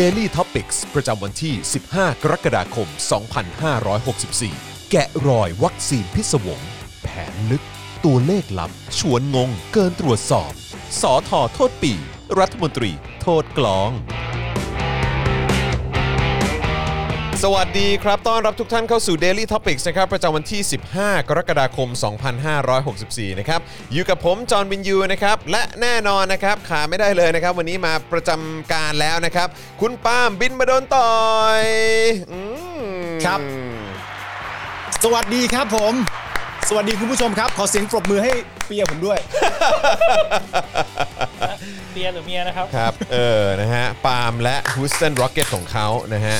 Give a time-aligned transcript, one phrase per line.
[0.00, 1.54] Daily Topics ประจำวันที่
[1.88, 2.88] 15 กรกฎาคม
[4.08, 6.60] 2564 แกะรอยวัคซีนพิศวง
[7.02, 7.64] แผนลึก
[8.04, 10.52] ตัวเลขลับ ชวนงง เกินตรวจสอบ
[11.00, 11.92] สอทอโทษปี
[12.38, 12.90] รัฐมนตรี
[13.22, 13.90] โทษกลอง
[17.42, 20.60] สวัสดีครับ ต้อนรับทุกท่านเข้าสู่ Daily Topics นะครับ ประจำวันที่
[20.96, 21.88] 15 กรกฎาคม
[22.84, 23.60] 2564 นะครับ
[23.92, 29.48] อยู่กับผม จอห์นวินยูนะครับ และแน่นอนนะครับ ขาไม่ได้เลยนะครับ วันนี้มาประจำการแล้วนะครับ
[29.80, 31.12] คุณปาล์มบินมาโดนต่อ
[31.60, 31.62] ย
[32.32, 32.40] อื
[32.82, 32.84] ม
[33.24, 33.40] ครับ
[35.02, 35.92] สวัสดีครับผม
[36.68, 38.32] สวัสดีคุณผู้ชมครับ ขอเสียงปรบมือให้
[38.66, 39.18] เปียผมด้วย
[41.92, 46.38] เมียหรือเมียนะครับ ครับ เออ นะฮะ ปาล์มและฮูสตันร็อกเก็ตของเขานะฮะ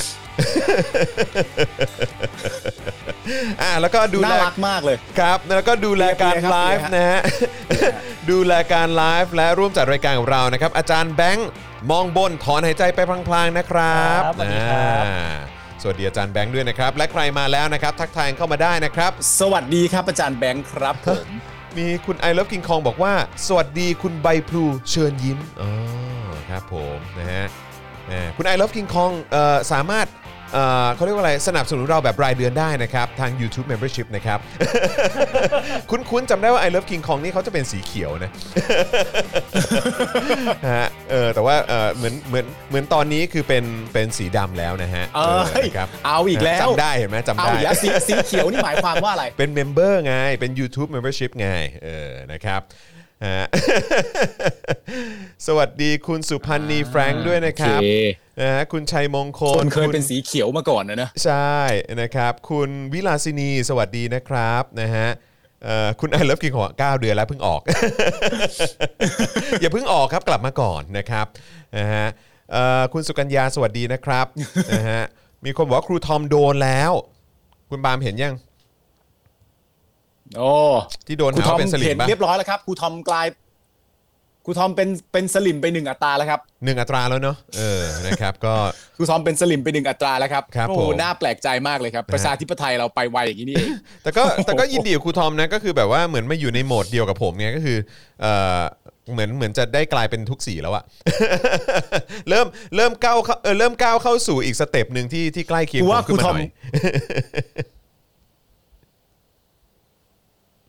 [3.61, 7.21] อ่าแล้วก็ดูแลน่ารักมากเลยครับแล้วก็ดูแลการเปียๆครับไลฟ์เปียๆฮะนะฮะ
[8.31, 11.49] ดูแลการไลฟ์และร่วมจัดรายการกับเรานะครับ อาจารย์แบงค์
[11.91, 15.33] มองบนถอนหายใจไปพลางๆนะครับครับสวัสดีครับอ่า
[15.81, 21.27] สวัสดีอาจารย์แบงค์ด้วยนะครับ และใครมาแล้วนะครับ ทักทายเข้ามาได้นะครับ สวัสดีครับอาจารย์แบงค์ครับผม
[21.77, 23.13] มีคุณไอ o ล e กิงคองบอกว่า
[23.47, 25.71] สวัสดีคุณใบพลูเชิญยิ้มอ๋อ
[26.49, 27.45] ครับผมนะฮะ
[28.07, 30.07] แหมคุณไอ o ล e กิงคองเอ่อสามารถ
[30.55, 34.39] เอ่อเขาเรียกว่าอะไรสนับสนุนเราแบบรายเดือนได้นะครับทาง YouTube Membership นะครับ
[35.89, 38.31] คุ้นๆจำได้ว่า I Love King Kong นี่เขาจะเป็นสีเขียวนะ
[40.75, 51.49] ฮะเออแต่ว่าเออเหมือนเหมือนเหมือนตอนนี้คือเป็นเป็นสีดำแล้วนะฮะเอ้ยนะครับเอาอีกแล้ว จำได้เห็นไหมจำเอาได้ อีกแล้วสีสีเขียวนี่หมายความว่าอะไร เป็น member ไง เป็น YouTube Membership ไง
[51.83, 52.61] เออ นะครับ
[53.25, 53.45] ฮะ
[55.47, 57.89] สวัสดีคุณสุพันธ์นีแฟรงค์ด้วยนะครับ โอเค
[58.41, 61.57] นะฮะคุณชัยมงคคลนเคยณเป็นสีเขียวมาก่อนนะนะใช่
[62.01, 65.07] นะครับ คุณวิลาสินีสวัสดีนะครับนะฮะ
[65.63, 67.61] เอ่อคุณไอเลิฟกิงของ9เดือนแล้วเพิ่งออก
[69.61, 71.25] อย่าเพิ่งออกครับกลับมาก่อนนะครับ
[71.77, 72.05] นะฮะ
[72.51, 74.25] เอ่อคุณสุกัญญาสวัสดีนะครับ
[74.73, 75.01] นะฮะ
[75.45, 76.91] มีคนบอกว่าครูทอมโดนแล้ว
[77.69, 78.35] คุณบามเห็นยัง
[80.37, 80.51] โอ้
[81.07, 83.27] ที่โดนหาครูทอมว่าเป็นสลิ่มเห็นปะเรียบร้อยแล้วครับครูทอมกลาย
[84.45, 88.53] ครูทอมเป็นเป็นสลิ่มไปหนึ่งอัตราแล้วครับหนึ่งอัตราแล้วเนาะเออนะครับก็
[88.95, 93.69] ครูทอมเป็นสลิ่มไปหนึ่งอัตราแล้วครับครับโอ้ผมน่าแปลกใจมากเลยครับ ประชาธิปไตยเราไปไวอย่างนี้นี่เอง
[94.03, 97.77] แต่ก็แต่ก็ยินดีกับครูทอมนะก็คือแบบว่าเหมือนมาอยู่ในโหมดเดียวกับผมไงก็คือ
[98.21, 98.27] เอ
[98.59, 98.61] อ
[99.13, 100.83] เหมือนเหมือนจะได้กลายเป็นทุกสีแล้วอะ
[102.29, 106.49] เริ่มเริ่มก้าวเข้าเออเริ่มก้าวเข้าสู่อีก step็ปหนึ่งที่ที่ใกล้เคียงกูว่าผมขึ้นมาครูทอมหน่อย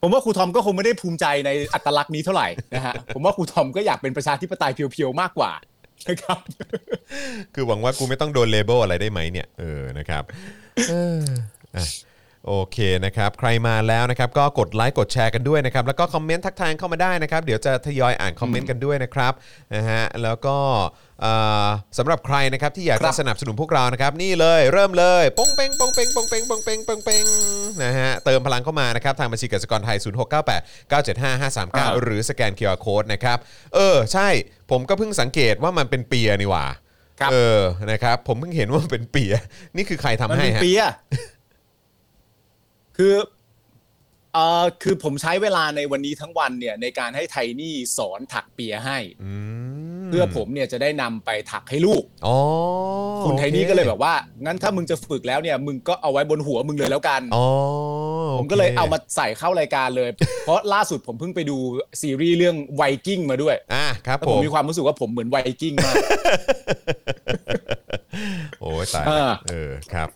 [0.06, 5.53] ผมว่าครูทอมก็คงไม่ได้ภูมิใจในอัตลักษณ์นี้เท่าไหร่นะฮะผมว่าครูทอมก็อยากเป็นประชาธิปไตย pure ๆมากกว่า
[6.09, 6.39] นะครับ
[7.55, 10.22] คือหวังว่ากูไม่ต้องโดน label อะไรได้ไหมเนี่ยเออนะครับ
[12.49, 19.33] โอเคนะครับ ใครมาแล้วนะครับ ก็กดไลค์กดแชร์กันด้วยนะครับ แล้วก็คอมเมนต์ทักทายเข้ามาได้นะครับ เดี๋ยวจะทยอยอ่านคอมเมนต์กันด้วยนะครับ
[19.75, 20.56] นะฮะแล้วก็
[21.21, 21.33] เอ่
[21.65, 21.67] อ
[21.99, 27.25] สำหรับใครนะครับที่อยากครัจะบสนับสนุนพวกเรานะครับ นี่เลยเริ่มเลยปงเป้งปงเป้งปงเป้งปงเป้งปงเป้ง
[27.85, 31.43] นะฮะเติมพลังเข้ามานะครับ ทางบัญชีกสิกรไทย 0698 975
[31.97, 33.39] 539 หรือสแกน QR Code นะครับ
[33.75, 34.29] เออ ใช่
[34.71, 36.67] ผมก็เพิ่งสังเกตว่ามันเป็นเปียร์นี่หว่า
[37.21, 37.61] ครับเออ
[37.93, 39.35] นะครับผมเพิ่งเห็นว่ามันเป็นเปีย
[39.77, 40.93] นี่คือใครทำมันให้เป็นฮะปีอะ
[42.97, 43.15] คือ
[44.34, 49.33] เอ่อคือผมใช้เวลาในวันนี้ทั้งวันเนี่ยในการให้ไทนี่สอนถักเปียให้ อื
[50.03, 52.37] มเพื่อผมเนี่ยจะได้นำไปถักให้ลูก อ๋อ
[53.25, 54.15] คุณไทนี่โอก็เลยแบบว่า
[54.45, 57.47] งั้นถ้ามึงจะฝึกแล้วเนี่ยมึงก็เอาไว้บนหัวมึงเลยแล้วกัน อ๋อ
[58.39, 60.11] ผมก็เลยเอามาใส่เข้ารายการเลย
[60.45, 61.56] เพราะล่าสุดผมเพิ่งไปดู
[62.01, 65.95] ซีรีส์เรื่องไวกิ้งมาด้วยอะครับแล้วผผมมมีความรู้สึกว่าผมเหมือนไวกิ้งมาก
[68.61, 70.09] โอ้ยตายเอละอเออครับ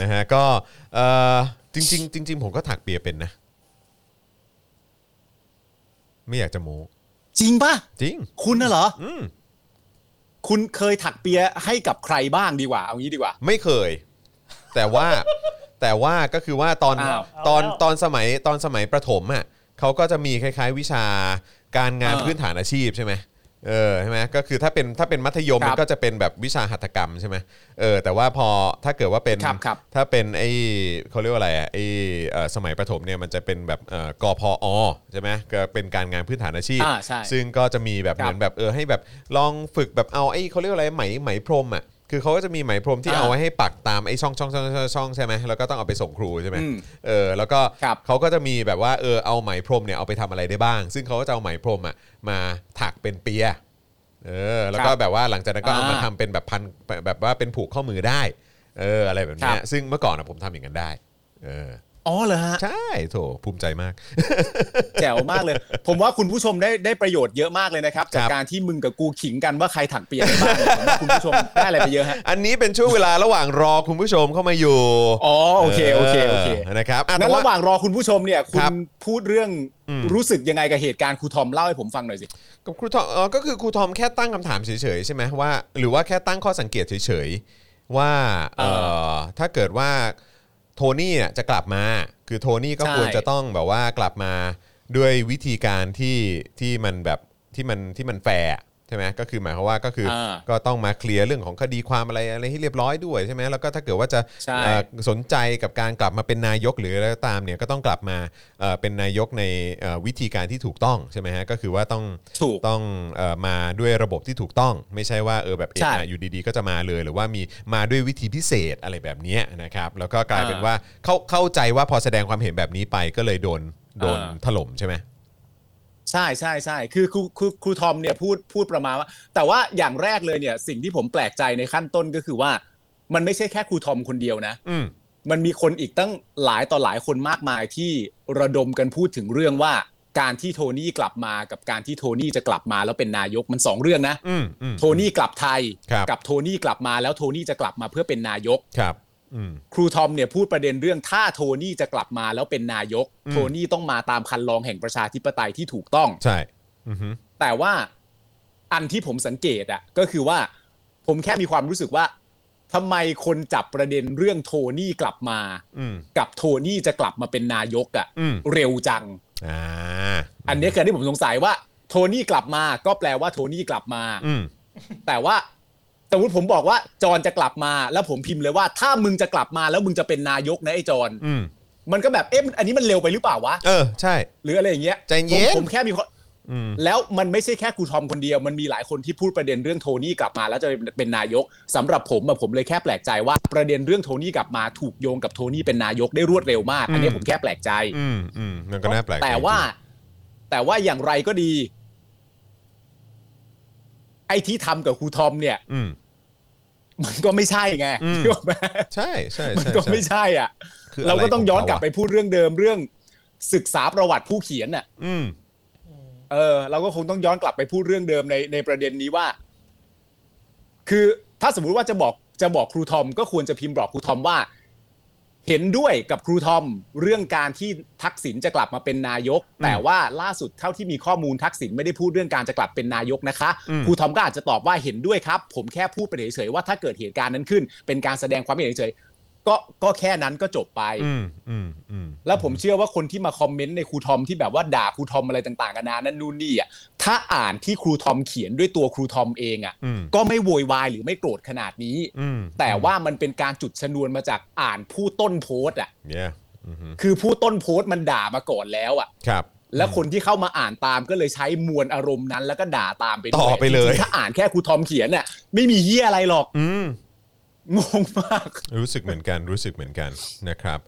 [0.00, 0.44] นะฮะก็
[0.94, 1.00] เอ
[1.36, 1.38] อ
[1.74, 3.30] จริงๆจริงๆผมก็ถักเปียเป็นนะ
[6.28, 6.78] ไม่อยากจะโม้
[7.40, 8.14] จริงปะจริง
[8.44, 9.22] คุณน่ะเหรอ อืม
[10.48, 13.90] คุณเคยถักเปียให้กับใครบ้างดีกว่า เอางี้ดีกว่า ไม่เคย
[14.74, 15.06] แต่ว่า
[15.80, 19.44] แต่ว่าก็คือว่าตอนอ้าว ตอนเอาแล้ว ตอนสมัยตอนสมัยประถมอะ
[19.78, 21.04] เขาก็จะมีคล้าย ๆ วิชา
[21.76, 23.12] การงานเออ พื้นฐานอาชีพใช่ไหม
[23.66, 27.36] เออใช่ไหมก็คือถ้าเป็นถ้าเป็นมัธยมครับมันก็จะเป็นแบบวิชาหัตถกรรมใช่ไหม
[27.80, 28.48] เออแต่ว่าพอ
[28.84, 30.50] ถ้าเกิดว่าเป็นครับครับถ้าเป็นไอ้
[31.10, 31.84] เขาเรียกว่าอะไรอะไอ้
[32.30, 34.76] เอ่อสมัยประถมเนี่ยมันจะเป็นแบบเอ่อกพอ
[35.12, 39.02] ใช่ไหมก็เป็นการงานพื้นฐานอาชีพ อ่าใช่ซึ่งก็จะมีแบบครับ เหมือนแบบเออให้แบบ
[39.36, 46.74] ลองฝึกแบบเอาไอ้เขาเรียกว่าอะไรไหมไหมพรมอะ คือเขาก็จะมีไหมพรมที่อ่าเอาไว้ให้ปักตามไอ้ช่องช่องช่องช่องช่องใช่ไหมแล้วก็ต้องเอาไปส่งครูใช่ไหมอืม
[47.06, 51.94] เออแล้วก็ครับเขาก็จะมีแบบว่าเออเอาไหมพรมเนี่ยเอาไปทำอะไรได้บ้าง ซึ่งเขาก็จะเอาไหมพรมอะ
[52.28, 52.38] มา
[52.80, 53.46] ถักเป็นเปีย
[54.26, 56.62] เออแล้วก็ครับแบบว่าหลังจากนั้นก็เอามาอ่าทำเป็นแบบพัน
[57.06, 58.20] แบบว่าเป็นผูกข้อมือได้
[58.80, 60.90] เอออะไรแบบเนี้ยครับ ซึ่งเมื่อก่อนอะผมทำอย่างนั้นได้
[61.44, 61.68] เออ
[62.08, 63.92] อ๋อเหรอฮะ ใช่โถภูมิใจมาก
[65.00, 65.54] แจ๋วมากเลย
[65.86, 74.78] ผมว่าคุณผู้ชมได้ได้ประโยชน์เยอะมากเลยนะครับ จากครับการที่มึงกับกูขิงกันว่าใครถักเปียในบ้านเนี่ยผมว่าคุณผู้ชมได้อะไรไปเยอะฮะ อันนี้เป็นช่วงเวลาระหว่างรอคุณผู้ชมเข้ามาอยู่
[75.26, 78.72] อ๋อโอเคโอเคโอเคนะครับอะงั้แต่นว่าระหว่างรอคุณผู้ชมเนี่ยคุครัณบ
[79.06, 79.50] พูดเรื่อง
[79.88, 82.26] อืมรู้สึกยังไงกับเหตุการณ์ครูทอมเล่าให้ผมฟังหน่อยสิ
[82.66, 88.10] กับครูทอมเออก็คือครูทอมแค่ตั้งคำถามเฉยๆใช่ไหมว่า หรือว่าแค่ตั้งข้อสังเกตเฉยๆว่า
[88.58, 88.62] เอเอ
[89.12, 89.90] อถ้าเกิดว่า
[90.78, 91.84] โทนี่อะจะกลับมา
[92.28, 94.34] คือโทนี่ก็ควรจะต้องแบบว่ากลับมา
[94.96, 96.18] ด้วยวิธีการที่
[96.60, 97.20] ที่มันแบบ
[97.54, 98.52] ที่มันที่มันแฟร์
[98.88, 108.18] ใช่ไหมก็คือหมายความว่าก็คืออาก็ต้องมาเคลียร์เรื่องของคดีความอะไรอะไรให้เรียบร้อยด้วยใช่ไหมแล้วก็ถ้าเกิดว่าจะใช่เอ่อสนใจกับการกลับมาเป็นนายกหรืออะไรก็ตามเนี่ยก็ต้องกลับมา
[108.60, 109.44] เอ่อเป็นนายกใน
[109.80, 112.04] เอ่อวิธีการที่ถูกต้องใช่ไหมฮะก็คือว่าต้อง
[112.42, 112.80] ถูกต้อง
[113.16, 117.42] เอ่อมาด้วยระบบที่ถูกต้อง ไม่ใช่ว่าเออแบบเอใช่ะอยู่ดีๆ ก็จะมาเลย หรือว่ามี
[117.74, 120.74] มาด้วยวิธีพิเศษอะไรแบบเนี้ยนะครับแล้วก็กลายเป็นอ่าว่า
[121.04, 123.60] เข้าเข้าใจว่าพอแสดงความเห็นแบบนี้ไปก็เลยโดน
[124.00, 124.94] โดนอ่าถล่มใช่ไหม
[126.12, 132.50] ใช่ใช่ใช่คือครูครูครูทอมเนี่ยพูดพูดประมาณว่า แต่ว่าอย่างแรกเลยเนี่ย สิ่งที่ผมแปลกใจในขั้นต้นก็คือว่า
[133.14, 134.84] มันไม่ใช่แค่ครูทอมคนเดียวนะ อืม
[135.30, 136.12] มันมีคนอีกตั้ง
[136.44, 137.90] หลายต่อหลายคนมากมายที่
[138.40, 139.72] ระดมกันพูดถึงเรื่องว่า
[140.20, 145.60] การที่โทนี่กลับมากับการที่โทนี่จะกลับมาแล้วเป็นนายกมันสองเรื่องนะ อืมอืม โทนี่กลับไทย
[145.90, 149.07] ครับ กับโทนี่กลับมาแล้วโทนี่จะกลับมาเพื่อเป็นนายก ครับอืม
[149.74, 156.38] ครูทอมเนี่ยพูดประเด็นเรื่องถ้าโทนี่จะกลับมาแล้วเป็นนายกอืมโทนี่ต้องมาตามคันลองแห่งประชาธิปไตยที่ถูกต้องใช่
[156.88, 157.08] อือฮึ
[157.40, 157.72] แต่ว่า
[158.72, 160.38] อันที่ผมสังเกตอะก็คือว่า
[161.06, 162.04] ผมแค่มีความรู้สึกว่า
[162.74, 162.94] ทำไม
[163.24, 165.38] คนจับประเด็นเรื่องโทนี่กลับมา
[165.78, 169.04] อืมกับโทนี่จะกลับมาเป็นนายกอะอืมเร็วจัง
[169.46, 171.52] อ่าอันนี้คืออนที่ผมสงสัยว่า
[171.88, 174.42] โทนี่กลับมาก็แปลว่าโทนี่กลับมาอืม
[175.06, 175.36] แต่ว่า
[176.12, 181.42] สมมติผมบอกว่าจอนจะกลับมาแล้วผมพิมพ์เลยว่า ถ้ามึงจะกลับมาแล้วมึงจะเป็นนายกนะไอ้จอนอืม
[181.92, 184.14] มันก็แบบเอ๊ะอันนี้มันเร็วไปหรือเปล่าวะเออใช่
[184.44, 186.08] หรืออะไรอย่างเงี้ยใจเย็น ผมผมแค่มีความ
[186.50, 191.44] อืม แล้วมันไม่ใช่แค่ครูทอมคนเดียว มันมีหลายคนที่พูดประเด็นเรื่องโทนี่กลับมา แล้วจะเป็นนายก
[191.74, 199.56] สำหรับผมอะผมเลยแค่แปลกใจว่าประเด็นเรื่องโทนี่กลับมาถูกโยงกับโทนี่เป็นนายกได้รวดเร็วมาก อันนี้อืมผมแค่แปลกใจ อืมอืมมันก็น่าแปลกใจแต่ว่า
[200.50, 201.52] แต่ว่าอย่างไรก็ดี
[204.28, 205.88] ไอ้ที่ทำกับครูทอมเนี่ยอืม
[207.04, 208.52] มันก็ไม่ใช่ไงอืมนึกออกไหม
[208.94, 210.50] ใช่ใช่มันใช่ก็ใช่ไม่ใช่อะ
[210.94, 212.78] คือเราก็ต้องย้อนกลับะไปรขงเขาะพูดเรื่องเดิมเรื่อง
[213.54, 215.24] ศึกษาประวัติผู้เขียนน่ะ อืม
[216.32, 219.26] เออเราก็คงต้องย้อนกลับไปพูดเรื่องเดิมในในประเด็นนี้ว่า
[220.88, 221.04] คือ
[221.42, 224.36] ถ้าสมมุติว่าจะบอกจะบอกครูทอมก็ควรจะพิมพ์บอกครูทอมว่า
[225.48, 226.64] เห็นด้วยกับครูทอม
[227.02, 227.70] เรื่องการที่
[228.02, 239.07] ทักษิณจะกลับมาเป็นนายก แต่ว่าล่าสุดเท่าที่มีข้อมูลทักษิณไม่ได้พูดเรื่องการจะกลับเป็นนายกนะคะอืมครูทอมก็อาจจะตอบว่าเห็นด้วยครับ ผมแค่พูดไปเฉยๆว่าถ้าเกิดเหตุการณ์นั้นขึ้น เป็นการแสดงความเห็นเฉยๆ
[239.48, 246.68] ก็ก็แค่นั้นก็จบไปอืมอืมอืมแล้วผมเชื่อว่าคนที่มาคอมเมนต์ในครูทอมที่แบบว่าด่าครูทอมอะไรต่างๆกันานานั่นนู่นนี่อะ
[247.02, 256.30] ถ้าอ่านที่ครูทอมเขียนด้วยตัวครูทอมเองอะอืมก็ไม่โวยวายหรือไม่โกรธขนาดนี้อืมแต่ว่ามันเป็นการจุดชนวนมาจากอ่านผู้ต้นโพสต์อะ yeah
[256.66, 259.44] อือฮึคือผู้ต้นโพสต์มันด่ามาก่อนแล้วอะครับ
[259.76, 266.84] แล้วคนที่เข้ามาอ่านตามก็เลยใช้มวลอารมณ์นั้น แล้วก็ด่าตามไปด้วยต่อไปเลยจริงๆถ้าอ่านแค่ครูทอมเขียนน่ะไม่มีเหี้ยอะไรหรอกอืม
[267.76, 268.48] งงมาก
[268.80, 270.10] รู้สึกเหมือนกันรู้สึกเหมือนกัน
[270.48, 270.80] นะครับ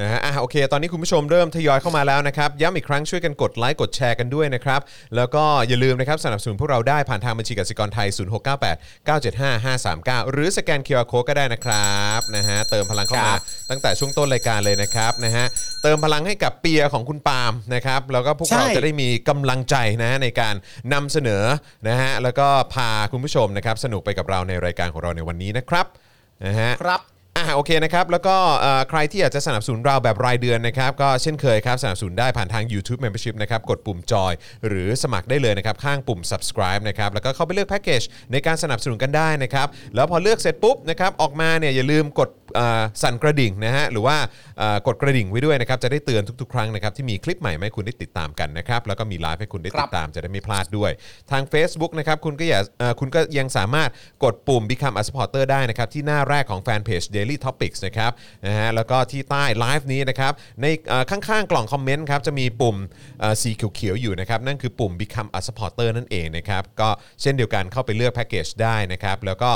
[0.00, 4.80] นะฮะอะโอเค ตอนนี้คุณผู้ชมเริ่มทยอยเข้ามาแล้วนะครับ ย้ำอีกครั้งช่วยกันกดไลค์กดแชร์กันด้วยนะครับ
[5.16, 8.08] แล้วก็อย่าลืมนะครับสนับสนุนพวกเราได้ผ่านทางบัญชีกสิกรไทย
[8.58, 9.64] 0698 975
[10.24, 15.46] 539 หรือสแกน QR Code ก็ได้นะครับนะฮะเติมพลังเข้ามาครับตั้งแต่ช่วงต้นรายการเลยนะครับนะฮะ
[15.82, 20.54] เติมพลังให้กับเปียร์ของคุณปาล์มนะครับแล้วก็พวกเราใช่ จะได้มีกำลังใจนะฮะในการ
[20.92, 21.44] นำเสนอ
[21.88, 25.86] นะฮะแล้วก็พาคุณผู้ชมนะครับสนุกไปกับเราในรายการของเราในวันนี้นะครับ
[26.44, 27.02] นะฮะ ครับ
[27.36, 34.32] อ่าโอเคนะครับ แล้วก็เอ่อใครที่อยากจะสนับสนุนเราแบบรายเดือนนะครับ ก็เช่นเคยครับ สนับสนุนได้ผ่านทาง YouTube Membership นะครับ กดปุ่มจอย
[34.68, 38.02] หรือสมัครได้เลยนะครับ ข้างปุ่ม subscribe นะครับ แล้วก็เข้าไปเลือกแพ็กเกจ
[38.32, 44.47] ในการสนับสนุนกันได้นะครับ แล้วพอเลือกเสร็จปุ๊บนะครับ ออกมาเนี่ยอย่าลืมกดเอ่อสั่นกระดิ่งนะฮะ หรือว่าเอ่อ
[44.86, 50.90] กดกระดิ่งไว้ด้วยนะครับจะได้เตือนทุกๆ ครั้งนะครับที่มีคลิปใหม่ให้คุณได้ติดตามกันนะครับแล้วก็มีไลฟ์ให้คุณได้ติดตามจะได้ไม่พลาดด้วย
[51.30, 52.60] ทาง Facebook นะครับคุณก็อย่า
[53.00, 53.90] คุณก็ยังสามารถ
[54.24, 58.12] กดปุ่ม Become a supporter ได้นะครับที่หน้าแรกของแฟนเพจ Daily Topics นะครับ
[58.46, 60.66] นะฮะแล้วก็ที่ใต้ไลฟ์นี้นะครับใน
[61.10, 62.76] ข้างๆกล่องคอมเมนต์ครับจะมีปุ่ม
[63.42, 66.88] สีเขียวๆอยู่นะครับนั่นคือปุ่ม Become a supporter นั่นเองนะครับก็
[67.22, 69.50] เช่นเดียวกันเข้าไปเลือกแพ็กเกจได้นะครับแล้วก็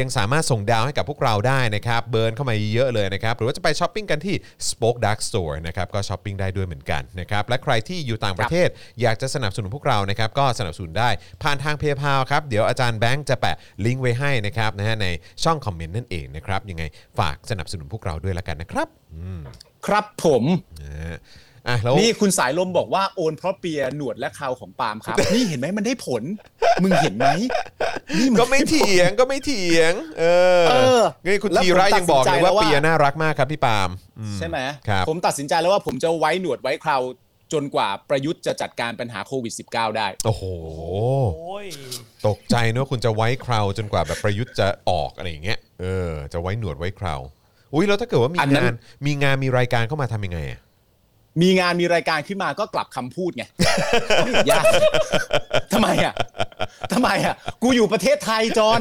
[0.00, 4.25] ยังสามารถส่งดาวให้กับพวกเราได้นะครับ burn เข้ามาเยอะเลยนะครับหรือว่าจะไปช้อปปิ้งกันท
[4.70, 8.68] Spoke Dark Store นะครับก็ช้อปปิ้งได้ด้วยเหมือนกันนะครับและใครที่อยู่ต่างประเทศ
[9.00, 11.10] อยากจะสนับสนุนพวกเรานะครับก็สนับสนุนได้
[11.42, 15.06] ผ่านทางเพย์พาครับเดี๋ยวอาจารย์แบงค์จะแปะลิงก์ไว้ให้นะครับนะฮะใน
[15.44, 16.84] ช่องคอมเมนต์นั่นเองนะครับยังไง
[17.18, 19.40] ฝากสนับสนุนพวกเราด้วยละกันนะครับอืม
[19.86, 20.44] ครับผม
[20.82, 21.16] นะฮะ
[21.68, 26.22] อะแล้วนี่คุณสายลมบอกว่าโอนเพราะเปียหนวดและเคราของปาล์มครับ นี่เห็นไหมมันได้ผล
[26.82, 27.26] มึงเห็นไหม
[28.18, 30.24] นี่นก็ไม่เถียงก็ไม่เถียง เอ
[30.62, 34.58] อเออนี่คุณแล้วธีระผมตัดยังบอกสินใจเลยแล้ว่าวว่าเปียน่ารักมากครับพี่ปาล์มอืมใช่ไหม
[34.88, 36.98] ครับผมตัดสินใจแล้วว่าผมจะไว้หนวดไว้เครา
[37.52, 40.42] จนกว่าประยุทธ์จะจัดการปัญหาโควิด -19 ได้ โอ้โห
[41.36, 41.66] โอ้ย
[42.26, 47.20] ตกใจนะว่าคุณจะไว้คราวจนกว่าแบบประยุทธ์จะออกอะไรอย่างเงี้ย เออ จะไว้หนวดไว้คราว
[47.74, 48.74] อุ้ยแล้วถ้าเกิดว่ามีอันนั้งานน
[49.06, 50.60] มีงานมีรายการเข้ามาทำยังไงอะ
[51.42, 53.44] มีงานมีรายการขึ้นมาก็กลับคำพูดไง
[54.24, 54.64] ไม่ยาก
[55.72, 56.14] ทำไมอะ
[56.92, 58.80] ทำไมอะ กูอยู่ประเทศไทยจอน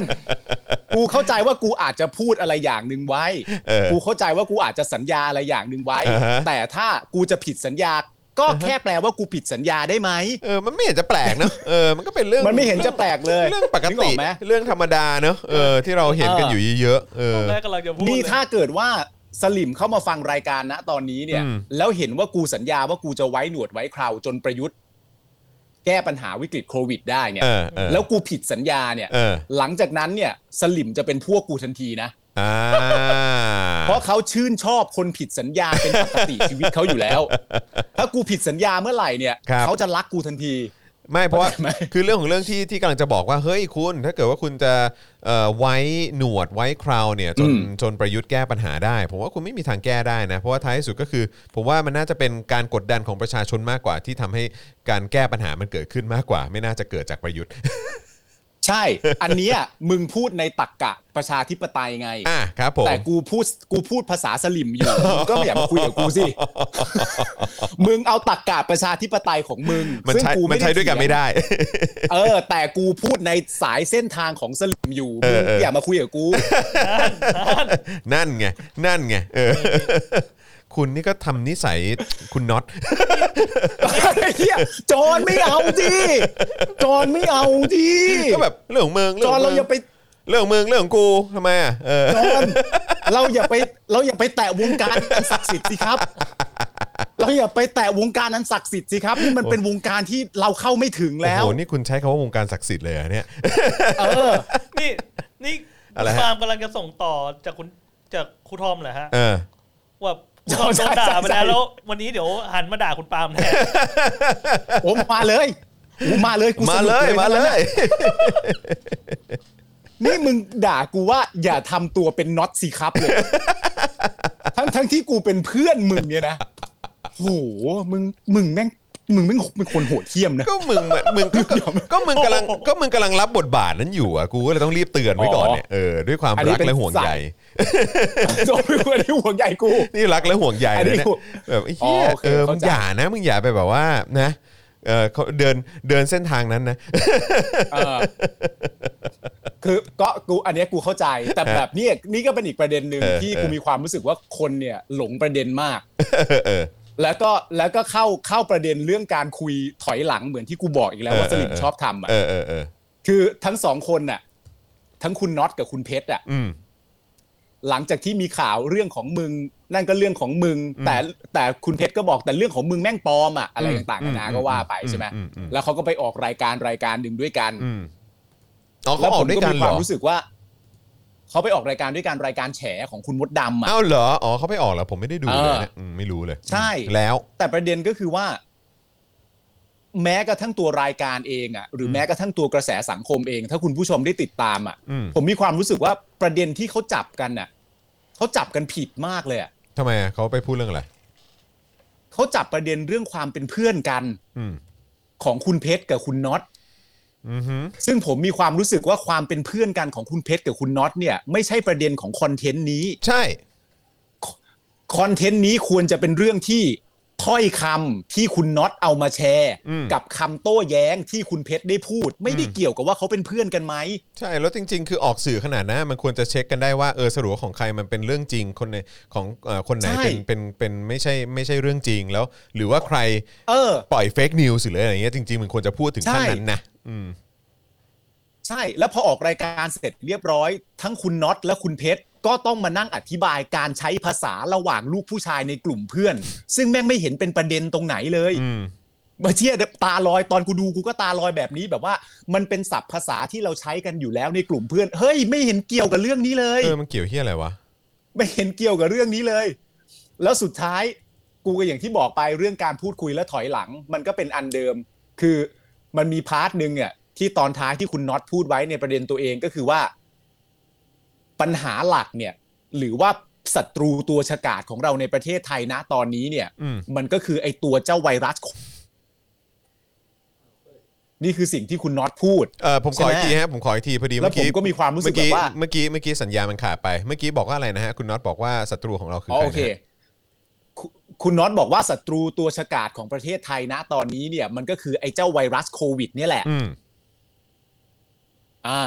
[0.96, 3.26] กูเข้าใจว่ากูอาจจะพูดอะไรอย่างหนึ่งไว้
[3.68, 7.94] เออกูเข้าใจว่ากูอาจจะสัญญาอะไรอย่างหนึ่งไว้อ่าฮะแต่ถ้ากูจะผิดสัญญา
[8.40, 10.12] ก็แค่แปลว่ากูผิดสัญญาได้ไหม
[10.46, 18.90] เออมันไม่เห็นจะแปลกเนอะเออมันก็เป็นเรื่องมันไม่เห็นจะแปลกเลยเรื่องปกนึอติอไหมเรื่องธรรมดาเนอะเออที่เราเห็นกันอยู่เยอะๆเออแรกกำลังจะพูดนี่เลยถ้าเกิดว่า
[19.42, 24.78] สลิมเข้ามาฟังรายการนะตอนนี้เนี่ย อืม แล้วเห็นว่ากูสัญญาว่ากูจะไว้หนวดไว้เคราจนประยุทธ์
[25.86, 32.52] แก้ปัญหาวิกฤตโควิดได้เนี่ยเออเออแล้วกูผิดสัญญาเนี่ย เออหลังจากนั้นเนี่ยสลิมจะเป็นพวกกูทันทีนะ อ่า
[33.88, 37.22] เพราะเขาชื่นชอบคนผิดสัญญาเป็นปกติ ชีวิตเขาอยู่แล้ว
[37.98, 40.54] ถ้ากูผิดสัญญาเมื่อไหร่เนี่ย ครับ เขาจะรักกูทันที
[41.12, 44.74] ไม่เพราะว่าเข้าใจไหมคือเรื่องของเรื่องที่ที่กำลังจะบอกว่าเฮ้ยคุณ ถ้าเกิดว่าคุณจะ
[45.26, 45.76] เอ่อไว้
[46.18, 51.24] หนวดไว้คราวเนี่ยจนอืมจนประยุทธ์แก้ปัญหาได้ ผมว่าคุณไม่มีทางแก้ได้นะ เพราะว่าท้ายที่สุดก็คือ
[51.56, 54.44] ผมว่ามันน่าจะเป็นการกดดันของประชาชนมากกว่า ที่ทำให้
[54.90, 57.52] การแก้ปัญหามันเกิดขึ้นมากกว่า ไม่น่าจะเกิดจากประยุทธ์
[58.68, 58.84] ใช่
[59.24, 59.58] อันเนี้ย
[59.90, 66.26] มึงพูดในตักกะประชาธิปไตยไง อะครับผม แต่กูพูดกูพูดภาษาสลิมอยู่ มึงก็ไม่อยากมาคุยกับกูสิ
[67.86, 71.26] มึงเอาตักกะประชาธิปไตยของมึงมันซึ่งใช้กูมันใช้ด้วยกันไม่ได้
[72.12, 73.32] เออ แต่กูพูดใน
[73.62, 76.26] สายเส้นทางของสลิมอยู่เอมึองเออออย่ามาคุยกับกู
[78.14, 78.46] นั่นไง
[78.86, 79.52] นั่นไง เออ
[80.76, 81.80] คุณนี่ก็ทำนิสัย
[82.34, 82.64] คุณน็อต
[84.38, 84.58] เฮีย
[84.92, 85.98] จอนไม่เอาดิ
[86.84, 87.92] จอนไม่เอาดิ
[88.34, 89.74] ก็แบบเรื่องของเมืองจอนเราอย่าไป
[90.30, 91.06] เรื่องของเมืองเรื่องของกู
[91.36, 92.44] ทำไมอะเออจอน
[93.14, 93.56] เราอย่าไป
[93.92, 95.98] เราอย่าไปแตะวงการอันศักดิ์สิทธิ์สิครับ
[97.20, 103.26] เราอย่าไปแตะวงการอันศักดิ์สิทธิ์สิครับนี่มันเป็นวงการที่เราเข้าไม่ถึงแล้วโอ้โหนี่คุณใช้คำว่าวงการศักดิ์สิทธิ์เลยเหรอเนี่ย
[104.00, 104.32] เออ
[104.80, 104.92] นี่
[105.46, 105.56] นี่
[105.98, 107.14] อะไรฮะปาล์มกำลังจะส่งต่อ
[107.46, 107.68] จากคุณ
[108.14, 109.36] จากครูทอมเหรอฮะเออ
[110.04, 110.14] ว่า
[110.48, 113.54] ครูทอมโดนด่าไปแล้วแล้ววันนี้เดี๋ยวหันมาด่าคุณปาล์มแทน
[114.84, 115.48] โอ้มาเลย
[116.10, 117.62] กูมาเลยกูสมานุกเลยมาเลนะย
[120.06, 120.36] นี่มึง
[120.66, 123.10] ด่ากูว่า อย่าทำตัวเป็นน็อตสิครับเลย
[124.58, 126.36] ทั้งทั้งที่กูเป็นเพื่อนมึงเนี่ยนะ
[127.18, 127.26] โห
[127.92, 128.02] มึง
[128.36, 128.70] มึงแม่ง
[129.16, 137.10] มึงแม่งเป็นคนโหดเหี้ยมนะก็มึงอะมึงก็ก็ก็มึงกำลังก็มึงกำลังรับบทบาทนั้นอยู่อะกูก็เลยต้องรีบเตือนไว้ก่อนเนี่ยเออด้วยความอันนี้รักเป็นและห่วงใย
[138.28, 141.14] สายโดนเป็นคนที่ห่วงใหญ่กู นี่รักและห่วงใยอันนี้นะเนี่ยกู
[141.50, 143.86] แบบไอ้เหี้ยอ๋อโอเคเออมึเข้างใจ อย่านะมึงอย่าไปแบบว่า
[144.20, 144.30] นะ
[144.88, 145.56] เออเขาเดิน
[145.90, 146.78] เดินเส้นทางนั้นนะ
[147.74, 147.98] เออ
[149.64, 155.80] คือก็กูอันเนี้ยกูเข้าใจแต่แบบนี่นี่ก็เป็นอีกประเด็นหนึ่งเออที่เออกูมีความรู้สึกว่าคนเนี่ยหลงประเด็นมาก
[156.48, 156.64] เออ
[157.02, 162.64] แล้วก็แล้วก็เข้าเข้าประเด็นเรื่องการคุยถอยหลังเหมือนที่กูบอกอีกแล้วว่าเออสลิมเออชอบทำอะเออเออเออ
[163.08, 164.20] คือทั้งสองคนน่ะ
[165.04, 166.48] ทั้งคุณน็อตกับคุณเพชรอะ อืม
[167.70, 169.32] หลังจากที่มีข่าวเรื่องของมึง
[169.74, 170.96] นั่นก็เรื่องของมึง แต่
[171.34, 177.82] แต่คุณเพชรก็บอกแต่เรื่องของมึงแม่งปลอมอะอะไรอืมต่างๆนานาอืมก็ว่าไปใช่ไหมอืมอืมแล้วเขาก็ไปออกรายการรายการหนึ่งด้วยกันอืม
[178.88, 180.18] อ๋อเขาแล้วออผกมด้วยก็กันมีเหครวามอรู้สึกว่า
[181.30, 188.26] เขาไปออกรายการด้วยกันรายการแฉของคุณมดดำอะอ้าวเหรออ๋อเขาไปออกแล้วผมไม่ได้ดูเลยเออนะมไม่รู้เลย ใช่แล้ว แต่ประเด็นก็คือว่า
[190.04, 197.48] แม้กระทั่งตัวรายการเองอะ หรือแม้กระทั่งตัวกระแสสังคมเอง ถ้าคุณผู้ชมได้ติดตามอะอืมผมมีความรู้สึกว่าประเด็นที่เขาจับกันน่ะ
[198.16, 200.82] เขาจับกันผิดมากเลยอะทำไมอะเขาไปพูดเรื่องอะไร
[202.14, 204.04] เขาจับประเด็นเรื่องความเป็นเพื่อนกัน
[204.38, 204.54] อืม
[205.24, 206.42] ของคุณเพชรกับคุณน็อต
[207.30, 213.22] อือฮึซึ่งผมมีความรู้สึกว่าความเป็นเพื่อนกันของคุณเพชรกับคุณน็อตเนี่ยไม่ใช่ประเด็นของคอนเทนต์นี้ ใช่
[214.98, 216.64] คอนเทนต์นี้ควรจะเป็นเรื่องที่
[217.24, 223.76] ถ้อยคำที่คุณน็อตเอามาแชร์อืมกับคำโต้แย้งที่คุณเพชรได้พูด ไม่ได้อืมเกี่ยวกับว่าเขาเป็นเพื่อนกันไหม
[224.20, 228.78] ใช่แล้วจริง ๆ คือออกสื่อขนาดนั้นมันควรจะเช็คกันได้ว่าเออสรุปว่าของใครมันเป็นเรื่องจริงคนใน
[229.14, 232.98] ของเอ่อคนไหนใช่เป็นเป็นเป็นไม่ใช่ไม่ใช่เรื่องจริงแล้ว หรือว่าใคร
[233.50, 237.08] เออปล่อย fake news หรืออะไรอย่างเงี้ยจริงๆมันควรจะพูดถึงขั้นใช่นั้นนะอืม
[238.48, 240.50] ใช่แล้วพอออกรายการเสร็จเรียบร้อย
[240.82, 246.16] ทั้งคุณน็อตและคุณเพชรก็ต้องมานั่งอธิบายการใช้ภาษาระหว่างลูกผู้ชายในกลุ่มเพื่อน
[246.56, 248.62] ซึ่งแม่งไม่เห็นเป็นประเด็นตรงไหนเลยอืม
[249.24, 251.94] มาเชี่ยตาลอยตอนกูดูกูก็ตาลอยแบบนี้แบบว่า
[252.34, 257.52] มันเป็นศัพท์ภาษาที่เราใช้กันอยู่แล้วในกลุ่มเพื่อน เฮ้ยไม่เห็นเกี่ยวกับเรื่องนี้เลยเออมันเกี่ยวเฮียอะไรวะ
[258.16, 259.48] ไม่เห็นเกี่ยวกับเรื่องนี้เลย
[260.24, 260.84] แล้วสุดท้าย
[261.46, 264.76] กูก็อย่างที่บอกไปเรื่องการพูดคุยและถอยหลัง มันก็เป็นอันเดิม
[265.22, 265.38] คือ
[265.98, 269.80] มันมี part หนึ่งอะ ที่ตอนท้ายที่คุณน็อตพูดไว้ในประเด็นตัวเองก็คือว่า
[271.42, 272.34] ปัญหาหลักเนี่ย
[272.78, 273.10] หรือว่า
[273.56, 278.38] ศัตรูตัวฉกาจของเราในประเทศไทยนะตอนนี้เนี่ยอืมมันก็คือไอตัวเจ้าไวรัส
[281.24, 289.80] นี่คือสิ่งที่คุณน็อตพูดเออผมขออีกใช่ทีไหมฮะผมขออีกทีพอดีแล้วเมื่อกี้ผมก็มีความรู้สึกเมื่อกี้แบบว่า เมื่อกี้เมื่อกี้สัญญาณมันขาดไป เมื่อกี้บอกว่าอะไรนะฮะคุณน็อตบอกว่าศัตรูของเราคืออ๋อใครโอเคนะฮะ
[290.80, 290.86] คุ
[291.24, 296.68] คุณน็อตบอกว่าศัตรูตัวฉกาจของประเทศไทยนะตอนนี้เนี่ย มันก็คือไอ้เจ้าไวรัสโควิดเนี่ยแหละ อืม
[298.68, 298.82] อ่า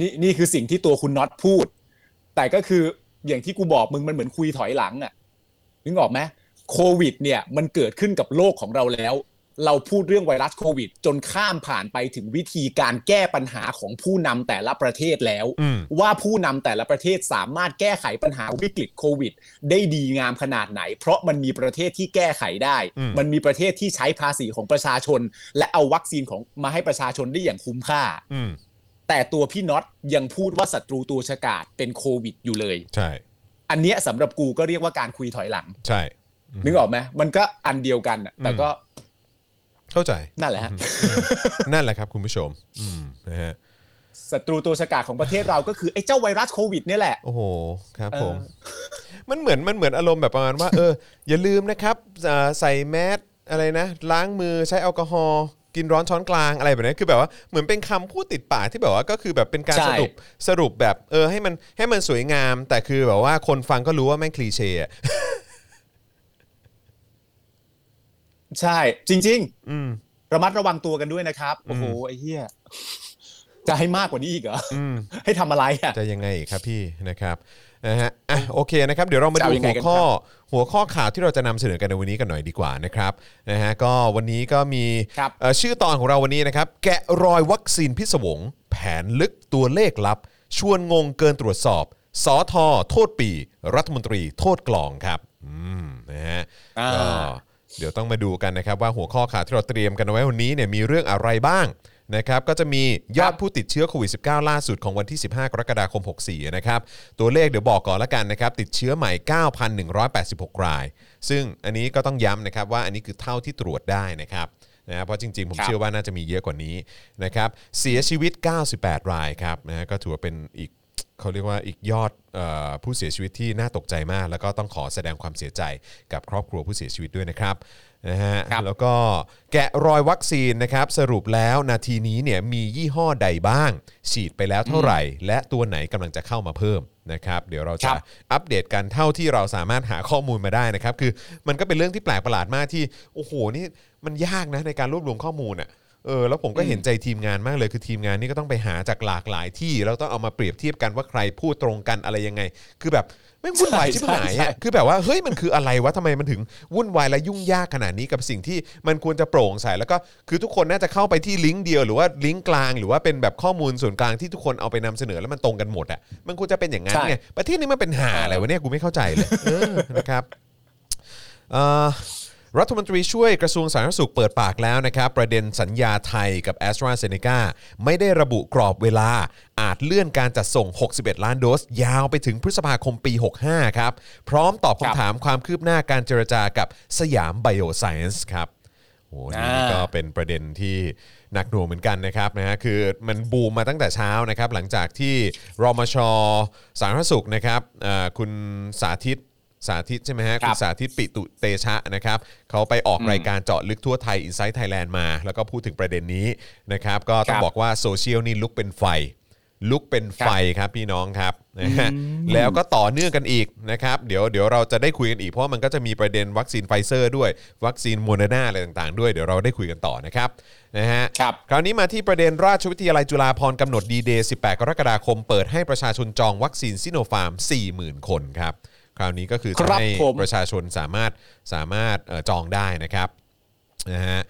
[0.00, 1.66] นี่นี่คือสิ่งที่ตัวคุณน็อตพูด
[2.36, 2.82] แต่ก็คือ
[3.28, 5.12] อย่างที่กูบอกมึงมันเหมือนคุยถอยหลังอะ่ะ
[5.84, 6.20] นึกออกไหม
[6.72, 9.14] โควิด เนี่ยมันเกิดขึ้นกับโลกของเราแล้ว
[9.64, 19.32] เราพูดเรื่องไวรัสโควิด จนข้ามผ่านไปถึงวิธีการแก้ปัญหาของผู้นำแต่ละประเทศแล้วอืมว่าผู้นำแต่ละประเทศสามารถแก้ไขปัญหาวิกฤตโควิด
[19.70, 25.20] ได้ดีงามขนาดไหน เพราะมันมีประเทศที่แก้ไขได้อืมมันมีประเทศที่ใช้ภาษีของประชาชน
[25.58, 28.02] และเอาวัคซีนของมาให้ประชาชนได้อย่างคุ้มค่า
[28.34, 28.50] อืม
[29.08, 29.84] แต่ตัวพี่น็อต
[30.14, 33.10] ยังพูดว่าศัตรูตัวฉกาจเป็นโควิดอยู่เลย ใช่
[33.70, 36.00] อันเนี้ยสำหรับกูก็เรียกว่าการคุยถอยหลัง ใช่
[36.64, 38.68] นึกออกไหมมันก็อันเดียวกันน่ะแต่ก็
[39.92, 40.70] เข้าใจ นั่นแหละฮะ
[41.72, 42.48] นั่นแหละครับคุณผู้ชม
[42.80, 43.54] อืมนะฮะ
[44.32, 47.40] ศัตรูตัวฉกาจของประเทศเราก็คือไอ้เจ้าไวรัสโควิดเนี่ยแหละ โอ้โห
[47.98, 48.34] ครับเออผม
[49.30, 50.92] มันเหมือนมันเหมือนอารมณ์แบบประมาณว่า เออ
[51.28, 51.96] อย่าลืมนะครับ
[52.28, 53.18] อ่าใส่แมส
[53.50, 55.44] อะไรนะ ล้างมือใช้แอลกอฮอล์
[55.76, 60.10] กินร้อนช้อนกลางอะไรแบบนี้คือแบบว่าเหมือนเป็นคำพูดติดปากที่แบบว่าก็คือแบบเป็นการใช่สรุป
[60.48, 64.90] สรุปแบบเออให้มันให้มันสวยงาม แต่คือแบบว่าคนฟังก็รู้ว่าแม่งคลีเช่อะ
[68.60, 69.88] ใช่ จริง ๆ อืม
[70.34, 72.42] ระมัดระวังตัวกันด้วยนะครับโอ้โหไอ้เหี้ย
[73.68, 74.94] จะให้มากกว่านี้อีกเหรอออืม
[75.24, 77.36] ให้ทำอะไรอะจะยังไงอีกครับพี่นะครับ
[77.86, 80.06] นะฮะอะโอเคนะครับ เดี๋ยวเรามาจะดูเอายังไงหัวกันข้อครั
[80.46, 83.12] บหัวข้อข่าวที่เราจะนำเสนอกันในวันนี้กันหน่อยดีกว่านะครับ
[83.50, 84.84] นะฮะก็วันนี้ก็มี
[85.18, 90.18] ครับ เอ่อชื่อตอนของเราวันนี้นะครับ แกะรอยวัคซีนพิศวง แผนลึกตัวเลขลับ
[90.58, 91.84] ชวนงงเกินตรวจสอบ
[92.24, 93.30] สอทอโทษปี
[93.74, 96.42] รัฐมนตรี โทษกลองครับอืมนะฮะ
[96.78, 97.04] อ่า ก็
[97.78, 101.66] เดี๋ยวต้องมาดูกันนะครับว่าหัวข้อข่าวที่เราเตรียมกันเอาไว้วันนี้เนี่ยมีเรื่องอะไรบ้าง
[102.16, 102.82] นะครับก็จะมี
[103.18, 106.80] ยอดผู้ติดเชื้อโควิด -19 ล่าสุดของวันที่ 15 กรกฎาคม 64 นะครับ
[107.20, 109.12] ตัวเลขเดี๋ยวบอกก่อนละกันนะครับติดเชื้อใหม่
[109.88, 110.84] 9,186 ราย
[111.28, 114.46] ซึ่งอันนี้ก็ต้องย้ำนะครับว่าอันนี้คือเท่าที่ตรวจได้นะครับ
[114.90, 116.76] นะเพราะจริงๆ ผมครับเชื่อว่าน่าจะมีเยอะกว่านี้
[117.24, 117.48] นะครับ
[117.80, 118.32] เสียชีวิต
[118.72, 120.70] 98 รายครับนะฮะก็ถือว่าเป็นอีก
[121.20, 125.62] เขาเรียกว่าอีกยอดเออผู้เสียชีวิตที่น่าตกใจมาก แล้วก็ต้องขอแสดงความเสียใจ
[126.12, 127.54] กับครอบครัวผู้เสียชีวิตด้วยนะครับ
[128.08, 128.94] นะฮะครับแล้วก็
[129.52, 133.70] แกะรอยวัคซีนนะครับสรุปแล้วนาทีนี้เนี่ยมียี่ห้อใดบ้าง
[134.10, 136.80] ฉีดไปแล้วเท่าไหร่ และตัวไหนกำลังจะเข้ามาเพิ่ม
[137.12, 137.98] นะครับเดี๋ยวเราคจะรับ
[138.32, 141.12] อัปเดตกันเท่าที่เราสามารถหาข้อมูลมาได้นะครับ คือ
[141.48, 142.82] มันก็เป็นเรื่องที่แปลกประหลาดมากที่
[143.14, 143.64] โอ้โหนี่
[144.04, 145.68] มันยากนะในการรวบรวมข้อมูลอะ
[146.06, 152.42] เออแล้วผมก็เห็นใจทีมงานมากเลยคือทีมงานนี่ก็ต้องไปหาจากหลากหลายที่แล้วต้องเอามาเปรียบเทียบกันว่าใครพูดตรงกันอะไรยังไง
[152.82, 153.06] คือแบบ
[153.40, 156.40] ไม่งวุ่นวายใช่ชิบหายใช่อะคือแบบว่าเฮ้ยมันคืออะไรวะทำไมมันถึง
[156.74, 159.96] วุ่นวายและยุ่งยากขนาดนี้กับสิ่งที่มันควรจะโปร่งใสแล้วก็
[160.28, 170.22] คือทุกคนน่าจะเข้าไปที่ลิงก์เดียวหรือว่าลิงก์กลางหรือว่าเป็นแบบข้อมูลส่วนกลางที่ทุกคนเอาไปนำเสนอแล้วมันตรงกันหมดอะมันควรจะเป็นอย่างนั้นใช่ไงประเทศนี้มันเป็นหาอะไรวะเนี่ยกูไม่เข้าใจเลยเออนะครับ
[171.52, 171.88] เอ่อ
[172.58, 177.38] รัฐมนตรีช่วยกระทรวงสาธารณสุขเปิดปากแล้วนะครับ ประเด็นสัญญาไทยกับ a s t r a z เซ e c a
[177.84, 179.10] ไม่ได้ระบุกรอบเวลา
[179.60, 183.12] อาจเลื่อนการจัดส่ง 61 ล้านโดส ยาวไปถึงพฤษภาคมปี
[183.46, 183.92] 65 ครับ
[184.30, 188.48] พร้อมตอบคำถามความคืบหน้าการเจรจากับสยามไบโอไซเอนซ์ครับ
[189.08, 190.76] โอ้นี่ก็เป็นประเด็นที่
[191.34, 195.14] หนักหน่วงเหมือนกันนะครับนะฮะคือมันบูมมาตั้งแต่เช้านะครับ หลังจากที่
[195.62, 195.96] รมช
[196.80, 197.60] สาธารณสุขนะครับ
[198.18, 198.30] คุณ
[198.80, 199.18] สาธิต
[199.66, 202.18] สาธิตใช่ไหมฮะครัคุบณสาธิตปิตุเตชะนะครับ
[202.50, 206.26] เขาไปออกรายการเจาะลึกทั่วไทย i n s i ซ e ์ไทยแลนด์มา แล้วก็พูดถึงประเด็นนี้
[206.72, 208.84] นะครับก็ต้องครับบอกว่าโซเชียลนี่ลุกเป็นไฟ
[209.70, 211.88] ลุกเป็นไฟครับพี่น้องครับนะฮะ
[212.34, 217.30] แล้วก็ต่อเนื่องกันอีกนะครับเดี๋ยวเดี๋ยวเราจะได้คุยกันอีกเพราะว่ามันก็จะมีประเด็นวัคซีนไฟเซอร์ด้วย
[217.64, 220.28] วัคซีนโมเดอร์นาอะไรต่างๆ ด้วยเดี๋ยวเราได้คุยกันต่อนะครับ
[220.78, 227.32] นะฮะครับคราวนี้มาที่ประเด็นราชวิทยาลัยจุฬาภรณ์กำหนดดีเดย์18 กรกฎาคม เปิดให้ประชาชนจองวัคซีนซิโนฟาร์ม
[227.70, 228.54] 40,000 คนครับ
[228.98, 231.10] คราวนี้ก็คือครัจะบให้ผมประชาชนสามารถ
[231.52, 233.08] สามารถเอ่อจองได้นะครับ
[233.94, 234.20] นะฮะ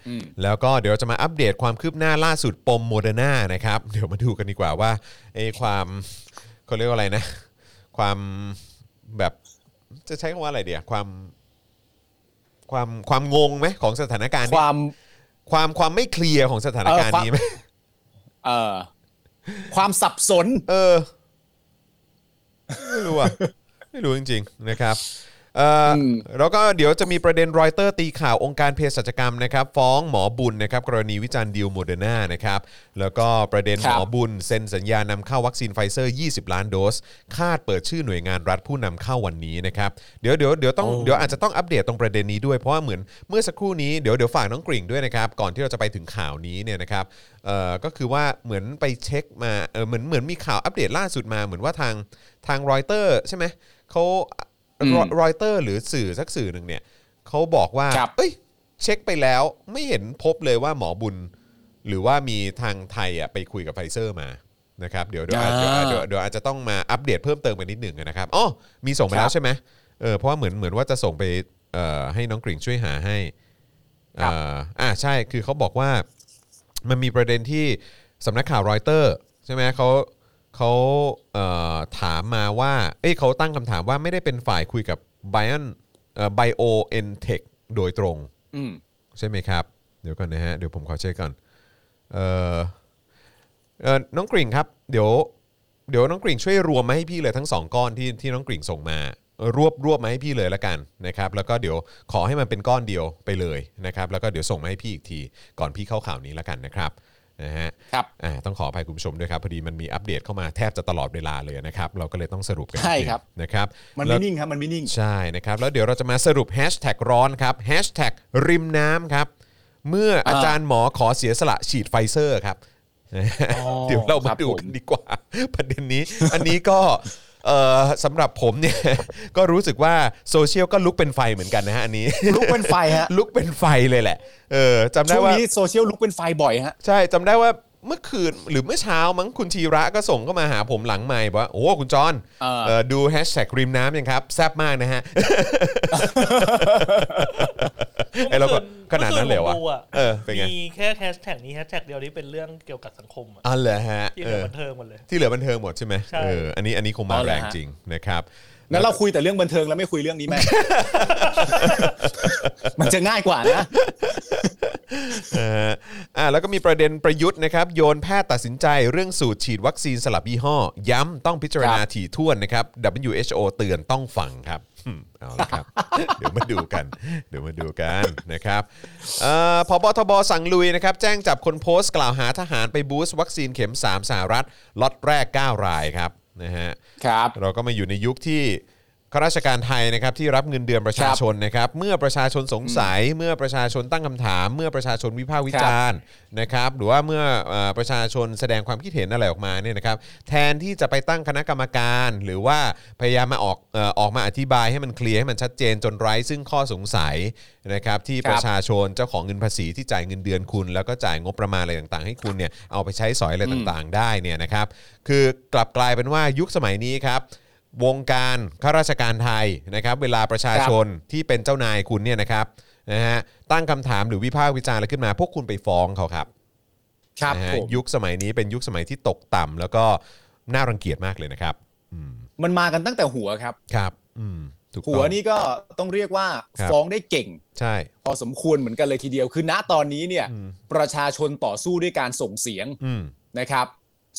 [0.43, 4.91] แล้วก็เดี๋ยวจะมาอัปเดตความคืบหน้าล่าสุดปมโมเดอร์นานะครับ เดี๋ยวมาดูกันดีกว่าว่า
[5.35, 5.85] ไอ้ความ
[6.65, 7.23] เขาเรียกว่าอะไรนะ
[7.97, 8.17] ความ
[9.17, 9.33] แบบ
[10.09, 11.07] จะใช้คำว่าอะไรเดียวความ
[12.71, 14.75] ความความงงไหมของสถานการณ์คนี้วาม
[15.51, 17.37] ความความไม่เคลียร์ของสถานการณ์เออความนี้ไหม
[18.45, 18.75] เอ่อ
[19.75, 20.93] ความสับสน เออ
[22.89, 23.27] ไม่รู้อะ
[23.91, 24.97] ไม่รู้จริงๆนะครับ
[25.57, 32.59] เอ่ออมแล้วก็เดี๋ยวจะมีประเด็นรอยเตอร์ตีข่าวองค์การเภสัชกรรมนะครับ ฟ้องหมอบุญนะครับกรณีวิจารณ์ดีลโมเดอร์นานะครับ
[32.99, 36.95] แล้วก็ประเด็นครับหมอบุญเซ็นสัญญานำเข้าวัคซีนไฟเซอร์ 20 ล้านโดส
[37.35, 39.89] คาดเปิดชื่อหน่วยงานรัฐผู้นำเข้าวันนี้นะครับ
[40.21, 42.99] เดี๋ยวเดี๋ยวเดี๋ยวต้องเดี๋ยวอาจจะต้องอัปเดตตรงประเด็นนี้ด้วยเพราะว่าเหมือน
[43.29, 47.05] เมื่อสักครู่นี้เดี๋ยวเดี๋ยวฝากน้องกริ่งด้วยนะครับก่อนที่เราจะไปถึงข่าวนี้เนี่ยนะครับ
[47.45, 51.95] เอ่อก็คือว่าเหมือนไปเช็คมาเออเหมือนเหมือนมีข่าวอัปเดตล่าสุดมาเหมือนว่าทาง
[52.47, 53.45] ทางรอยเตอร์ใช่ไหม
[53.91, 54.03] เขา
[54.81, 56.81] อืมรอยเตอร์หรือสื่อสักสื่อหนึ่งเนี่ย
[57.27, 58.31] เขาบอกว่า ครับ เอ้ย
[58.83, 61.15] เช็คไปแล้วไม่เห็นพบเลยว่าหมอบุญ
[61.87, 64.29] หรือว่ามีทางไทยอะไปคุยกับไฟเซอร์มา
[64.83, 68.45] นะครับเดี๋ยวเดี๋ยวอาจเดี๋ยวเดี๋ยวเดี๋ยวอาจจะต้องมาอัปเดตเพิ่มเติมไปนิดหนึ่งนะครับอ๋อ
[68.85, 69.49] มีส่งไปแล้วใช่ไหม
[70.01, 71.23] เออเพราะว่าเหมือนเหมือนว่าจะส่งไป
[71.73, 73.17] เอ่อให้น้องกริ่งช่วยหาให้
[74.21, 75.89] ครัเอ่บออ่าใช่คือเขาบอกว่า
[76.89, 77.65] มันมีประเด็นที่
[78.25, 79.13] สำนักข่าวรอยเตอร์
[79.45, 79.87] ใช่ไหมเขา
[80.61, 80.75] เขา
[81.33, 81.45] เอ่
[81.75, 84.99] อถามมาว่า เอ้ยเขาตั้งคำถามว่าไม่ได้เป็นฝ่ายคุยกับ
[85.33, 85.63] b i o n
[86.15, 87.43] เอ่อ BioNTech
[87.75, 88.17] โดยตรง
[88.55, 88.71] อืม
[89.17, 89.63] ใช่ไหมครับ
[90.03, 91.31] เดี๋ยวก่อนนะฮะ เดี๋ยวผมขอเช็คก่อน
[92.13, 92.57] เอ่อ
[93.83, 95.09] เอ่อน้องกริ่งครับ เดี๋ยว
[95.89, 98.99] เดี๋ยวน้องกริ่งช่วยรวมมาให้พี่เลยทั้งสองก้อนที่ที่น้องกริ่งส่งมา
[99.37, 101.75] เออรวบรวบมาให้พี่เลยละกันนะครับแล้วก็เดี๋ยว
[102.11, 105.19] ขอให้มันเป็นก้อนเดียวไปเลยนะครับแล้วก็เดี๋ยวส่งมาให้พี่อีกที
[105.59, 106.91] ก่อนพี่เข้าข่าวนี้ละกันนะครับ
[107.43, 118.13] นะฮะครับอ่าต้องขออภัยคุณผู้ชมด้วยครับพอดีมันมีอัปเดตเข้ามาแทบจะตลอดเวลาเลยนะครับเราก็เลยต้องสรุปกันใช่นิดนึงครับนะครับมันแล้วไม่นิ่งครับมันไม่นิ่งใช่นะครับแล้วเดี๋ยวเราจะมาสรุปแฮชแท็กร้อนครับแฮชแท็ก
[118.47, 119.27] ริมน้ำครับ
[119.89, 122.57] เมื่ออาจารย์หมอขอเสียสละฉีดไฟเซอร์ครับ
[123.87, 125.03] เดี๋ยวเราคมารับดูผมกันดีกว่า
[125.53, 127.28] ประเด็นนี้ อันนี้ก็เอ่อ
[128.03, 128.77] สำหรับผมเนี่ย
[129.37, 129.93] ก็รู้สึกว่า
[130.31, 134.17] โซเชียลก็ลุกเป็นไฟเหมือนกันนะฮะอันนี้ ลุกเป็นไฟฮะ ลุกเป็นไฟเลยแหละ
[134.53, 137.49] เออจำได้ว่า ช่วงนี้โซเชียลลุกเป็นไฟบ่อยฮะ ใช่จำได้ว่า
[137.87, 145.01] เมื่อคืนหรือเมื่อเช้ามั้งคุณชีระก็ส่งเข้ามาหาผมหลังไม่บอกว่า โอ้คุณจอนเออ เอ่อดูแฮชแท็กริมน้ำยังครับ แซ่บมากนะฮะ
[148.29, 148.57] ไอ้เราก็
[148.93, 158.21] ขนาดนั้นเลยเหรอวะเมื่อคืนผมดูอะเออเป็นไง มีแค่แฮชแท็กนี้แฮชแท็กเดียวที่เป็นเรื่องเกี่ยวกับสังคมอะอ๋อเหรอฮะที่เอเหลืออบันเทิงหมดเลย ที่เหลือบันเทิงหมดใช่ไหมใช่ เอออันนี้อันนี้คงมาอ๋อเหรแรองฮะจริงนะครับ
[158.71, 160.39] งั้นเราคุยแต่เรื่องบันเทิงแล้วไม่คุยเรื่องนี้แม่
[162.79, 163.65] มันจะง่ายกว่านะ
[165.33, 165.69] เออ
[166.17, 170.57] อ่าแล้วก็มีประเด็นประยุทธ์นะครับ โยนแพทย์ตัดสินใจเรื่องสูตรฉีดวัคซีนสลับยี่ห้อ
[170.89, 172.65] ย้ำต้องพิจารณาครับถี่ถ้วนนะครับ
[173.09, 175.65] WHO เตือนต้องฟังครับอืมเอาละครับ
[176.17, 176.85] เดี๋ยวมาดูกัน
[177.29, 178.03] เดี๋ยวมาดูกัน
[178.33, 178.61] นะครับ
[179.21, 184.45] เอ่อพบทบสั่งลุยนะครับ แจ้งจับคนโพสต์กล่าวหาทหารไปบูสต์วัคซีนเข็ม 3 สหรัฐ
[184.81, 186.11] ล็อตแรก 9 รายครับ
[186.43, 186.69] นะฮะ
[187.05, 188.41] ครับเราก็มาอยู่ในยุคที่
[189.13, 195.97] ข้าราชการไทยนะครับที่รับเงินเดือนประชาชนนะครับ เมื่อประชาชนสงสัย เมื่อประชาชนตั้งคำถาม เมื่อประชาชนวิพากษ์วิจารณ์
[196.39, 199.97] นะครับหรือว่าเมื่อเอ่อประชาชนแสดงความคิดเห็นอะไรออกมาเนี่ยนะครับ
[200.29, 202.59] แทนที่จะไปตั้งคณะกรรมการ หรือว่า
[202.99, 207.15] พยายามมาออกเอ่อออกมาอธิบายให้มันเคลียร์ให้มันชัดเจนจนไร้ซึ่งข้อสงสัย
[207.73, 214.67] นะครับที่ครับประชาชนเจ้าของเงินภาษีที่จ่ายเงินเดือนคุณ แล้วก็จ่ายงบประมาณอะไรต่างๆ ให้คุณเนี่ยเอาไปใช้สอยอะไรต่างๆ ได้เนี่ยนะครับ
[215.07, 217.21] คือกลับกลายเป็นว่ายุคสมัยนี้ครับ
[217.83, 222.45] วงการข้าราชการไทยนะครับ เวลาประชาชนที่เป็นเจ้านายคุณเนี่ยนะครับ
[222.91, 223.19] นะฮะ
[223.51, 226.27] ตั้งคำถามหรือวิพากษ์วิจารณ์อะไรขึ้นมาพวกคุณไปฟ้องเขาครับ
[227.21, 229.83] ครับนะฮะผมยุคสมัยนี้เป็นยุคสมัยที่ตกต่ำแล้วก็
[230.53, 231.55] น่ารังเกียจมากเลยนะครับ
[232.43, 234.39] มันมากันตั้งแต่หัวครับ ครับ อืม
[234.73, 235.37] ถูกต้อง หัวนี่ก็
[235.79, 236.27] ต้องเรียกว่า
[236.59, 237.27] ครับ ฟ้องได้เก่ง
[237.59, 240.25] ใช่ พอสมควรเหมือนกันเลยทีเดียวคือณตอนนี้เนี่ย
[240.73, 243.01] ประชาชนต่อสู้ด้วยการส่งเสียงอืม
[243.39, 243.67] นะครับ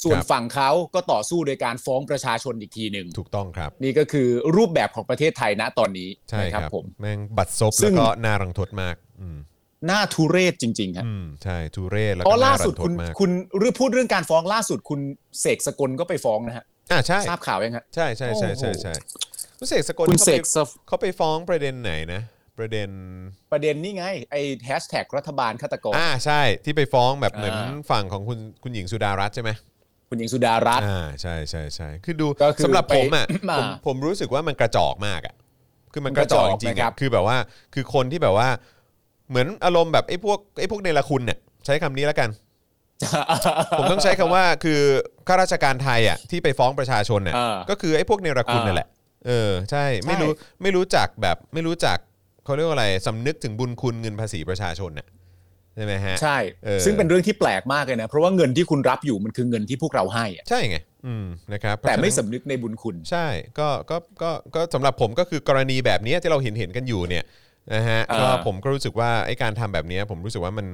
[0.04, 9.38] ส่วนครับฝั่งเขาก็ต่อสู้โดยการฟ้องประชาชนอีกทีหนึ่งถูกต้องครับ นี่ก็คือรูปแบบของประเทศไทยณตอนนี้ใช่นะคครัรับบผมแม่งบัตรซบซึ่แล้วงก็น่ารังทดมากอืม
[9.86, 15.00] หน้าทุเรศจริงๆครับอืมใช่ทุเรศแล้วเพก็ราะล่าน่ารัสุดนทคุดณมากคุณเรื่องพูดเรื่องการฟ้องล่าสุดคุณ
[15.40, 18.92] เสกสกลก็ไปฟ้องนะฮะอ่าใช่ทราบข่าวยังฮะใช่ใช่ใช่ใช่ใช่
[19.58, 22.22] คุณเสกสกลคุณเขาเสไปกสเขาไปฟ้องประเด็นไหนนะ
[22.58, 22.90] ประเด็น
[23.52, 29.50] ประเด็นนี่ไงไอ้แฮชแท็กรัฐบาลฆาตกรอ่าใช่ที่ไปฟ้องแบบเหมือนอ่าฝั่งของคุณคุณหญิงสุดารัตน์ใช่ไหม
[30.10, 35.34] คุณหญิงสุดารัตน์ อ่าใช่ใช่ใช่คือดูก็คือสำหรับผมอะไปผมมาผมรู้สึกว่ามันกระจอกมากอะ
[35.92, 37.36] คือมันมันกกระระจจออกกจริงๆนะครัอะบ คือแบบว่า
[37.74, 38.48] คือคนที่แบบว่า
[39.30, 42.28] เหมือนอารมณ์แบบไอ้พวกไอ้พวกเนรคุณเนี่ยใช้คำนี้แล้วกัน
[43.78, 44.80] ผมต้องใช้คำว่าคือ
[45.28, 48.88] ข้าราชการไทยอะที่ไปฟ้องประชาชนเนี่ยอ่าก็คือไอ้พวกเนรคุณอ่านั่นแหละ
[49.26, 51.98] เออใช่ไม่ใช่รู้ไม่รู้จักแบบไม่รู้จัก
[52.44, 55.08] เขาเรียกว่าอะไรสำนึกถึงบุญคุณเงินภาษีประชาชนเนี่ย
[55.76, 63.26] ใช่ไหมฮะใช่เออซึ่งเป็นเรื่องที่แปลกมากเลยนะ เพราะว่าเงินที่คุณรับอยู่มันคือเงินที่พวกเราให้อะใช่ไงอืมนะครับแต่ไม่เพราะฉะนั้นสำนึกในบุญคุณ ใช่
[63.58, 67.24] ก็ก็ก็ก็สำหรับผมก็คือกรณีแบบนี้ที่เราเห็นเห็นกันอยู่เนี่ย
[67.74, 70.66] นะฮะอ่าก็ผมก็รู้สึกว่าไอ้การทำแบบนี้ผมรู้สึกว่ามัน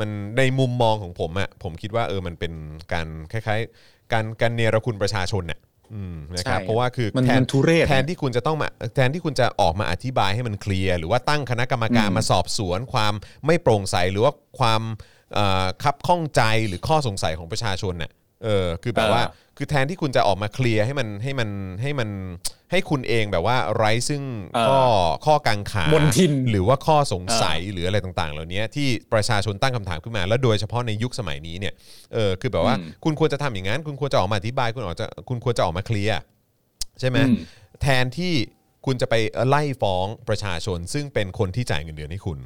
[0.00, 2.52] มันในมุมมองของผมอะผมคิดว่าเออมันเป็น
[2.92, 5.58] การคล้ายๆ การการเนรคุณประชาชนน่ะ
[5.94, 13.14] อืมนะครับใช่เพราะว่าคือมันแทนมันทุเรศ แทนที่คุณจะต้องมาแทนที่คุณจะออกมาอธิบายให้มันเคลียร์หรือว่าตั้งคณะกรรมการอืมมาสอบสวน ความ
[13.46, 14.82] ไม่โปร่งใสหรือว่าความ
[15.34, 18.10] เอ่อคับข้องใจหรือข้อสงสัยของประชาชนเนี่ย
[18.44, 19.22] เออคือแบบว่า
[19.56, 21.50] คือแทนที่คุณจะออกมาเคลียร์ให้มันให้มัน
[21.82, 22.10] ให้มัน
[22.70, 24.22] ให้คุณเองแบบว่าไร้ซึ่ง
[24.54, 24.80] เออข้อ
[25.26, 31.74] ข้อกังขามนทินหรือว่าข้อสงสัยหรืออะไรต่างๆ เหล่านี้ที่ประชาชนตั้งคำถามขึ้นมา แล้วโดยเฉพาะในยุคสมัยนี้เนี่ย
[32.14, 36.20] เออคือแบบว่าอืมคุณควรจะทำอย่างนั้น คุณควรจะออกมาอธิบายคุณออกจะคุณควรจะออกมาเคลียร์
[37.00, 37.36] ใช่ไหมอืม
[37.82, 38.34] แทนที่
[38.86, 39.14] คุณจะไป
[39.48, 42.38] ไล่ฟ้องประชาชนซึ่งมันคนที่จ่ายเงินเดือนให้คุณ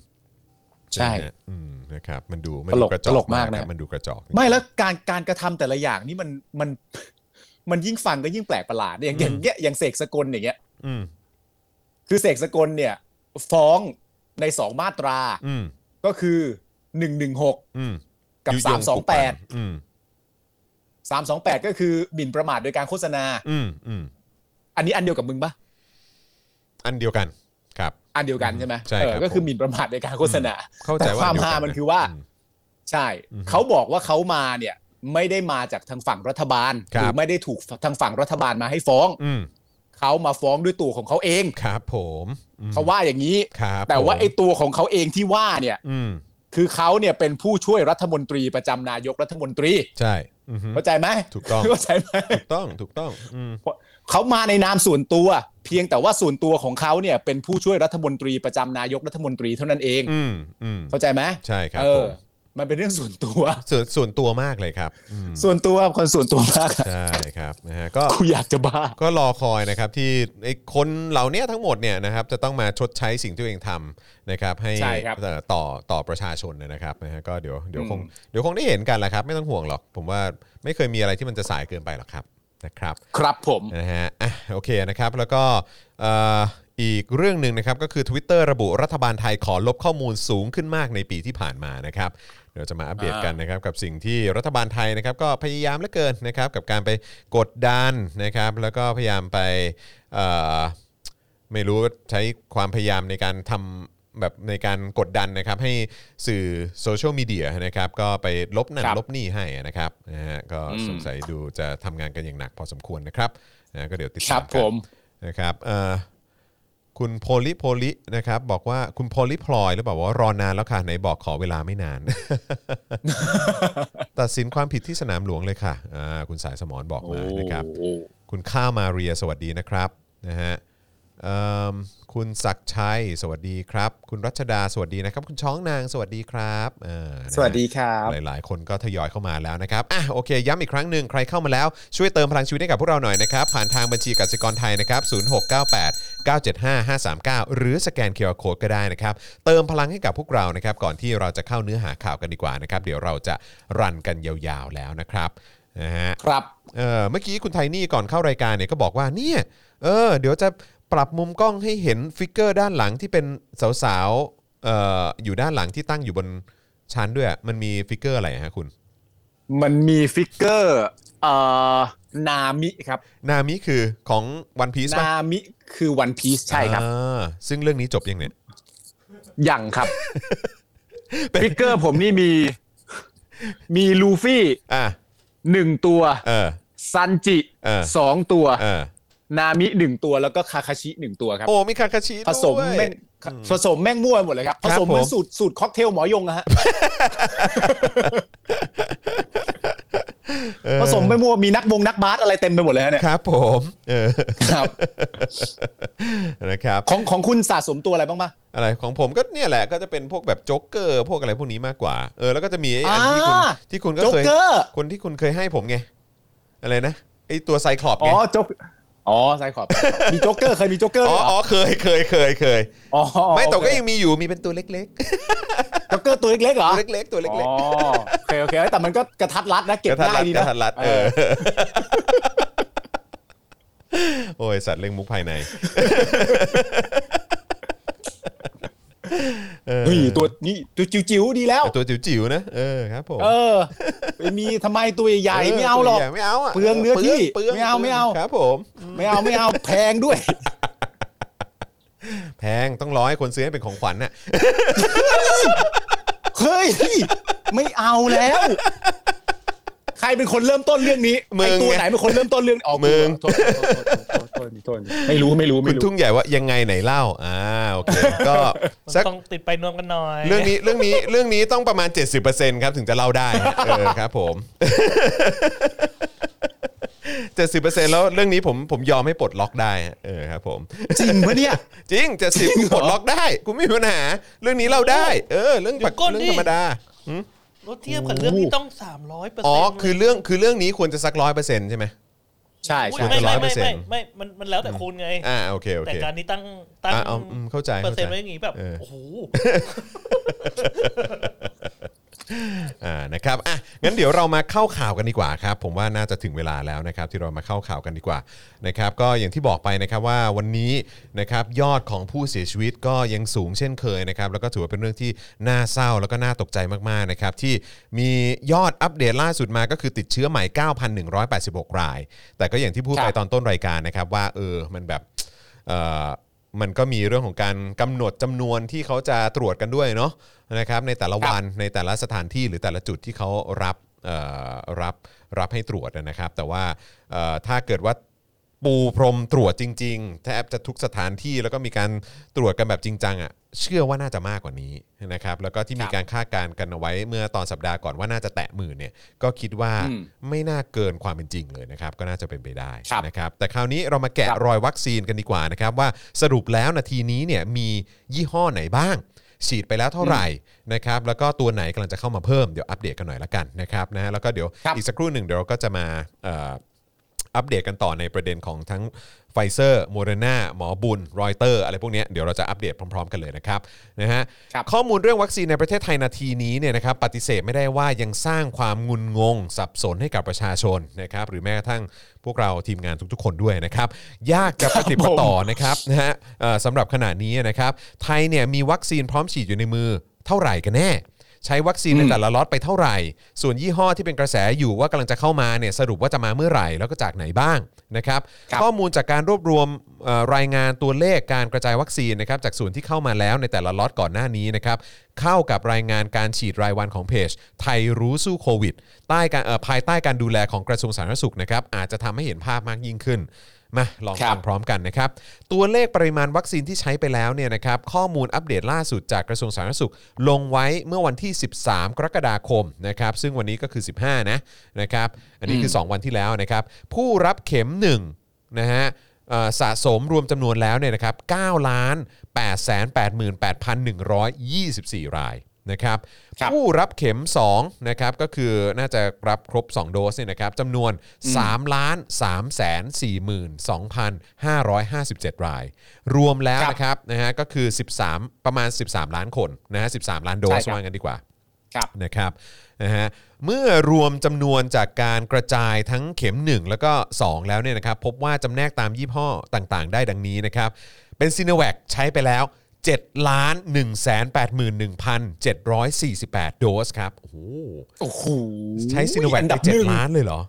[0.95, 6.29] ใช่ไหมฮะอืมนะครับมันดูมันตลดูกกระจอกตลกมากนะครับมันดูกระจอก ไม่แล้วการการกระทำแต่ละอย่างนี่มัน
[6.61, 6.69] มัน
[7.71, 11.03] มันยิ่งฟังก็ยิ่งแปลกประหลาดอย่างอย่างเงี้ยอย่างเสกสกลอย่างเงี้ยอืม
[12.09, 12.95] คือเสกสกลเนี่ย
[13.51, 13.79] ฟ้อง
[14.41, 15.65] ในสองมาตราอืม
[16.05, 16.39] ก็คือ
[16.99, 17.95] หนึ่งหนึ่งหกอืม
[18.47, 19.73] กับยุยสามสองแปดปลุกปั่นอืม
[21.11, 24.03] สามสองแปดก็คือหมิ่นประมาทโดยการโฆษณาอืมอืม
[24.77, 25.53] อันนี้อันเดียวกับมึงปะ
[26.87, 27.27] อันเดียวกัน
[27.79, 32.11] ครับอันเดียวกันใช่ไหมใช่เอครัอบก็คือหมิ่นประมาทโดยการโฆษณาเข้าใจแต่ว่าความอันเดียฮากัะมันคือว่าม
[32.91, 34.75] ใช่อือฮึเขาบอกว่าเขามาเนี่ย
[35.15, 39.41] ไม่ได้มาจากทางฝั่งรัฐบาลครับหรือไม่ได้ถูกทางฝั่งรัฐบาลมาให้ฟ้องอืม
[39.99, 42.27] เขามาฟ้องด้วยตัวของเขาเองครับผม
[42.61, 46.11] อืมเขาว่าอย่างนี้ครับแต่ว่าผมไอ้ตัวของเขาเองที่ว่าเนี่ยอืม
[46.55, 50.15] คือเขาเนี่ยเป็นผู้ช่วยรัฐมนตรีประจำนายกรัฐมนตรี ใช่
[50.51, 53.53] อือฮึเข้าใจไหมถูกต้องเข้าใจไหมถูกต้องถูกต้องอืม
[54.11, 55.29] เขามาในนามส่วนตัว
[55.67, 62.09] เพียงแต่ว่าส่วนตัวของเขาเนี่ย เป็นผู้ช่วยรัฐมนตรีประจำนายกรัฐมนตรีเท่านั้นเองอืมอืมเข้าใจไหมใช่ครับเอผอม
[62.59, 63.41] มันเป็นเรื่องส่วนตัว
[63.71, 67.07] ส่วนส่วนตัวมากเลยครับอืมส่วนตัวคนส่วนตัวมากอะใช่
[67.39, 70.11] ครับนะฮะก็ กูอยากจะบ้า ก็รอคอยนะครับที่
[70.45, 80.21] ไอ้คนเหล่านี้ทั้งหมดเนี่ยนะครับจะต้องมาชดใช้สิ่งที่ตัวเองทำนะครับให้ใช่ครับเอ่อต่อต่อประชาชนนะครับนะฮะก็เดี๋ยวเดี๋ยวคงอืม เดี๋ยวคงได้เห็นกันแหละครับ ไม่ต้องห่วงหรอก ผมว่า
[80.65, 82.25] ไม่เคยมีอะไรที่มันจะสายเกินไปหรอกครับ
[82.65, 85.43] นะครับ ครับผมนะฮะอะโอเคนะครับ แล้วก็
[86.01, 86.41] เอ่อ
[86.83, 92.11] อีกเรื่องหนึ่งนะครับก็คือ Twitter ระบุรัฐบาลไทยขอลบข้อมูลสูงขึ้นมากในปีที่ผ่านมานะครับ
[92.53, 96.91] เดี๋ยวจะมาอัปเดตกันนะครับกับสิ่งที่รัฐบาลไทยนะครับก็พยายามเหลือเกินนะครับกับการไป
[97.37, 97.93] กดดัน
[98.25, 99.39] นะครับแล้วก็พยายามไป
[100.15, 100.27] เอ่
[100.59, 100.61] อ
[101.53, 102.21] ไม่รู้ว่าใช้
[102.55, 105.73] ความพยายามในการทำ แบบในการกดดันนะครับให้
[106.27, 106.45] สื่อ
[106.83, 113.31] โซเชียลมีเดียนะครับก็ไปลบนั่นครับลบนี่ให้นะครับนะฮะก็อืมสงสัยดูจะทำงานกันอย่างหนักพอสมควรนะครับ
[113.75, 114.75] นะก็เดี๋ยวติดครัตาบมผกันม
[115.27, 115.93] นะครับเอ่อ
[116.99, 122.01] คุณโพลิโพลินะครับบอกว่าคุณโพลิพลอยหรือเปล่าว่ารอนานแล้วค่ะไหนบอกขอเวลาไม่นาน
[124.21, 127.65] ตัดสินความผิดที่สนามหลวงเลยค่ะอ่าคุณสายสมรบอกมานะครับ
[128.31, 129.91] คุณข้าวมาเรียสวัสดีนะครับ
[130.29, 130.55] นะฮะ
[131.23, 131.39] เอิ่
[131.73, 131.75] ม
[132.15, 141.67] คุณศักดิ์ชัย สวัสดีครับ คุณรัชดาสวัสดีนะครับ คุณช้องนางสวัสดีครับเออนะฮะสวัสดีครับ หลาย ๆ คนก็ทยอยเข้ามาแล้วนะครับอะโอเค ย้ำอีกครั้งหนึ่งใครเข้ามาแล้ว
[141.97, 145.03] ช่วยเติมพลังชีวิตให้กับพวกเราหน่อยนะครับ ผ่านทางบัญชีกสิกรไทยนะครับ
[145.67, 146.89] 0698 975
[147.47, 153.35] 539 หรือสแกน QR code ก็ได้นะครับ เติมพลังให้กับพวกเรานะครับ ก่อนที่เราจะเข้าเนื้อหาข่าวกันดีกว่านะครับ เดี๋ยวเราจะ
[153.79, 155.31] run กันยาวๆแล้วนะครับ
[155.81, 156.43] นะฮะครับ
[156.77, 159.39] เออเมื่อกี้คุณไทนี่ก่อนเข้ารายการเนี่ยก็บอกว่าเนี่ย
[159.83, 160.49] เออเดี๋ยวจะ
[160.93, 163.25] ปรับมุมกล้องให้เห็น figure ด้านหลังที่เป็น
[163.83, 166.27] สาวๆเอ่ออยู่ด้านหลังที่ตั้งอยู่บน
[166.93, 168.67] ชั้นด้วยอะมันมี figure อะไรฮะคุณ
[169.63, 170.79] มันมีฟิกเกอร์
[171.23, 171.35] เอ่
[171.77, 171.79] อ
[172.29, 172.99] นามิครับ
[173.31, 174.25] นามิคือของ
[174.63, 175.39] One Piece ป่ะนามิ
[175.75, 178.33] คือ One Piece ใช่ครับอ่าซึ่งเรื่องนี้จบยังเนี่ย
[179.49, 179.87] ยังครับ
[181.43, 182.31] ฟิกเกอร์ผมนี่มี
[183.77, 184.85] มีลูฟี่อะ
[185.53, 186.49] หนึ่งตัวเออ
[186.93, 188.83] ซันจิเออสองตัวเออ
[189.39, 192.91] นามิหนึ่งตัวแล้วก็คาคาชิหนึ่งตัวครับ โอ้มีคาคาชิผสมด้วยแม่ง
[193.51, 196.45] ผสมแม่งมั่วหมดเลยครับครัผบสมเหมือนสูตรสูตรค็อกเทลหมอยงนะฮะ
[200.65, 204.09] เออผสมไม่มั่วมีนักบงนักบาสอะไรเต็มไปหมดเลยฮะเนี่ยครับ ผมเออ
[204.53, 204.65] ครับ
[206.47, 215.77] นะครับของของคุณสะสมตัวอะไรบ้างปะอะไรของผมก็เนี่ยแหละก็จะเป็นพวกแบบโจ๊กเกอร์พวกอะไรพวกนี้มากกว่า เออแล้วก็จะมีไอ้อันที่คุณอ่าที่คุณก็โจ๊กเคยเกอร์คนที่คุณเคยให้ผมไง
[216.63, 216.95] อะไรนะ
[217.29, 218.47] ไอตัวไซคลอปอ๋ไงอโจ๊ก
[219.09, 219.69] อ๋อไซคอร์
[220.13, 222.61] มีโจ๊กเกอร์เคยมีโจ๊กเกอร์อ๋ด้อวยเหรอ๋ออเคยเคยเคยเคย
[222.95, 223.03] อ๋อ
[223.37, 224.87] ไม่แต่ก็โอเคยังมีอยู่มีเป็นตัวเล็ก
[225.89, 227.53] โจ๊กเกอร์ตัวเล็กๆเหรๆอตัวเล็กๆตัวเล็กอ๋อ
[228.21, 231.05] โอเคโอเคแต่มันก็กระทัดรัดนะๆเก็บกระทัดง่ารัยดดีกระนะทัดรัดเอเออ
[233.99, 234.03] อ
[234.39, 235.33] โอ้ยสัตว์เลี้ยงมุกภายใน
[239.87, 243.57] เฮ้ยตัวนี้ตัวจิ๋วๆดีแล้วแต่ตัวจิ๋วๆนะเออครับผมเออ
[244.19, 248.57] ไปมีทำไมตัวใหญ่ๆไม่เอาหรอกตัวใญ่ไม่เอาะเปลืองเนื้อที่ปลืงไม่เอาปลืงไม่เอาครับผม
[248.97, 250.19] ไม่เอาไม่เอาแพงด้วย
[252.39, 254.13] แพงต้องรอให้คนซื้อให้เป็นของขวัญน่ะ
[256.41, 256.69] เฮ้ย
[257.55, 258.41] ไม่เอาแล้ว
[260.01, 263.75] ใครเป็นคนเริ่มต้นเรื่องนี้มึงไอตัวไหนเป็นคนเริ่มต้นเรื่องอ๋อมึงโทษโทษ
[264.09, 267.39] โทษโทษโทษไม่รู้ไม่รู้คุไม่ณรู้ทุ่งใหญ่ว่ายังไงไหนเล่าอ่า
[267.75, 267.97] โอเค
[268.29, 268.35] ก็
[268.95, 271.89] สักต้องติดไปนวมกันหน่อยเรื่องนี้เรื่องนี้เรื่องนี้ต้องประมาณ
[272.27, 274.35] 70%ครับถึงจะเล่าได้ฮะเออครับผม
[277.29, 280.61] 70%แล้วเรื่องนี้ผมผมยอมให้ปลดล็อกได้ฮะเออครับผม
[280.99, 281.55] จริงปะเนี่ย
[281.93, 284.01] จริงจะสิบปลดล็อกได้กูไม่มีปัญหา
[284.43, 286.61] เรื่องนี้เล่าได้ เออ เรื่องปกเรื่องธรรมดา
[287.69, 291.87] รถเทียบกับเรื่องที่ต้องสามร้อยเปอร์เซ็นต์อ๋อคือเรื่องคือเรื่องนี้ควรจะสักร้อยเปอร์เซ็นต์ใช่ไหม
[292.67, 296.43] ใช่ใช่ไม่ไม่ไม่100%ไม่ไม่มันมันแล้วแต่คุณไงอ่าโอเคโอเคแต่การนี้ตั้ง
[296.85, 298.95] ตั้งอะเอาอืมเข้าใจเปอร์เซ็นต์เข้าใจไว้อย่างงี้แบบเออโอ้โห
[302.85, 308.19] อ่านะครับอะงั้นเดี๋ยวเรามาเข้าข่าวกันดีกว่าครับ ผมว่าน่าจะถึงเวลาแล้วนะครับ ที่เรามาเข้าข่าวกันดีกว่า
[308.67, 310.73] นะครับก็อย่างที่บอกไปนะครับว่าวันนี้
[311.21, 315.11] นะครับยอดของผู้เสียชีวิตก็ยังสูงเช่นเคยนะครับแล้วก็ถือว่าเป็นเรื่องที่
[315.49, 316.59] น่าเศร้าแล้วก็น่าตกใจ
[316.91, 317.55] มากๆนะครับที่
[317.99, 318.11] มี
[318.53, 320.45] ยอดอัปเดตล่าสุดมาก็คือติดเชื้อใหม่
[321.13, 321.99] 9,186 ราย
[322.39, 325.03] แต่ก็อย่างที่พูดครับไปตอนต้นรายการนะครับว่าเออมันแบบ
[325.69, 326.07] เอ่อ
[326.61, 330.13] มันก็มีเรื่องของการกำหนดจำนวนที่เขาจะตรวจกันด้วยเนาะ
[330.61, 333.29] นะครับในแต่ละวันในแต่ละสถานที่หรือแต่ละจุดที่เขา
[333.63, 334.17] รับเอ่
[334.51, 334.95] อรับ
[335.39, 336.63] รับให้ตรวจนะครับ แต่ว่า
[337.11, 337.95] เอ่อถ้าเกิดว่า
[338.65, 341.91] ปูพรมตรวจจริง ๆ แทบจะทุกสถานที่แล้วก็มีการ
[342.37, 344.73] ตรวจกันแบบจริงจังอะ เชื่อว่าน่าจะมากกว่านี้
[345.15, 355.89] นะครับแล้วก็ที่มีครับการคาดการณ์กันเอาไว้เมื่อตอนสัปดาห์ก่อนว่าน่าจะแตะหมื่นเนี่ยก็คิดว่าอืมไม่น่าเกินความเป็นจริงเลยนะครับก็น่าจะเป็นไปได้ครับนะครับแต่คราวนี้เรามาแกะครับรอยวัคซีนกันดีกว่านะครับว่า
[356.23, 357.69] สรุปแล้วนาทีนี้เนี่ยมี
[358.15, 358.97] ยี่ห้อไหนบ้าง
[359.47, 360.27] ฉีดไปแล้วเท่าไหร่
[360.75, 365.85] นะครับแล้วก็ตัวไหนกำลังจะเข้ามาเพิ่มเดี๋ยวอัปเดตกันหน่อยละกันนะครับนะแล้วก็เดี๋ยวครับอีกสักครู่หนึ่งเดี๋ยวเราก็จะมา
[366.25, 366.51] เอ่อ
[367.37, 368.83] อัปเดตกันต่อในประเด็นของทั้ง
[369.28, 373.61] ไฟเซอร์โมเดอร์นาหมอบุญรอยเตอร์อะไรพวกเนี้ยเดี๋ยวเราจะอัปเดตพร้อม ๆ กันเลยนะครับ
[374.01, 374.23] นะฮะ
[374.55, 381.83] ครับข้อมูลเรื่องวัคซีนในประเทศไทยนาทีนี้เนี่ยนะครับปฏิเสธไม่ได้ว่ายังสร้างความงุนงง สับสนให้กับประชาชนนะครับหรือแม้กระทั่ง
[382.25, 383.89] พวกเราทีมงานทุกๆ คนด้วยนะครับ
[384.35, 387.73] ยากจะปฏิบัติต่อนะครับนะฮะเอ่อสำหรับขณะนี้นะครับ
[388.03, 389.89] ไทยเนี่ยมีวัคซีนพร้อมฉีดอยู่ในมือ
[390.27, 390.91] เท่าไหร่กันแน่
[391.47, 392.97] ใช้วัคซีนในแต่ละล็อตไปเท่าไหร่
[393.43, 397.59] ส่วนยี่ห้อที่เป็นกระแสอยู่ว่ากำลังจะเข้ามาเนี่ยสรุปว่าจะมาเมื่อไหร่แล้วก็จากไหนบ้าง
[397.97, 398.21] นะครับ
[398.53, 399.69] ครับข้อมูลจากการรวบรวม
[400.05, 404.79] เอ่อรายงานตัวเลขการกระจายวัคซีนนะครับจากส่วนที่เข้ามาแล้วในแต่ละล็อตก่อนหน้านี้นะครับ
[405.21, 407.31] เข้ากับรายงานการฉีดรายวันของเพจ
[407.63, 408.75] ไทยรู้สู้โควิด
[409.09, 413.21] ใต้การเอ่อภายใต้การดูแลของกระทรวงสาธารณสุขนะครับอาจจะทำให้เห็นภาพมากยิ่งขึ้น
[413.77, 415.09] มาลองครับฟังพร้อมกันนะครับ
[415.53, 419.93] ตัวเลขปริมาณวัคซีนที่ใช้ไปแล้วเนี่ยนะครับข้อมูลอัปเดตล่าสุดจากกระทรวงสาธารณสุข
[420.29, 421.33] ลงไว้เมื่อวันที่
[421.65, 424.39] 13 กรกฎาคมนะครับซึ่งวันนี้ก็คือ 15 นะ
[424.81, 425.09] นะครับ
[425.41, 426.63] อันนี้คือ 2 วันที่แล้วนะครับ
[426.95, 427.71] ผู้รับเข็ม
[428.15, 428.85] 1นะฮะ
[429.31, 431.97] เอ่อสะสมรวมจำนวนแล้วเนี่ยนะครับ9ล้าน
[432.35, 433.99] 8 8 8 1
[434.65, 435.37] 24 ราย
[435.73, 435.99] นะครับ
[436.41, 437.21] ครับผู้รับเข็ม
[437.53, 440.93] 2นะครับก็คือน่าจะรับครบ 2 โดสเนี่ยนะครับจำนวน
[441.33, 442.83] 3 ล้าน3แสน
[443.75, 445.65] 42,557 ราย
[446.17, 447.67] รวมแล้วครับนะครับนะฮะก็คือ
[448.07, 451.17] 13 ประมาณ 13 ล้านคนนะฮะ13 ล้านโดสใช่ครับว่างั้นดีกว่า
[451.75, 452.31] ครับนะครับ
[452.83, 453.07] นะฮะ
[453.45, 460.71] เมื่อรวมจำนวนจากการกระจายทั้งเข็ม 1 แล้วก็ 2 แล้วเนี่ยนะครับพบว่าจำแนกตามยี่ห้อต่างๆ ได้ดังนี้นะครับ
[461.19, 462.45] เป็นซีโนแวคใช้ไปแล้ว
[462.87, 464.07] 7ล้าน1 8
[464.61, 464.93] 1
[465.43, 467.37] 748 โดสครับ โอ้โห
[468.01, 468.23] โอ้โห
[468.91, 470.41] ใช้ซีโนแวคอันไปดับหนึ่ง7ล้านเลยเหรอ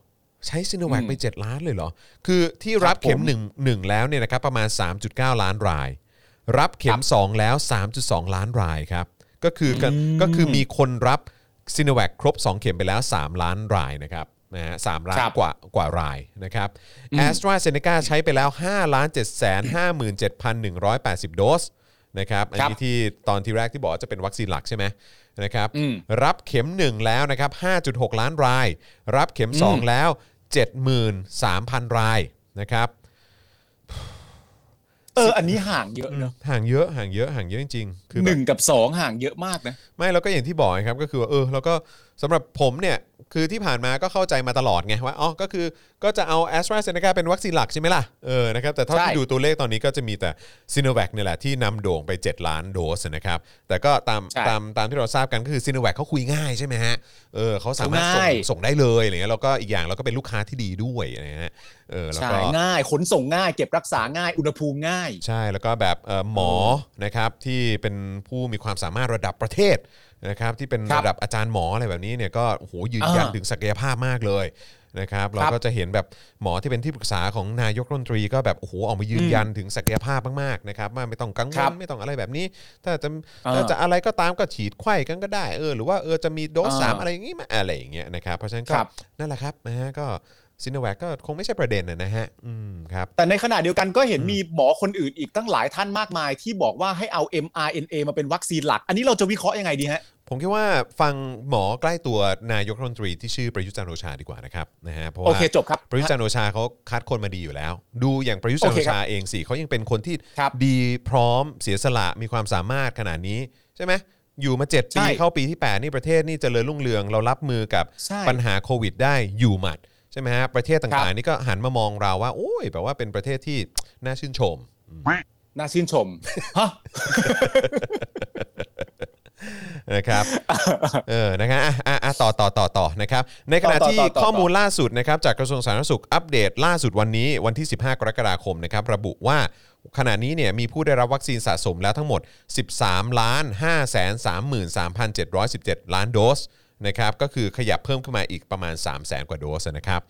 [0.48, 1.89] ใช้ซีโนแวคไป 7 ล้านเลยเหรอ
[2.28, 3.22] คือที่รับครับเข็มผ
[3.68, 4.68] ม1 1แล้วเนี่ยนะครับประมาณ
[5.06, 5.89] 3.9 ล้านราย
[6.58, 7.56] รับเข็ม 2 แล้ว
[7.96, 9.06] 3.2 ล้านรายครับ
[9.44, 9.89] ก็คือก็
[10.22, 11.20] ก็คือมีคนรับ
[11.76, 16.70] ซีโนแวคครบ 2 เข็มไปแล้ว 3 ล้านรายนะครับนะฮะสามล้านครับกว่ากว่ารายนะครับ
[17.18, 20.20] แอสตราเซเนกาใช้ไปแล้ว5ล้าน7 5 7 1
[21.06, 21.63] 8 0 โดส
[22.19, 22.95] นะครับอันนี้ที่
[23.30, 24.84] ตอนที่แรกที่บอกว่าจะเป็นวัคซีนหลักใช่ไหม
[25.43, 25.93] นะครับอืม
[26.24, 27.52] รับเข็ม 1 แล้วนะครับ
[27.86, 28.67] 5.6 ล้านราย
[29.15, 30.10] รับเข็ม 2 แล้ว
[31.24, 32.19] 73,000 ราย
[32.62, 32.89] นะครับ
[35.15, 41.74] เอออันนี้ห่างเยอะเนอะห่างเยอะห่างเยอะห่างเยอะจริงๆคือหแบบนึ่งกับสองห่างเยอะมากนะไม่แล้วก็อย่างที่บอกครับก็คือว่าเออแล้วก็
[42.22, 42.98] สำหรับผมเนี่ย
[43.34, 45.65] คือที่ผ่านมาก็เข้าใจมาตลอดไงว่าอ๋อก็คือ
[46.04, 50.30] ก็จะเอา a s t r a z เซ e c a เป็นวัคซีนหลักใช่ไหมล่ะเออนะครับแต่เท่าที่ใช่ดูตัวเลขตอนนี้ก็จะมีแต่
[50.74, 56.96] ซีโนแวคเนี่ยแหละที่นำโด่งไป 7 ล้านโดสนะครับแต่ก็ตามใช่ตามตามที่เราทราบกันก็คือซีโนแวคเขาคุยง่ายใช่ไหมฮะ
[57.36, 61.52] เออเขาสามารถส่งง่ายส่งได้เลยอะไรเงี้ยแล้วก็อีกอย่างเราก็เป็นลูกค้าที่ดีด้วยนะฮะ
[61.92, 66.54] เออแล้วใช่ก็ง่ายขนส่งง่าย เก็บรักษาง่ายอุณหภูมิง่าย ใช่แล้วก็แบบเอ่อหมอ
[67.04, 67.96] นะครับที่เป็น
[68.27, 69.77] ผู้มีความสามารถระดับประเทศ
[70.28, 74.46] นะครับที่เป็นครับระดับอาจารย์หมออะไรแบบนี้เนี่ยก็โอ้โหยืนยันอ่าถึงศักยภาพมากเลย
[75.00, 76.06] นะครับเราครับก็จะเห็นแบบ
[76.42, 82.46] หมอที่เป็นที่ปรึกษาของนายกรัฐมนตรีก็แบบโอ้โหออกมายืนยันถึงศักยภาพมากๆนะครับว่าไม่ต้องกังวครัลบไม่ต้องอะไรแบบนี้
[82.84, 83.10] ถ้าจะ
[83.44, 88.88] เออถ้าจะอะไรก็ตามก็ฉีดไข้กันก็ได้เออหรือว่าเออจะมีโดสเออสามอะไรอย่างงี้มาอะไรอย่างเงี้ยนะครับเพราะฉะนั้นก็ครับ
[89.20, 90.08] นั่นแหละครับนะฮะก็
[90.63, 100.65] ซินแวคก็คงไม่ใช่ประเด็นนะนะฮะอืมครับ แต่ในขณะเดียวกันก็เห็นมีหมอคนอื่นอีกตั้งหลายท่านมากมาย ที่บอกว่าให้เอา mRNA มาเป็นวัคซีนหลัก อันนี้เราจะวิเคราะห์ยังไงดีฮะ ผมคิดว่า
[101.01, 101.13] ฟัง
[101.49, 102.19] หมอใกล้ตัว
[102.53, 110.77] นายกรัฐมนตรีที่ชื่อประยุทธ์จันทร์โอชาดีกว่านะครับนะฮะเพราะโอว่าเคจบครับประยุทธ์จันทร์โอชาเขาคัดคนมาดีอยู่แล้ว ดูอย่างประยุทธ์จันทร์โอโอเคครับชาเองสิเขายังเป็นคนที่ครับดี
[111.10, 113.39] พร้อมเสียสละมีความสามารถขนาดนี้
[113.75, 113.93] ใช่ไหม
[114.41, 119.79] อยู่มา 7 ปีใช่เข้าปีที่ 8 นี่ประเทศนี่เจริญรุ่งเรือง เรารับมือกับใช่ปัญหาโควิดได้อยู่หมัด
[120.12, 123.57] ใช่ไหมฮะประเทศครัต่างบๆนี่ก็หันมามองเราว่าโอ้ยแบบว่าเป็นประเทศที่
[124.05, 124.57] น่าชื่นชม
[125.57, 126.07] น่าชื่นชม
[126.57, 126.69] ฮะ
[129.95, 130.25] นะครับ
[131.10, 139.39] เออนะครับอะอะอะต่อต่อต่อต่อนะครับ ในขณะต่อต่อที่ต่อต่อข้อมูลล่าสุดนะครับจากกระทรวงสาธารณสุขอัปเดตล่าสุดวันนี้วันที่ 15 กรกฎาคมนะครับระบุว่า
[139.97, 142.21] ขณะนี้เนี่ยมีผู้ได้รับวัคซีนสะสมแล้วทั้งหมด
[142.69, 143.95] 13 ล้าน5 3
[144.25, 144.35] 3
[145.17, 146.39] 717 ล้านโดส
[146.88, 150.02] นะครับก็คือขยับเพิ่มขึ้นมาอีกประมาณ 3 0 0แสนกว่าโดสนะครับ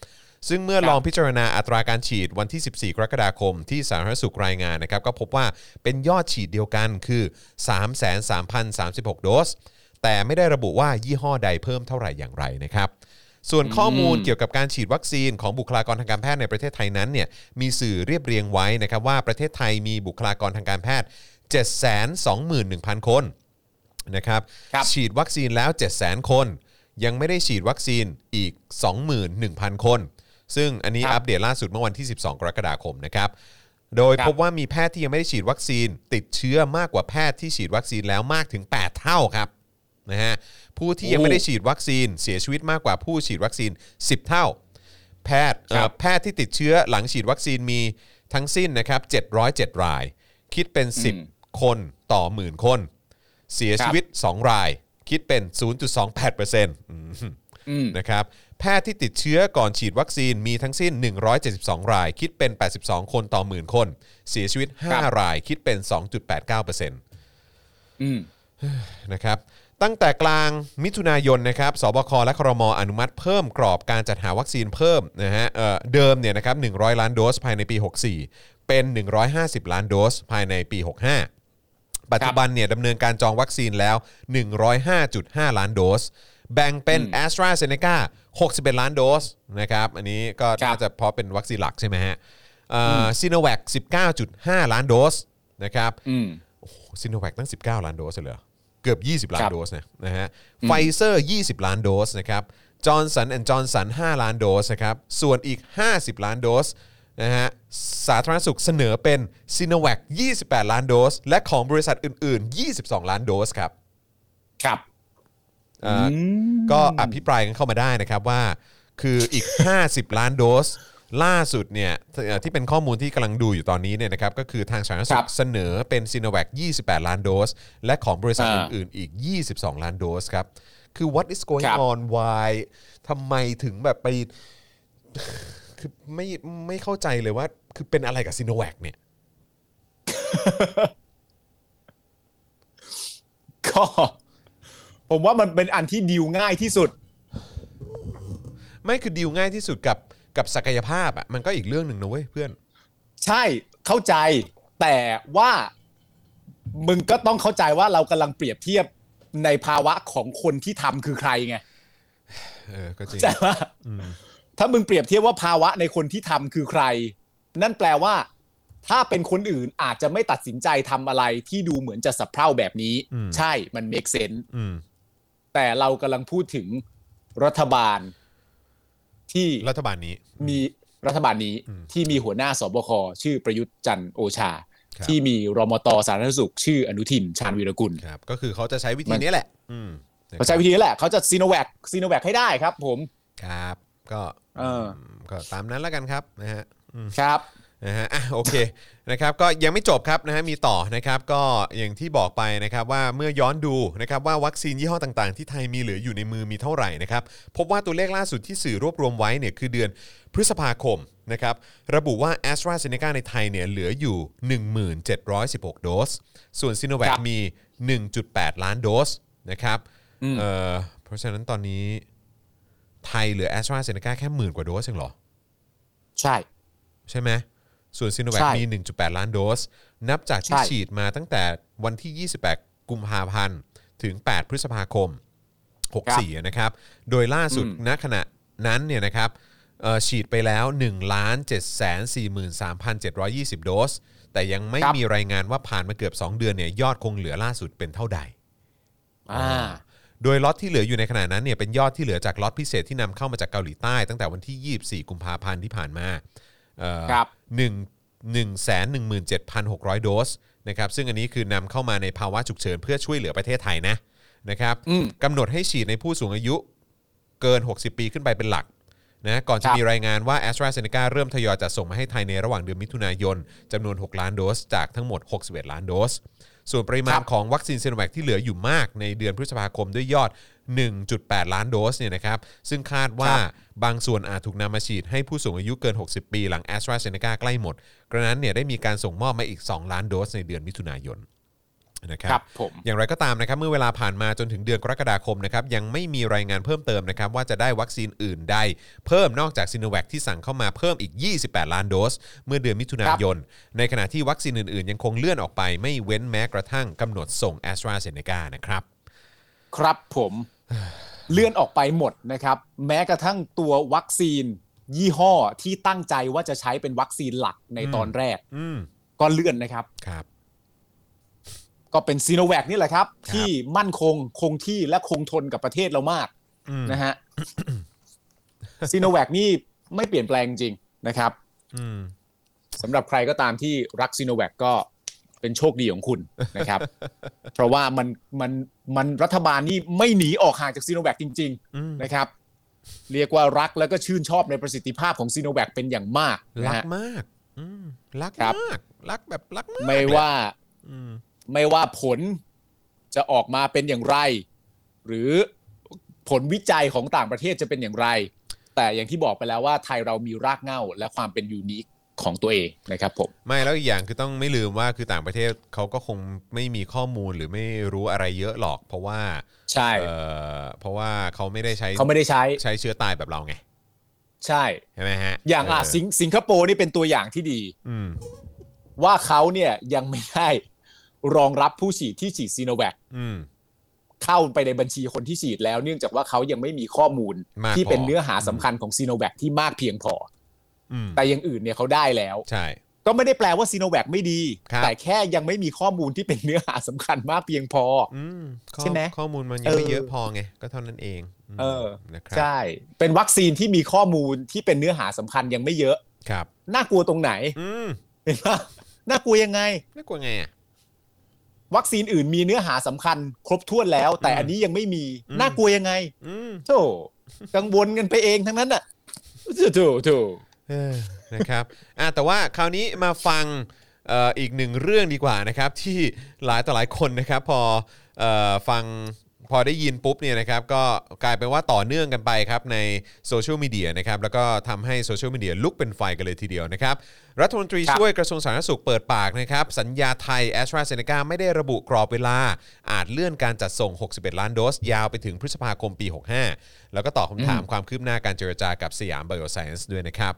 [0.48, 5.46] ซึ่งเมื่อครับลองพิจารณาอัตราการฉีดวันที่ 14 กรกฎาคมที่สาธารณสุขรายงานนะครับก็พบว่า
[5.84, 7.24] เป็นยอดฉีดเดียวกันคือ
[8.04, 9.50] 33,036 โดส
[10.04, 12.90] แต่ไม่ได้ระบุว่ายี่ห้อใดเพิ่มเท่าไหร่อย่างไรนะครับ
[13.52, 17.28] ส่วนข้อมูลเกี่ยวกับการฉีดวัคซีนของบุคลากรทางการแพทย์ในประเทศไทยนั้นเนี่ย
[17.62, 21.08] มีสื่อเรียบเรียงไว้นะครับว่าประเทศไทยมีบุคลากรทางการแพทย์
[22.28, 23.24] 721,000 คน
[24.18, 24.42] นะครับ
[24.74, 26.48] ครับฉีดวัคซีนแล้ว700,000คน
[27.04, 28.06] ยังไม่ได้ฉีดวัคซีน
[28.36, 28.54] อีก
[29.20, 30.00] 21,000 คน
[30.56, 33.30] ซึ่งอันนี้ครับอัปเดตล่าสุดเมื่อวันที่ 12 กรกฎาคมนะครับ
[33.98, 39.50] โดยครับพบว่ามีแพทย์ที่ยังไม่ได้ฉีดวัคซีน ติดเชื้อมากกว่าแพทย์ที่ฉีดวัคซีนแล้วมากถึง 8 เท่าครับ
[40.12, 40.36] นะฮะ
[40.78, 44.46] ผู้ที่ยังไม่ได้ฉีดวัคซีน เสียชีวิตมากกว่าผู้ฉีดวัคซีน 10 เท่า
[45.26, 47.82] แพทย์เอ่อครับแพทย์ที่ติดเชื้อหลังฉีดวัคซีนมี
[48.34, 49.02] ทั้งสิ้นนะครับ
[49.42, 50.04] 707 ราย
[50.54, 51.78] คิดเป็นอืม10 คน
[52.14, 52.80] ต่อหมื่นคน
[53.56, 54.70] เสียชีวิต 2 ราย
[55.10, 55.44] คิดเป็น
[56.12, 57.12] 0.28%อืม
[57.70, 58.24] อืมนะครับ
[58.60, 60.94] แพทย์ที่ติดเชื้อก่อนฉีดวัคซีนมีทั้งสิ้น
[61.42, 63.88] 172 ราย คิดเป็น 82 คนต่อหมื่นคน
[64.30, 65.78] เสียชีวิตครับ5รายคิดเป็น
[66.50, 68.20] 2.89%อืม
[69.14, 69.38] นะครับ
[69.82, 70.50] ตั้งแต่กลาง
[70.84, 77.78] มิถุนายนนะครับสบคและครมอนุมัติเพิ่มกรอบการจัดหาวัคซีนเพิ่มนะฮะเอ่อเดิมเนี่ยนะครับ100 ล้านโดสภายในปี
[78.24, 78.84] 64 เป็น
[79.30, 81.39] 150 ล้านโดสภายในปี 65
[82.14, 83.96] ปัจจุบันเนี่ยดำเนินการจองวัคซีนแล้ว
[84.78, 86.02] 105.5 ล้านโดส
[86.54, 87.96] แบ่งเป็น AstraZeneca
[88.38, 89.24] 61 ล้านโดส
[89.60, 92.16] นะครับ อันนี้ก็ครับน่าจะเพราะเป็นวัคซีนหลักใช่ไหมฮะ
[93.20, 93.60] ซีโนแวค
[94.16, 95.16] 19.5 ล้านโดส
[95.64, 96.28] นะครับอืม
[97.02, 98.42] ซิโนแวคตั้ง 19 ล้านโดสเลยเหรอ
[98.84, 99.00] เกือบ
[99.30, 100.28] 20 ล้านโดสครับนะนะฮะ
[100.68, 102.44] ไฟเซอร์ 20 ล้านโดสนะครับ
[102.86, 105.60] จอร์นสันแอนด์จอร์นสัน5ล้านโดสนะครับส่วนอีก
[105.92, 106.68] 50 ล้านโดส
[107.22, 107.48] นะฮะ
[108.08, 109.20] สาธารณสุขเสนอเป็น
[109.56, 110.00] ซีโนแวค
[110.36, 113.72] 28 ล้านโดส และของบริษัทอื่น ๆ 22 ล้านโดสครับ
[114.64, 114.80] ครับ
[115.82, 116.16] เอ่ออ
[116.72, 118.42] ก็อภิปรายกันเข้ามาได้นะครับว่า
[119.02, 119.46] คืออีก
[119.82, 120.68] 50 ล้านโดส
[121.24, 126.48] ล่าสุดเนี่ยเอ่อที่เป็นข้อมูลที่กำลังดูอยู่ตอนนี้เนี่ยนะครับก็คือทางสาธารณสุครัขบเสนอเป็นซีโนแวค
[126.78, 127.50] 28 ล้านโดส
[127.86, 129.10] และของบริษัทอ่าอื่น ๆ อีก
[129.48, 130.46] 22 ล้านโดสครับ
[130.98, 132.50] คือ what is going ครับ on why
[133.08, 134.08] ทำไมถึงแบบไป
[135.80, 136.28] คือไม่
[136.68, 138.98] ไม่เข้าใจเลยว่า คือเป็นอะไรกับซีโนแวคเนี่ย
[143.70, 143.84] ก็
[145.10, 146.90] ผมว่ามันเป็นอันที่ดีลง่ายที่สุด
[148.86, 149.98] ไม่คือดีลง่ายที่สุดกับ
[150.38, 152.50] กับศักยภาพอะมันก็อีกเรื่องหนึ่งนะเว้ยเพื่อน
[153.26, 153.42] ใช่
[153.86, 154.16] เข้าใจ
[154.82, 154.96] แต่
[155.38, 155.52] ว่า
[156.88, 158.86] มึงก็ต้องเข้าใจว่าเรากำลังเปรียบเทียบ
[159.46, 161.58] ในภาวะของคนที่ทำคือใครไง
[162.70, 163.48] เออก็จริงใช่ไหม
[164.60, 166.84] ถ้ามึงเปรียบเทียบว่าภาวะในคนที่ทำคือใคร
[167.62, 168.16] นั่นแปลว่า
[168.88, 174.74] ถ้าเป็นคนอื่นอาจจะไม่ตัดสินใจทำอะไรที่ดูเหมือนจะสับเพร่าแบบนี้อืมใช่มัน make sense อืม
[175.54, 176.68] แต่เรากำลังพูดถึง
[177.46, 178.00] รัฐบาล
[179.34, 180.16] ที่รัฐบาลนี้
[180.48, 180.58] มี
[181.08, 181.56] รัฐบาลนี้
[181.92, 182.90] ที่มีหัวหน้าสบค
[183.22, 184.52] ชื่อประยุทธ์จันทร์โอชา
[184.98, 189.90] ครับที่มีรมตสาธารณสุข ชื่ออนุทินชาญวีรกุลครับก็คือเขาจะใช้วิธีมันนี้แหละอืม
[190.32, 193.00] เขาใช้วิธีนี้แหละเขาจะซีโนแวคซีโนแวคให้ได้ครับ ผม
[193.44, 193.76] ครับ
[194.12, 194.22] ก็
[194.60, 194.86] เออ
[195.32, 197.40] ก็ตามนั้นแล้วกันครับนะฮะอืมครับ
[197.86, 198.56] นะฮะอะโอเค
[199.12, 201.42] นะครับก็ยังไม่จบครับนะฮะมีต่อนะครับก็
[201.78, 207.24] อย่างที่บอกไปนะครับว่าเมื่อย้อนดูนะครับว่าวัคซีนยี่ห้อต่างๆ ที่ไทยมีเหลืออยู่ในมือมีเท่าไหร่นะครับ
[207.58, 209.90] พบว่าตัวเลขล่าสุดที่สื่อรวบรวมไว้เนี่ยคือเดือน
[210.34, 211.00] พฤษภาคม
[211.32, 211.56] นะครับ
[211.96, 214.18] ระบุว่า a s t r a z เซ e c a ในไทยเนี่ยเหลืออยู่
[214.78, 216.10] 1716 โดส
[216.60, 217.38] ส่วน s i n o v a ค c รับมี
[218.00, 219.10] 1.8 ล้านโดส
[219.52, 219.80] นะครับ
[220.24, 221.84] อืมเอ่อเพราะฉะนั้นตอนนี้
[223.08, 225.12] ไทยเหลือแอสตราเซเนกาแค่หมื่นกว่าโดสเองเหรอ
[226.22, 226.36] ใช่
[227.10, 227.30] ใช่ไหม
[227.98, 229.60] ส่วนซีโนแวคใช่มี 1.8 ล้านโดส
[230.10, 231.44] นับจากที่ใช่ฉีดมาตั้งแต่
[231.86, 233.60] วันที่ 28 กุมภาพันธ์
[234.04, 235.10] ถึง 8 พฤษภาคม
[235.78, 236.72] 64 นะครับ
[237.10, 238.22] โดยล่าสุดอืมณขณะ
[238.68, 239.30] นั้นเนี่ยนะครับ
[239.82, 243.16] เอ่อฉีดไปแล้ว1ล้าน7 4 3 7 2
[243.60, 243.92] 0 โดส
[244.34, 248.20] แต่ยังไม่ครับมีรายงานว่าผ่านมาเกือบ 2 เดือนเนี่ยยอดคงเหลือล่าสุดเป็นเท่าใด
[249.34, 249.68] อ่า
[250.24, 256.08] โดยล็อตที่เหลืออยู่ในขณะนั้นเนี่ยเป็นยอดที่เหลือจากล็อตพิเศษที่นำเข้ามาจากเกาหลีใต้ตั้งแต่วันที่ 24 กุมภาพันธ์ที่ผ่านมา
[256.80, 257.74] เอ่อครับ หนึ่ง
[258.34, 260.30] หนึ่งแสนหนึ่งหมื่นเจ็ดพันหกร้อยโดส
[260.70, 263.96] นะครับซึ่งอันนี้คือนำเข้ามาในภาวะฉุกเฉินเพื่อช่วยเหลือประเทศไทยนะ
[264.50, 266.56] นะครับอืม กำหนดให้ฉีดในผู้สูงอายุ
[267.42, 268.66] เกิน 60 ปีขึ้นไปเป็นหลัก
[269.28, 273.38] นะก่อนจะครับมีรายงานว่า a s t r a z เซ e c a เริ่มทยอยจัดส่งมาให้ไทยในระหว่างเดือนมิถุนายน
[273.74, 276.12] จำนวน 6 ล้านโดส จากทั้งหมด 61 ล้านโดส
[276.72, 280.30] ส่วนปริมาคณรับของวัคซีนซีโนแวคที่เหลืออยู่มากในเดือนพฤษภาคมด้วยยอด
[280.92, 282.40] 1.8 ล้านโดสเนี่ยนะครับ
[282.70, 283.34] ซึ่งคาดว่า
[283.84, 287.76] บางส่วนอาจถูกนำมาฉีดให้ผู้สูงอายุเกิน 60 ปีหลัง a s t r a z เซ e c a ใกล้หมด
[288.12, 291.18] กระนั้นเนี่ยได้มีการส่งมอบมาอีก 2 ล้านโดสในเดือนมิถุนายน
[292.12, 298.58] นะครัครับผมอย่างไรก็ตามนะครับเมื่อเวลาผ่านมาจนถึงเดือนกรกฎาคมนะครับยังไม่มีรายงานเพิ่มเติมนะครับว่าจะได้วัคซีนอื่นใด
[299.08, 302.14] เพิ่มนอกจากซีโนแวคที่สั่งเข้ามาเพิ่มอีก 28 ล้านโดส
[302.48, 303.38] เมื่อเดือนมิถุนายน
[303.78, 308.84] ในขณะที่วัคซีนอื่นๆ ยังคงเลื่อนออกไปไม่เว้นแม้กระทั่งกำหนดส่ง a s t r a z เซ e c a นะครับ
[309.78, 310.34] ครับผม
[311.32, 314.46] เลื่อนออกไปหมดนะครับ แม้กระทั่งตัววัคซีน
[314.98, 318.78] ยี่ห้อที่ตั้งใจว่าจะใช้เป็นวัคซีนหลักในตอนแรกอืม
[319.22, 320.24] ก็เลื่อนนะครับครับ
[321.94, 326.28] ก็เป็นซีโนแวคนี่แหละครับครับ ที่มั่นคงคงที่และคงทนกับประเทศเรามาก
[326.70, 327.14] อืมนะฮะ
[328.92, 329.50] ซีโนแวคนี่
[329.96, 330.74] ไม่เปลี่ยนแปลงจริง
[331.08, 331.32] นะครับ
[331.76, 331.98] อืม
[332.82, 334.74] สำหรับใครก็ตามที่รักซีโนแวคก็
[335.42, 336.20] เป็นโชคดีของคุณ
[336.58, 336.80] นะครับ
[337.54, 338.08] เพราะว่ามัน
[338.42, 338.52] มัน
[338.98, 342.28] มันรัฐบาลนี่ไม่หนีออกห่างจากซีโนแวคจริงอืมๆนะครับ
[343.14, 347.24] เรียกว่ารักแล้วก็ชื่นชอบในประสิทธิภาพของซีโนแวคเป็นอย่างมากนะรักฮะมาก
[347.60, 347.84] อืม
[348.22, 348.80] รักครับมาก
[349.10, 350.30] รักแบบรักมาก ไม่ว่า
[350.90, 351.10] อืม
[351.54, 352.20] ไม่ว่าผล
[353.16, 354.18] จะออกมาเป็นอย่างไร
[355.08, 355.32] หรือ
[356.30, 358.08] ผลวิจัยของต่างประเทศจะเป็นอย่างไร
[358.76, 361.86] แต่อย่างที่บอกไปแล้วว่าไทยเรามีรากเหง้าและความเป็นยูนิค
[362.24, 366.18] ของตัวเองนะครับผมไม่แล้วอีกอย่างคือต้องไม่ลืมว่าคือต่างประเทศเขาก็คง
[366.54, 369.20] ไม่มีข้อมูลหรือไม่รู้อะไรเยอะหรอก เพราะว่า
[369.74, 370.16] ใช่เอ่
[370.60, 373.54] อเพราะว่าเขาไม่ได้ใช้เขาไม่ได้ใช้ใช้เชื้อตายแบบเราไง
[374.48, 374.64] ใช่
[374.96, 378.08] ใช่ไหมฮะอย่างอะเสิงสิงคโปร์นี่เป็นตัวอย่างที่ดี อืม
[379.04, 380.50] ว่าเขาเนี่ยยังไม่ได้
[381.36, 383.38] รองรับผู้ฉีดที่ฉีดซีโนแวคอืม
[384.26, 390.14] เข้าไปในบัญชีคนที่ฉีดแล้ว เนื่องจากว่าเขายังไม่มีข้อมูลมากที่เป็นพอเนื้อหาสำคัญของซีโนแวคที่มากเพียงพอ
[390.94, 392.66] อืมแต่อย่างอื่นเนี่ยเขาได้แล้วใช่
[393.06, 394.42] ก็ไม่ได้แปลว่าซีโนแวคไม่ดี
[394.72, 398.44] ครับแต่แค่ยังไม่มีข้อมูลที่เป็นเนื้อหาสำคัญมากเพียงพออืม
[398.76, 401.22] ข้อใช่ไหมข้อมูลมันยังไม่เออเยอะพอไง ก็เท่านั้นเอง
[401.56, 402.58] มเออนะครับใช่
[403.00, 405.98] เป็นวัคซีนที่มีข้อมูลที่เป็นเนื้อหาสำคัญยังไม่เยอะ
[406.30, 406.46] ครับ
[406.76, 407.88] น่ากลัวตรงไหนอืม
[408.26, 408.56] เห็นปะ
[409.10, 409.62] น่ากลัวยังไง
[409.98, 410.50] น่ากลัวไงอะ
[411.76, 413.18] วัคซีนอื่นมีเนื้อหาสำคัญ
[413.48, 415.92] ครบถ้วนแล้ว แต่อืมอันนี้ยังไม่มีอืมน่ากลัวยังไง
[416.28, 416.80] อืมโธ่
[417.56, 418.84] กังวลกันไปเองทั้งนั้นน่ะ
[419.56, 420.18] โธ่โธ่โธ่
[420.70, 420.94] เออ
[421.36, 421.64] นะครับ
[422.00, 423.46] อะแต่ว่าคราวนี้มาฟัง
[424.08, 426.00] เอ่ออีกหนึ่งเรื่องดีกว่านะครับ ที่
[426.46, 427.62] หลายต่อหลายคนนะครับ พอ
[428.20, 428.84] เอ่อฟัง
[429.52, 430.84] พอได้ยินปุ๊บเนี่ยนะครับก็
[431.24, 432.78] กลายเป็นว่าต่อเนื่องกันไปครับใน
[433.28, 436.96] โซเชียลมีเดียนะครับแล้วก็ทำให้โซเชียลมีเดียลุกเป็นไฟกันเลยทีเดียวนะครับ
[437.42, 442.38] รัฐมนตรีครับช่วยกระทรวงสาธารณสุขเปิดปากนะครับ สัญญาไทยแอสตราเซเนกาไม่ได้ระบุกรอบเวลา
[442.92, 446.08] อาจเลื่อนการจัดส่ง 61 ล้านโดส ยาวไปถึงพฤษภาคมปี
[446.52, 450.34] 65 แล้วก็ตอบคำถามความคืบหน้าการเจรจากับสยามไบโอไซเอนซ์ด้วยนะครับ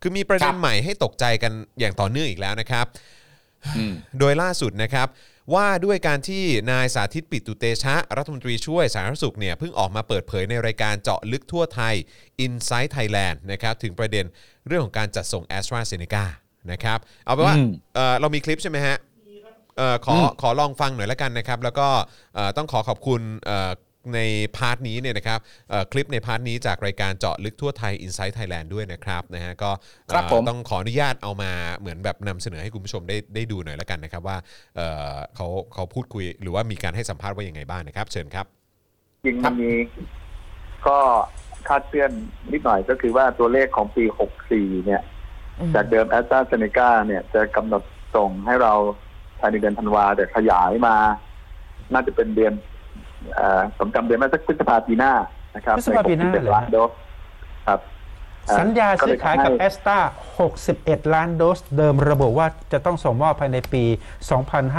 [0.00, 2.86] คือมีประเด็คนรับใหม่ครับให้ตกใจกันอย่างต่อเนื่องอีกแล้วนะครับ
[3.76, 5.08] อืมโดยล่าสุดนะครับ
[5.54, 11.94] ว่าด้วยการที่นายสาธิตปิตุเตชะ รัฐมนตรีช่วยสาธารณสุขเนี่ยเพิ่งออกมาเปิดเผยในรายการเจาะลึกทั่วไทย
[12.46, 14.24] Inside Thailand นะครับถึงประเด็น
[14.66, 16.24] เรื่องของการจัดส่ง AstraZeneca
[16.72, 18.96] นะครับเอาเป็นว่าอืมเอ่อเรามีคลิปใช่ไหมฮะ
[19.76, 21.88] เอ่อขอขอลองฟังหน่อยแล้วกันนะครับ แล้วก็
[22.34, 23.70] เอ่อต้องขอขอบคุณเอ่อ
[24.14, 24.20] ใน
[24.56, 25.38] part นี้เนี่ยนะครับ
[25.70, 29.70] เอ่อคลิปใน part นี้จากรายการเจาะลึกทั่วไทย Inside Thailand ด้วยนะครับนะฮะก็
[30.12, 34.36] ครับเอ่อผมต้องขออนุญาตเอามาเหมือนแบบนำเสนอให้คุณผู้ชมได้ได้ดูหน่อยแล้วกันนะครับว่า
[34.76, 38.46] เอ่อเขาเขาพูดคุยหรือว่ามีการให้สัมภาษณ์ว่ายังไงบ้างนะครับ เชิญครับ
[39.24, 39.70] จริงมันมี
[40.86, 40.98] ก็
[41.68, 42.10] คาดเคลื่อน
[42.52, 44.04] นิดหน่อยก็คือว่าตัวเลขของปี
[44.46, 45.02] 64 เนี่ย
[45.74, 47.82] จากเดิมแอสตราเซเนกาเนี่ย จะกำหนด
[48.14, 48.72] ส่งให้เรา
[49.40, 50.96] ภายในเดือนธันวาแต่ขยายมา
[51.92, 52.52] น่าจะเป็นเดือน
[53.36, 55.12] เอ่อผมจำเดือนไม่สักพฤษภาปีหน้า
[55.56, 56.90] นะครับพฤษภาปีหน้าในเหรอ61ล้านโดส
[57.68, 57.80] ครับ
[58.46, 59.98] เอ่อสัญญาก็ซื้เลอยขายกับทำแอให้สตรา
[60.56, 63.84] 61 ล้านโดส เดิมระบุว่าจะต้องส่งมอบภายในปี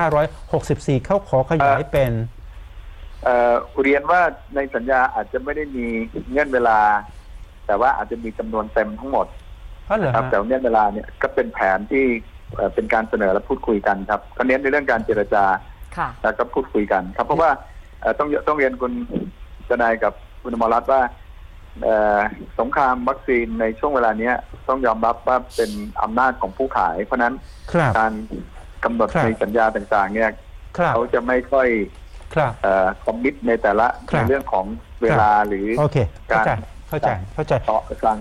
[0.06, 2.12] 2564 เขาขอขยายเป็น
[3.24, 4.22] เอ่อเรียนว่า
[4.56, 5.86] ในสัญญาอาจจะไม่ได้มี
[6.30, 6.80] เงื่อนเวลา
[7.66, 9.28] แต่ว่าอาจจะมีจำนวนเต็มทั้งหมด
[9.90, 12.06] อ๋อเหรอครับฮะแต่ว่าเนี่ยเวลาเนี่ยก็เป็นแผนที่
[12.56, 15.46] เอ่อเป็นการเสนอและพูดคุยกันครับก็เน้นในเรื่องการเจรจา
[15.98, 17.64] ค่ะแล้วก็พูดคุยกันครับเพราะว่าเอ่อ
[18.20, 18.94] ต้องต้องเรียนคุณ
[19.70, 21.02] จนายกับคุณอมรรัตน์ว่า
[21.84, 22.20] เอ่อ
[22.60, 24.36] สงครามวัคซีนในช่วงเวลาเนี้ย
[24.70, 25.72] ต้องยอมรับว่าเป็น
[26.04, 27.34] อำนาจของผู้ขาย เพราะฉะนั้น
[27.72, 28.14] ครับการ
[28.84, 30.32] กำหนดครับในสัญญาต่างๆ เนี่ย
[30.78, 31.68] ครับเขาจะไม่ค่อย
[32.34, 32.52] ครับ
[33.06, 34.66] คอมมิตในแต่ละครับในเรื่องของ
[35.02, 35.98] เวลาหรือโอเค
[36.28, 38.20] เข้าใจการเข้าใจเข้าใจต่อสั่ง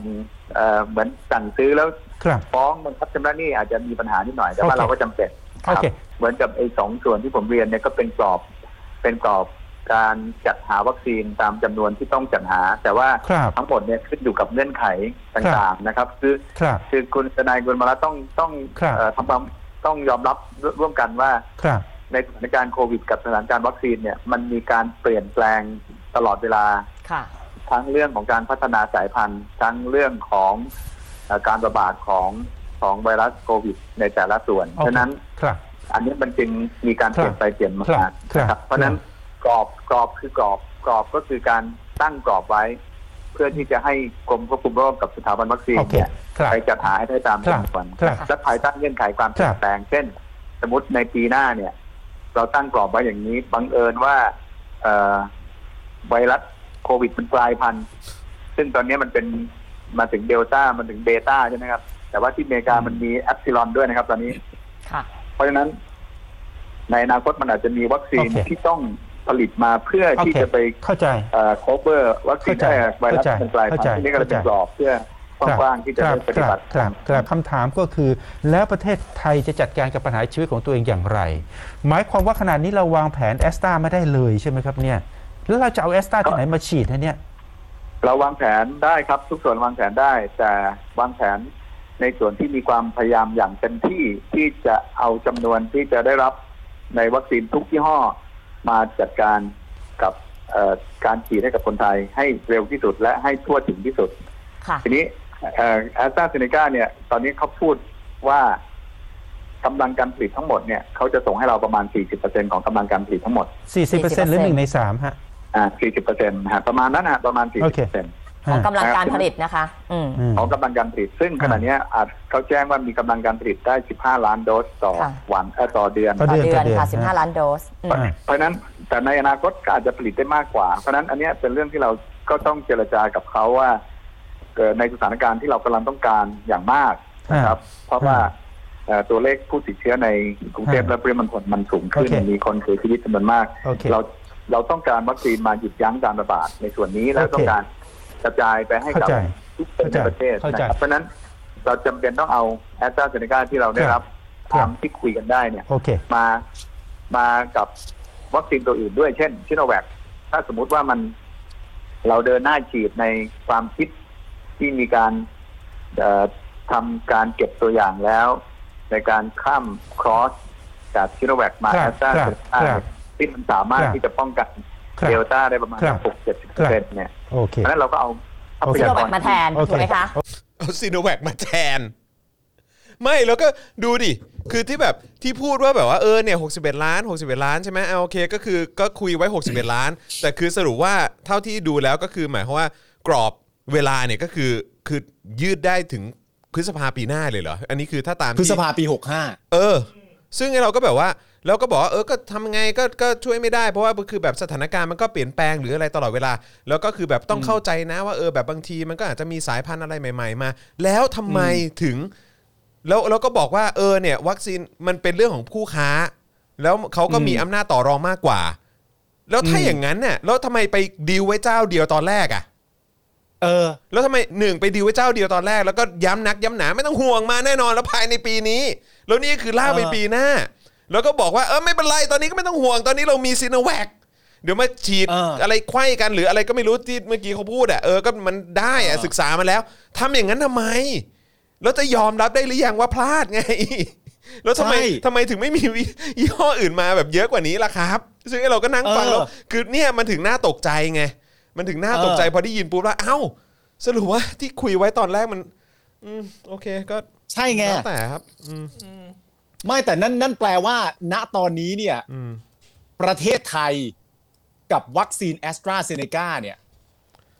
[0.55, 1.89] เอ่อเหมือนสั่งซื้อแล้ว
[2.25, 5.31] ครับฟ้องบังคับชำระหนี้อาจจะมีปัญหานิดหน่อยแต่ว่าโอเคเราก็จำเป็น
[5.67, 5.87] ครัโอเค
[6.19, 8.41] เหมือนกับไอ้สองส่วนที่ผมเรียนเนี่ยก็เป็นกรอบ
[9.03, 9.47] เป็นกรอบ
[9.93, 10.17] การ
[10.47, 14.85] จัดหาวัคซีนตามจำนวนที่ต้องจัดหา แต่ว่าครับทั้งหมดเนี่ยขึ้นอยู่กับเงื่อนไข
[15.35, 19.43] ต่างๆนะครับ คือครับคือคุณทนายกุลมาละต้องต้องครับเอ่อทำความ
[19.87, 20.37] ต้องยอมรับ
[20.81, 21.31] ร่วมกันว่า
[21.65, 21.81] ครับ
[22.13, 25.61] ในสถานการณ์โควิด กับสถานการณ์วัคซีนเนี่ยมันมีการเปลี่ยนแปลง
[26.17, 26.65] ตลอดเวลา
[27.11, 27.23] ค่ะ
[27.71, 30.55] ทั้งเรื่องของการพัฒนาสายพันธุ์ ทั้งเรื่องของ
[31.27, 32.31] เอ่อการระบาดของ
[32.81, 35.11] ของไวรัสโควิด ในแต่ละส่วนโอเคฉะนั้น
[35.43, 35.57] ครับ
[35.95, 36.51] อันนี้มันจึง
[36.87, 38.97] มีการเปลี่ยนไปเปลี่ยนมาครับครับนะครับเพราะฉะนั้น
[39.47, 41.63] กรอบกรอบคือกรอบกรอบก็คือการ
[42.03, 42.65] ตั้งกรอบไว้
[43.33, 43.95] เพื่อที่จะให้
[44.29, 50.05] กรมควบคุมโรคกับสถาบันวัคซีนโอเคเนี่ยครับไปจัดหาให้ได้ตามครับจำนวนครับและภายใต้เงื่อนไขความเปลี่ยนแปลงเช่น
[50.61, 51.73] สมมติในปีหน้าเนี่ย
[52.35, 54.15] เราตั้งกรอบไว้อย่างนี้บังเอิญว่า
[54.83, 55.17] เอ่อ
[56.09, 56.43] ไวรัส
[56.85, 57.85] โควิดมันกลายพันธุ์
[58.57, 59.27] ซึ่งตอนนี้มันเป็น
[59.99, 64.33] มาถึงเดลต้ามันถึงเบต้าใช่ไหมครับ แต่ว่าที่อเมริกามันมีแอปซิลอนด้วยนะครับ ตอนนี้
[64.91, 65.03] ค่ะ
[65.35, 65.69] เพราะฉะนั้น
[66.91, 68.81] ในอนาคตมันอาจจะมีวัคซีนโอเคที่ต้อง
[69.29, 74.93] ผลิตมาเพื่อโอที่เคจะไปเข้าใจเอ่อ cover วัคซีนเข้าใจเอ่อไวรัสเข้าใจมันกลายพันเข้าใจธุ์ที่นี่ก็เลยเป็นเข้าใจกรอบเพื่อ
[75.41, 78.11] ครับกว้างๆที่จะครัได้บปฏิบัติครับครับครับคำถามก็คือ
[78.51, 81.21] แล้วประเทศไทยจะจัดการกับปัญหาชีวิตของตัวเองอย่างไร
[81.89, 84.99] หมายความว่าขนาดนี้เราวางแผนแอสตราไม่ได้เลยใช่ไหมครับเนี่ย
[85.49, 87.17] แล้วเราจะเอาแอสตราที่ไหนมาฉีดให้เนี่ย
[88.05, 90.53] เราวางแผนได้ครับ ทุกส่วนวางแผนได้ แต่
[91.01, 91.39] วางแผน
[92.01, 94.03] ในส่วนที่มีความพยายามอย่างเต็มที่
[94.33, 96.33] ที่จะเอาจำนวนที่จะได้รับ
[96.97, 97.99] ในวัคซีนทุกยี่ห้อ
[98.69, 99.39] มาจัดการ
[100.03, 100.13] กับ
[100.51, 100.73] เอ่อ
[101.05, 104.11] การฉีดให้กับคนไทยให้เร็วที่สุดและให้ทั่วถึงที่สุด
[104.67, 105.05] ค่ะทีนี้
[105.95, 107.77] แอสตราเซเนกาเนี่ยตอนนี้เขาพูด
[108.29, 108.41] ว่า
[109.65, 111.85] กำลังการผลิตทั้งหมดเนี่ยเขาจะส่งให้เราประมาณ
[112.19, 113.47] 40%ของกำลังการผลิตทั้งหมด
[113.85, 115.15] 40%หรือ1ใน3ฮะ
[115.55, 115.65] อ่า
[116.01, 128.55] 40%นะฮะประมาณนั้นนะประมาณโอเค40% ของกำลังการผลิตนะคะอืมอืมของกำลังการผลิต ซึ่งขณะเนี้ยอาจเขาแจ้งว่ามีกำลังการผลิตได้ 15 ล้านโดสต่อค่ะวันเอ่อต่อเดือนต่อต่อเดือนต่อเดือนค่ะฮะ15 ล้านโดสอืมอ่าเพราะฉะนั้น
[128.89, 131.91] แต่ในอนาคตก็อาจจะผลิตได้มากกว่า เพราะฉะนั้นอันเนี้ยเป็นเรื่องที่เรา
[132.31, 133.69] ก็ต้องเจรจากับเขาว่า
[134.57, 136.95] เกิดในสถานการณ์ที่เรากำลังต้องการอย่างมาก
[137.31, 138.17] นะครับ เพราะว่า
[138.87, 140.09] เอ่อตัวเลขผู้ติดเชื้อใน
[140.57, 144.01] กรุงเทพและปริมณฑลมันสูงขึ้นโอเคมีคนเสียชีวิตจำนวนมากโอเคเรา
[144.53, 147.63] เราต้องการวัคซีนมาหยุดยั้งการระบาดในส่วนนี้แล้วโอเคต้องการ
[148.25, 149.17] กระจายไปให้กับเข้าใจ
[149.59, 151.05] ทุกคนในประเทศเข้าใจนะครับเพราะฉะนั้น
[151.65, 152.43] เราจำเป็นต้องเอา
[152.79, 154.03] แอสตราเซเนกาที่เราได้รับ
[154.53, 156.27] ครับตามที่คุยกันได้เนี่ยโอเคมา
[157.17, 157.69] มากับ
[158.35, 159.85] วัคซีนตัวอื่นด้วยเช่นชิโนแวค
[160.31, 160.99] ถ้าสมมุติว่ามัน
[162.09, 163.05] เราเดินหน้าฉีดใน
[163.49, 163.89] ความคิด
[164.59, 165.13] ที่มีการ
[165.97, 166.25] เอ่อ
[166.71, 168.29] ทำการเก็บตัวอย่างแล้ว
[168.91, 169.65] ในการข้าม
[170.01, 170.33] ครอส
[170.97, 172.85] จากชิโนแวคมาครัแอบสตราครับเซเนกาครับ
[173.17, 174.49] ที่มันสามารถครับที่จะป้องกัน
[174.99, 178.09] ครับเดลต้าได้ประมาณครับหกเจ็ดสิบเปอร์เซ็นต์เนี่ย โอเคเพราะฉะนั้นเราก็เอา
[178.61, 180.05] ทรัพซิยาโนกแวรคมาแทนโอเคถูกไหมคะ
[180.59, 181.81] เอาซีโนแวคมาแทน
[183.03, 183.47] ไม่แล้วก็
[183.85, 184.13] ดูดิ
[184.53, 189.91] คือที่แบบที่พูดว่าแบบว่าเออเนี่ย61ล้าน61ล้านใช่ไหมเอาโอเคก็คือก็คุยไว้61ล้าน
[190.23, 190.95] แต่คือสรุปว่า
[191.27, 192.69] เท่าที่ดูแล้วก็คือหมายความว่า
[193.09, 193.33] กรอบ
[193.73, 194.51] เวลาเนี่ยก็คือ
[194.89, 195.01] คือ
[195.41, 196.03] ยืดได้ถึง
[196.55, 198.85] พฤษภาปีหน้าเลยเหรอ อันนี้คือถ้าตามพฤที่ษภาปี
[199.53, 199.77] เออ
[200.39, 201.09] ซึ่งไอ้เราก็แบบว่า
[201.47, 206.33] เราก็บอกว่าเออก็ทำไงก็ก็ช่วยไม่ได้เพราะว่าคือแบบสถานการณ์มันก็เปลี่ยนแปลงหรืออะไรตลอดเวลา
[206.69, 210.49] แล้วก็คือแบบต้องเข้าใจนะว่าเออแบบบางทีมันก็อาจจะมีสายพันธุ์อะไรใหม่ ๆ มา
[210.83, 211.41] แล้วทำไม
[211.83, 211.97] ถึง
[212.89, 215.89] แล้วเราก็บอกว่าเออเนี่ย วัคซีนมันเป็นเรื่องของผู้ค้า
[216.63, 218.41] แล้วเขาก็มีอืมอำนาจต่อรองมากกว่า
[219.31, 220.77] แล้วถ้าอืมอย่างนั้นเนี่ยแล้วทำไมไป
[221.11, 228.63] ดีลไว้เจ้าเดียวตอนแรกอะ65เออ แล้วทำไมหนึ่งไปดีลไว้เจ้าเดียวตอนแรก แล้วก็ย้ำนักย้ำหนาไม่ต้องห่วงมาแน่นอนแล้วภายในปีนี้
[229.07, 230.27] แล้วนี่คือล่ากไปเออ ปีหน้า
[230.93, 233.89] แล้วก็บอกว่าเออไม่เป็นไรตอนนี้ก็ไม่ต้องห่วงตอนนี้เรามีซีโนแวค
[234.45, 239.61] เดี๋ยวมาฉีดเออออะไรไขว้กันหรืออะไรก็ไม่รู้ที่เมื่อกี้เขาพูดอะเออก็มันได้อะเออ ศึกษามาแล้ว
[239.99, 240.65] ทำอย่างนั้นทำไม
[241.63, 243.41] แล้วจะยอมรับได้หรือยังว่าพลาดไง
[244.45, 244.75] แล้วทำไม
[245.05, 245.63] ทำไมถึงไม่มี
[246.19, 247.99] ยี่ห้ออื่นมาแบบเยอะกว่านี้ล่ะครับ
[248.31, 249.21] ซึ่งไอ้เราก็นั่งฟังแล้ว
[249.51, 251.03] คือเนี่ยมันถึงน่าตกใจไง
[251.57, 253.17] มันถึงน่าตกใจพอได้ยินปุ๊บแล้วเอ้า
[253.87, 255.41] สรุปว่าที่คุยไว้ตอนแรกมัน
[256.05, 256.97] อืมโอเคก็
[257.33, 258.65] ใช่ไง แล้วแต่ครับอืม
[259.67, 260.77] ไม่แต่นั่นนั่นแปลว่า
[261.13, 262.31] ณตอนนี้เนี่ยอืม
[263.03, 263.75] ประเทศไทย
[264.73, 266.57] กับวัคซีนแอสตราเซเนกาเนี่ย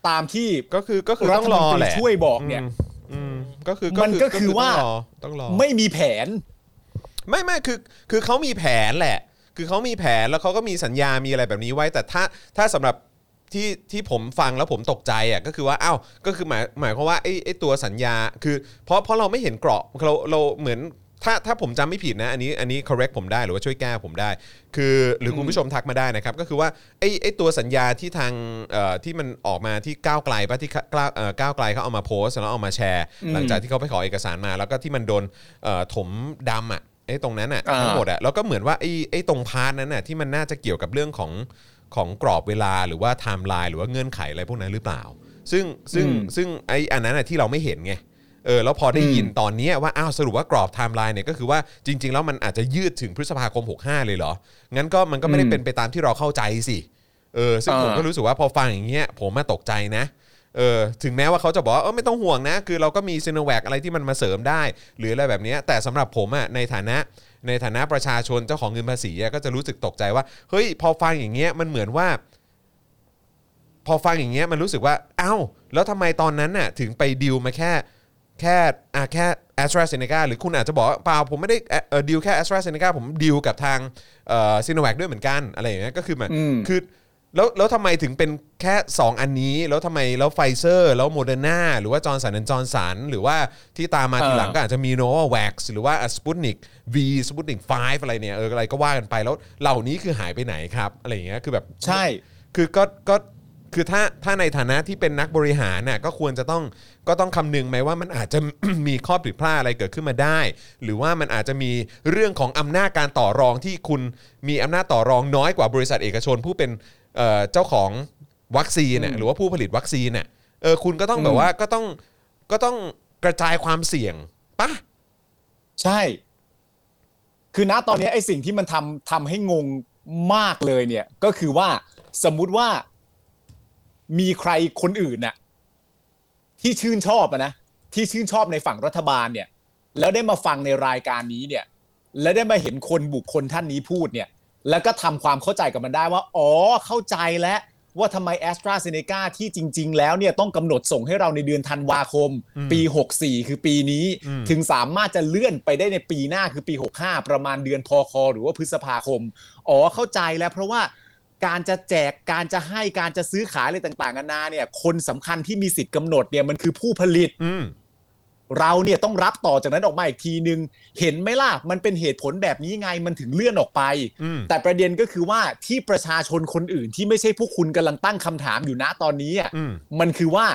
[0.09, 2.67] ตามที่ก็คือก็คือต้องรอรัฐรมนอตรีแหละช่วยบอกเนี่ยม
[3.13, 3.35] อืม
[3.69, 4.95] ก็คือมันก็คือว่าต้องรอ
[5.25, 6.27] ต้องรอไม่มีแผน
[7.29, 7.79] ไม่ไม่คือ
[8.11, 9.19] คือเขามีแผนแหละ
[9.57, 12.23] คือเขามีแผนแล้วเขาก็มีสัญญามีอะไรแบบนี้ไว้ แต่ถ้า
[12.57, 12.97] ถ้าสำหรับ
[13.53, 15.97] ที่ที่ผมฟังแล้วผมตกใจอะก็คือว่าอ้าว
[16.27, 18.15] ก็คือหมายหมายความว่าไอ้ไอ้ตัวสัญญา
[18.45, 20.81] คือเพราะเพราะเราไม่เห็นเกราะเราเราเหมือน
[21.25, 24.31] ถ้าถ้าผมจำไม่ผิดนะอันนี้อันนี้ correct ผมได้หรือว่าช่วยแก้ผมได้
[24.77, 26.69] คือหรือคุณผู้ชมทักมาได้นะครับ ก็คือว่า
[27.01, 28.33] ไอ้ไอ้ตัวสัญญาที่ทาง
[28.73, 35.25] เอ่อที่มันออกมาที่ก้าวไกลป่ะที่ก้าวเอ่อก้าวไกลเขาเอามาโพสต์แล้วเอามาแชร์ หลังจากที่เขาไปขอเอกสารมา แล้วก็ที่มันโดน
[35.65, 36.09] เอ่อถม
[36.51, 41.33] ดำอะไอ้ตรงนั้นอะอ่า ทั้งหมดอะแล้วก็เหมือนว่าไอ้ไอ้ตรง part นั้นน่ะที่มันน่าจะเกี่ยวกับเรื่องของ
[41.95, 45.03] ของกรอบเวลาหรือว่าไทม์ไลน์หรือว่าเงื่อนไขอะไรพวกนั้นหรือเปล่า
[45.53, 45.65] ซึ่ง
[45.95, 46.07] ซึ่ง
[46.37, 47.95] ซึ่งไอ้อันนั้นน่ะที่เราไม่เห็นไง
[48.47, 54.33] เออแล้วพอได้ยินตอนเนี้ยว่าอ้าวสรุปว่ากรอบไทม์ไลน์เนี่ยก็คือว่าจริง ๆ แล้วมันอาจจะยืดถึงพฤษภาคม 65 เลยเหรอ
[54.77, 56.79] งั้นก็มันก็ไม่ได้เป็นไปตามที่เราเข้าใจสิ
[57.37, 60.05] เออซึ่งผมก็รู้สึกว่าพอฟังอย่างเงี้ยผมมาตกใจนะ
[60.57, 64.63] เออถึงแม้ว่าเขาจะบอกว่าเออไม่ต้องห่วงนะ คือเราก็มีซีโนแวคอะไรที่มันมาเสริมได้
[64.99, 66.97] หรืออะไรแบบเนี้ยแต่สำหรับผมอะในฐานะ
[67.47, 72.09] ในฐานะประชาชนเจ้าของเงินภาษีอะก็จะรู้สึกตกใจว่าเฮ้ยพอฟังอย่างเงี้ยมันเหมือนว่า
[73.87, 75.41] พอฟังอย่างเงี้ยมันรู้สึกว่าอ้าว
[75.75, 77.73] แล้วทำไมตอนนั้นน่ะ ถึงไปดิวมาแค่
[78.41, 78.57] แค่
[78.95, 79.27] อะแค่
[79.63, 81.59] a s t r a z เซ e c a หรือคุณอาจจะบอกว่าเปล่าผมไม่ได้
[81.91, 83.79] เอ่อดิวแค่ a s t r a z เซ e c a ผมดิวกับทาง
[84.29, 86.81] เอ่อซีโนแวคด้วยเหมือนกันอะไรอย่างเงี้ยก็คือมันอืมคือ
[87.37, 88.31] แล้วแล้วทำไมถึงเป็น
[88.63, 93.37] แค่ 2 อันนี้ แล้วทำไมแล้วไฟเซอร์ แล้วโมเดอร์นาหรือว่าจอร์นสันจอร์นสันหรือว่า
[93.77, 96.57] ที่ตามมาทีหลังก็อาจจะมีโนวาแว็กซ์หรือว่าสปุตนิก
[96.95, 102.05] วีสปุตนิก5อะไรเนี่ยเอออะไรก็ว่ากันไปแล้วเหล่านี้คือหายไปไหนครับ อะไรอย่างเงี้ยคือแบบใช่
[102.57, 103.17] คือก็ก็
[103.75, 106.63] คือถ้าถ้าในฐานะที่เป็นนักบริหารน่ะก็ควรจะต้อง
[107.09, 108.39] ก็ต้องคำนึงไหมว่ามันอาจจะ
[108.87, 110.41] มีข้อผิดพลาดอะไรเกิดขึ้นมาได้
[110.83, 111.71] หรือว่ามันอาจจะมี
[112.11, 114.01] เรื่องของอำนาจการต่อรองที่คุณ
[114.49, 116.71] มีอำนาจต่อรองน้อยกว่าบริษัทเอกชน ผู้เป็น
[117.17, 117.91] เอ่อเจ้าของ
[118.57, 120.27] วัคซีนน่ะหรือว่าผู้ผลิตวัคซีนน่ะ
[120.63, 121.85] เออคุณก็ต้องแบบว่าก็ต้อง
[122.51, 122.77] ก็ต้อง
[123.25, 124.15] กระจายความเสี่ยง
[124.61, 124.71] ปะ
[125.83, 126.01] ใช่
[127.55, 129.67] คือณตอนนี้ไอ้สิ่งที่มันทำทำให้งง
[130.35, 131.69] มากเลยเนี่ย ก็คือว่า
[132.25, 132.69] สมมุติว่า
[134.19, 134.51] มีใคร
[134.83, 135.35] คนอื่นน่ะ
[136.63, 137.53] ที่ชื่นชอบอะนะ
[137.95, 139.49] ที่ชื่นชอบในฝั่งรัฐบาลเนี่ย
[139.99, 141.65] แล้วได้มาฟังในรายการนี้เนี่ย
[142.23, 144.29] แล้วได้มาเห็นคนบุคคลท่านนี้พูดเนี่ย
[144.71, 146.51] แล้วก็ทำความเข้าใจกับมันได้ว่า อ๋อ
[146.87, 147.61] เข้าใจแล้ว
[147.99, 152.31] ว่าทำไมแอสตราเซเนกาที่จริง ๆ แล้วเนี่ยต้องกำหนดส่งให้เราในเดือนธันวาคม
[152.73, 152.81] ปี
[153.15, 154.05] 64 คือปีนี้
[154.49, 159.21] ถึงสามารถจะเลื่อนไปได้ในปีหน้าคือปี 65 ประมาณเดือนพคหรือว่าพฤษภาคม
[159.69, 160.81] อ๋อเข้าใจแล้วเพราะว่า
[161.47, 167.65] การจะแจกการจะให้การจะซื้อขายอะไรต่างๆนานาเนี่ย คนสำคัญที่มีสิทธิ์กำหนดเนี่ยมันคือผู้ผลิตอืม
[168.59, 170.61] เราเนี่ยต้องรับต่อจากนั้นออกมาอีกทีนึง
[171.01, 173.83] เห็นไหมล่ะ มันเป็นเหตุผลแบบนี้ไงมันถึงเลื่อนออกไป
[174.23, 180.47] อืมแต่ประเด็นก็คือว่าที่ประชาชนคนอื่นที่ไม่ใช่พวกคุณกำลังตั้งคำถามอยู่นะตอนนี้อะอืมมันคือว่า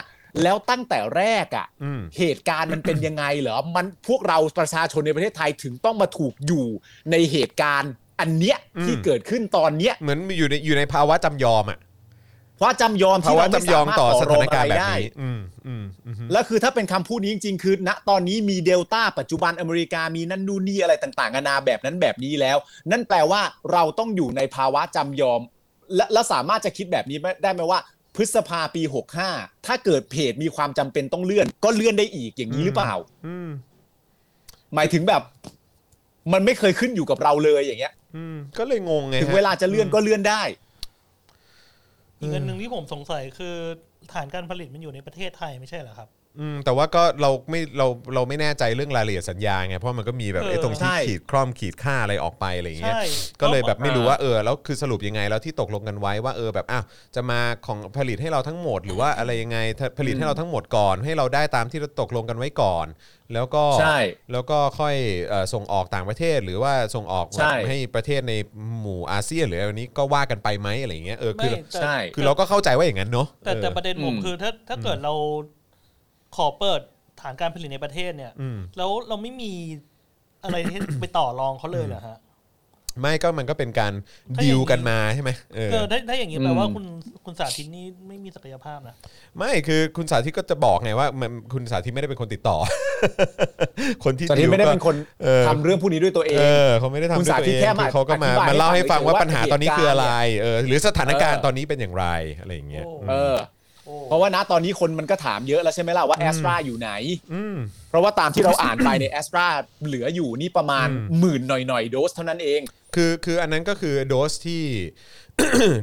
[0.44, 6.66] แล้วตั้งแต่แรกอะอืมเหตุการณ์มันเป็นยังไงเหรอมันพวกเราประชาชนในประเทศไทยถึงต้องมาถูกอยู่
[7.12, 11.80] ในเหตุการณ์ อันเนี้ยที่อืมเกิดขึ้นตอนเนี้ยเหมือนอยู่ในอยู่ในภาวะจำยอมอะ
[12.58, 22.58] เพราะจำยอมภาที่วะเราไม่จำยอสามมารถต่ต่ออสรถาองนอะการไรณ์แบบได้นี้อืมอืมอืมแล้วคือถ้าเป็นคำพูดนี้จริงๆ คือ ณตอนนี้มีเดลต้าปัจจุบันอเมริกามีนั่นนู่นนี่อะไรต่างๆนานาแบบนั้นแบบนี้แล้ว
[22.92, 23.42] นั่นแปลว่า
[23.72, 25.42] เราต้องอยู่ในภาวะจำยอม
[25.96, 27.80] และและสามารถจะคิดแบบนี้ได้ไหมว่า
[28.16, 28.82] พฤษภาปี
[29.26, 32.94] 65 ถ้าเกิดเพจมีความจำเป็นต้องเลื่อน ก็เลื่อนได้อีกอย่างนี้หรือเปล่า
[33.28, 33.50] อืม
[34.76, 35.22] หมายถึงแบบ
[36.34, 40.42] มันไม่เคยขึ้นอยู่กับเราเลยอย่างเงี้ย อืมก็เลยงงไงถึงฮะเวลาจะเลื่อนก็เลื่อนได้
[42.20, 43.56] อีกอันหนึ่งที่ผมสงสัยคือ
[44.14, 46.10] ฐานการผลิตมันอยู่ในประเทศไทยไม่ใช่เหรอครับ
[46.40, 53.04] อืมแต่ว่าก็เราไม่เราเราไม่แน่ใจเรื่องรายละเอียดสัญญาไงเพราะมันก็มีแบบเออไอ้ตรงที่ใช่ขีดคล่อมขีดค่าอะไรออกไปอะไรอย่างเงี้ยใช่
[53.42, 56.84] ก็เลยแบบไม่รู้ว่าเออแล้วคือสรุปยังไงแล้วที่ตกลงกันไว้ว่าเออแบบอ้าว
[57.16, 62.88] จะมาของผลิตให้เราทั้งหมด หรือว่าอะไรยังไงถ้าผลิตให้เราทั้งหมดก่อน ให้เราได้ตามที่เราตกลงกันไว้ก่อน
[63.34, 64.00] แล้วก็ใช่
[64.32, 64.96] แล้วก็ค่อย
[65.28, 68.34] เอ่อส่งออกต่างประเทศ หรือว่าส่งออกใช่ ให้ประเทศใน
[68.80, 75.14] หมู่อาเซียนหรืออะไรนี้ก็ว่ากันไปไหมอะไรอย่างเงี้ยเออคือไม่แต่ ใช่ คือเราก็เข้าใจว่าอย่างนั้นเนาะแต่แต่ออ ประเด็นผมอืม คือถ้าถ้าเกิดเรา
[76.36, 76.82] ขอเปิด
[77.22, 79.54] ฐานการผลิตในประเทศเนี่ยอืมแล้วเราไม่มี
[80.44, 82.18] อะไรที่ไปต่อรองเขาเลยเหรอฮะ
[83.02, 83.94] ไม่ก็มันก็เป็นการ
[84.36, 86.86] ถ้าอย่างดินี้วกันมาใช่ไหมเออเออถ้าถ้าอย่างนี้แปลอืมว่าคุณ
[87.26, 88.96] คุณสาธิตนี่ไม่มีศักยภาพนะ
[89.38, 92.58] ไม่คือคุณสาธิตก็จะบอกไงว่ามันคุณสาธิตไม่ได้เป็นคนติดต่อ
[94.04, 102.06] คนที่ตอนนี้ไม่ได้ก็เป็นคนเออ ทำเรื่องพวกนี้ด้วยตัวเอเองอเขาไม่ได้ทำคุณด้วยสาตัวธิเอตงแค่มาคือเขาก็มาอธิบายมาเล่าให้ฟังว่าให้ฟังปัญหาตอนนี้คืออะไรเหตุการณ์เออหรือสถานการณ์เออ ตอนนี้เป็นอย่างไร
[102.40, 103.59] อะไรอย่างเงี้ย โอ้ เออโอ้
[104.06, 106.92] เพราะว่าณตอนนี้คนมันก็ถามเยอะแล้วใช่ไหมล่ะว่าแอสตราอยู่ไหน
[107.34, 107.58] อืม
[107.90, 109.46] เพราะว่าตามที่เราอ่านไปในแอสตรา
[109.86, 112.62] เหลืออยู่นี่ประมาณอืมหมื่นหน่อยๆโดสเท่านั้นเอง
[112.96, 114.64] คือคืออันนั้นก็คือโดสที่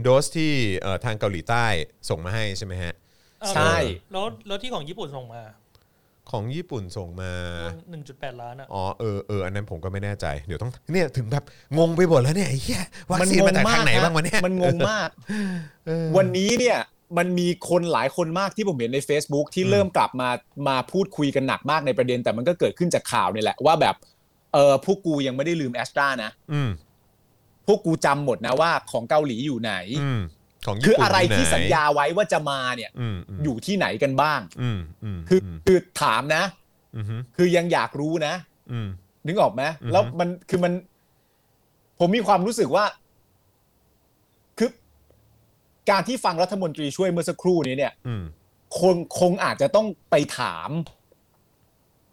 [0.03, 1.65] โดสที่เอ่อทางเกาหลีใต้
[2.09, 2.95] ส่งมาให้ใช่ไหมฮะ
[3.43, 3.75] อ้าวใช่
[4.13, 5.43] แล้วแล้วที่ของญี่ปุ่นส่งมา
[6.31, 7.33] ของญี่ปุ่นส่งมา
[7.91, 11.45] หนึ่งจุดแปดล้านอะอ๋อเออเอออันนั้นผมก็ไม่แน่ใจ เดี๋ยวต้องเนี่ยถึงแบบ
[11.79, 15.09] งงไปหมดแล้วเนี่ยไอ้เหี้ยวัคซีนมาจากทางไหนฮะบ้างวะเนี่ยมันงงมาก
[15.87, 16.79] เออวันนี้เนี่ย
[17.19, 20.29] มันมีคนหลายคนมากที่ผมเห็นใน Facebook ที่อืมเริ่มกลับมา
[20.69, 23.95] มาพูดคุยกันหนักมากในประเด็น แต่มันก็เกิดขึ้นจากข่าวนี่แหละว่าแบบ
[24.55, 26.71] เออพวกกูยังไม่ได้ลืมแอสตรานะอืม
[27.67, 30.21] พวกกูจำหมดนะว่าของเกาหลีอยู่ไหนอืม
[30.67, 36.43] ของญี่คือปุ่นอะไรที่หนสัญญาไว้ว่าจะมาเนี่ยอืมอืมอยู่ที่ไหนกันบ้างอืมอืมคือคือถามนะ
[36.95, 38.35] อืมอืมคือยังอยากรู้นะ
[38.73, 38.89] อืม
[39.27, 40.73] นึกออกไหมอือฮึแล้วมันคือมัน
[41.99, 43.06] ผมมีความรู้สึกว่าคือ
[45.91, 48.25] การที่ฟังรัฐมนตรีช่วยเมื่อสักครู่นี้เนี่ยอืม
[48.79, 50.71] คงคงอาจจะต้องไปถาม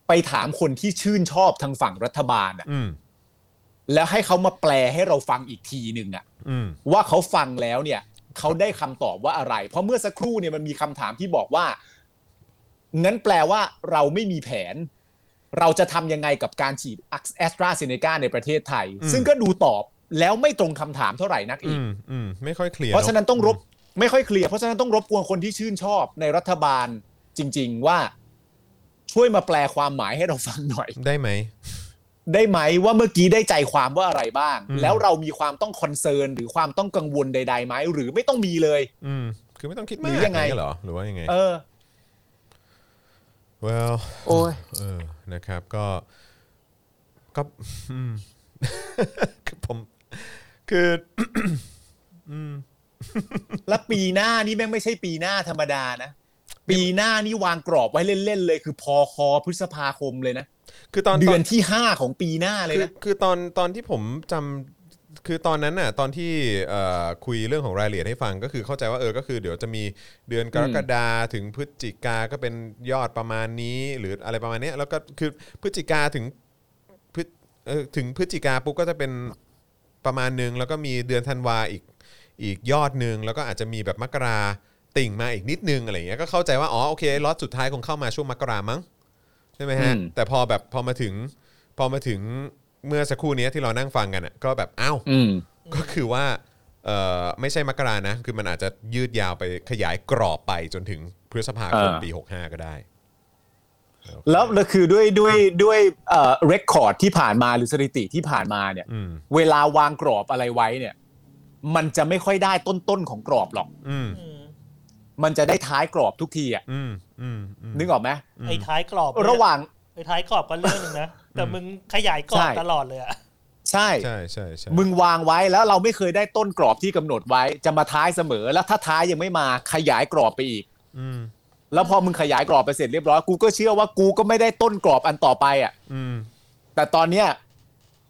[0.07, 2.89] ไปถามคนที่ชื่นชอบทางฝั่งรัฐบาลอะอืม
[3.93, 8.01] แล้วให้เขามาแปลให้เราฟังอีกทีหนึ่งอะอืมว่าเขาฟังแล้วเนี่ย
[8.37, 11.65] เขาได้คำตอบว่าอะไร เพราะเมื่อสักครู่เนี่ยมันมีคำถามที่บอกว่า
[13.03, 13.61] งั้นแปลว่า
[13.91, 14.75] เราไม่มีแผน
[15.59, 16.97] เราจะทำยังไงกับการฉีด
[17.37, 19.83] แอสตราเซเนกาในประเทศไทยอืมซึ่งก็ดูตอบ
[20.19, 23.57] แล้วไม่ตรงคำถามเท่าไหร่นักอือีกมอืมไม่ค่อยเคลียร์เพราะฉะนั้นต้องรบ
[23.97, 26.87] เไม่ค่อยเคลียร์เพราะฉะนั้นต้องรบกวนคนที่ชื่นชอบในรัฐบาล
[27.37, 27.97] จริง ๆ ว่า
[29.13, 31.29] ช่วยมาแปลความหมายให้เราฟังหน่อย ได้ไหม
[32.33, 39.25] ได้ไหมว่าเมื่อกี้ได้ใจความว่าอะไรบ้างอืมแล้วเรามีความต้องคอนเซิร์นหรือความต้องกังวลใดๆไหมหรือไม่ต้องมีเลย อืม
[39.59, 41.53] คือไม่ต้องคิดหมารืกอยังไงเหรอหรือว่ายังไง เออ
[43.65, 43.95] well
[44.27, 44.99] โอ้ยเออ
[45.33, 45.85] นะครับ ก็
[47.35, 47.41] ก็
[47.91, 48.11] อืม
[50.69, 50.87] คือ
[51.17, 51.27] ผม
[52.27, 52.49] คือ
[53.69, 56.11] แล้วปีหน้านี่แม่งไม่ใช่ปีหน้าธรรมดานะ
[56.69, 60.45] ปีหน้านี่วางกรอบไว้เล่นๆเลย คือพอคอพฤษภาคมเลยนะ
[60.93, 64.01] คือตอนเดืตออนนที่ห้าของปีหน้าเลยคือนะคือตอนตอนที่ผม
[64.31, 66.31] จำคือตอนนั้นน่ะตอนที่
[66.69, 69.83] เอ่อคุยเรื่องของรายละเอียดให้ฟังก็คือเข้าใจว่าเออก็คือเดี๋ยวจะมี
[70.29, 72.53] เดือนกรกฎาถึงพฤศจิกาก็เป็น
[72.91, 75.29] ยอดประมาณนี้ หรืออะไรประมาณเนี้ยแล้วก็คือ
[75.61, 76.25] พฤศจิกาถึง
[77.15, 77.21] พฤ
[77.67, 79.11] เออถึงพฤศจิกาปุ๊บก็จะเป็น
[80.05, 81.83] ประมาณหนึงแล้วก็มีเดือนธันวาอีก
[82.43, 84.39] อีกยอดหนึ่งแล้วก็อาจจะมีแบบมกรา
[84.97, 88.79] ติ่งมาอีกนิดนึงอะไรอย่างเงี้ยก็เข้าใจว่าอ๋อโอเคล็อตสุดท้ายคงเข้ามาช่วงมกรามั้ง
[89.55, 91.13] ใช่ไหมฮะอืมแต่พอแบบพอมาถึง
[91.77, 92.19] พอมาถึง
[92.87, 95.31] เมื่อสักครู่นี้ที่เรานั่งฟังกันอะก็แบบอ้าวอืม
[95.75, 96.25] ก็คือว่า
[96.85, 100.99] เอ่อไม่ใช่มกรานะ คือมันอาจจะยืดยาวไปขยายกรอบไปจนถึง
[101.31, 102.75] พฤษภาคมอ่าปี 65 ก็ได้
[104.31, 105.79] แล้วแล้วคือด้วยด้วยด้วย
[106.09, 110.93] เอ่อเรคคอร์ดที่ผ่านมาหรือสถิติที่ผ่านมาเนี่ยอืมเวลาวางกรอบอะไรไว้เนี่ย
[111.75, 114.39] มันจะไม่ค่อยได้ต้นๆของกรอบหรอกอืมอืม
[115.23, 116.91] มันจะได้ท้ายกรอบทุกทีอะอืม
[117.21, 118.09] อืมอืมนึกออกไหม
[118.47, 119.57] ไอ้ท้ายกรอบเนี่ยระหว่าง
[119.95, 123.11] ไอ้ท้ายกรอบก็เรื่องหนึงนะแต่มึงขยายกรอบใช่ตลอดเลยอะ
[123.71, 130.63] ใช่ใช่ใช่ใช่มึงวางไว้แล้วเราไม่เคยได้ต้นกรอบที่กำหนดไว้ จะมาท้ายเสมอแล้วถ้าท้ายยังไม่มาขยายกรอบไปอีก
[130.99, 131.19] อืม
[131.73, 136.15] แล้วพอมึงขยายกรอบไปเสร็จเรียบร้อยกูก็เชื่อว่ากูก็ไม่ได้ต้นกรอบอันต่อไปอะอืม
[136.75, 137.27] แต่ตอนเนี้ย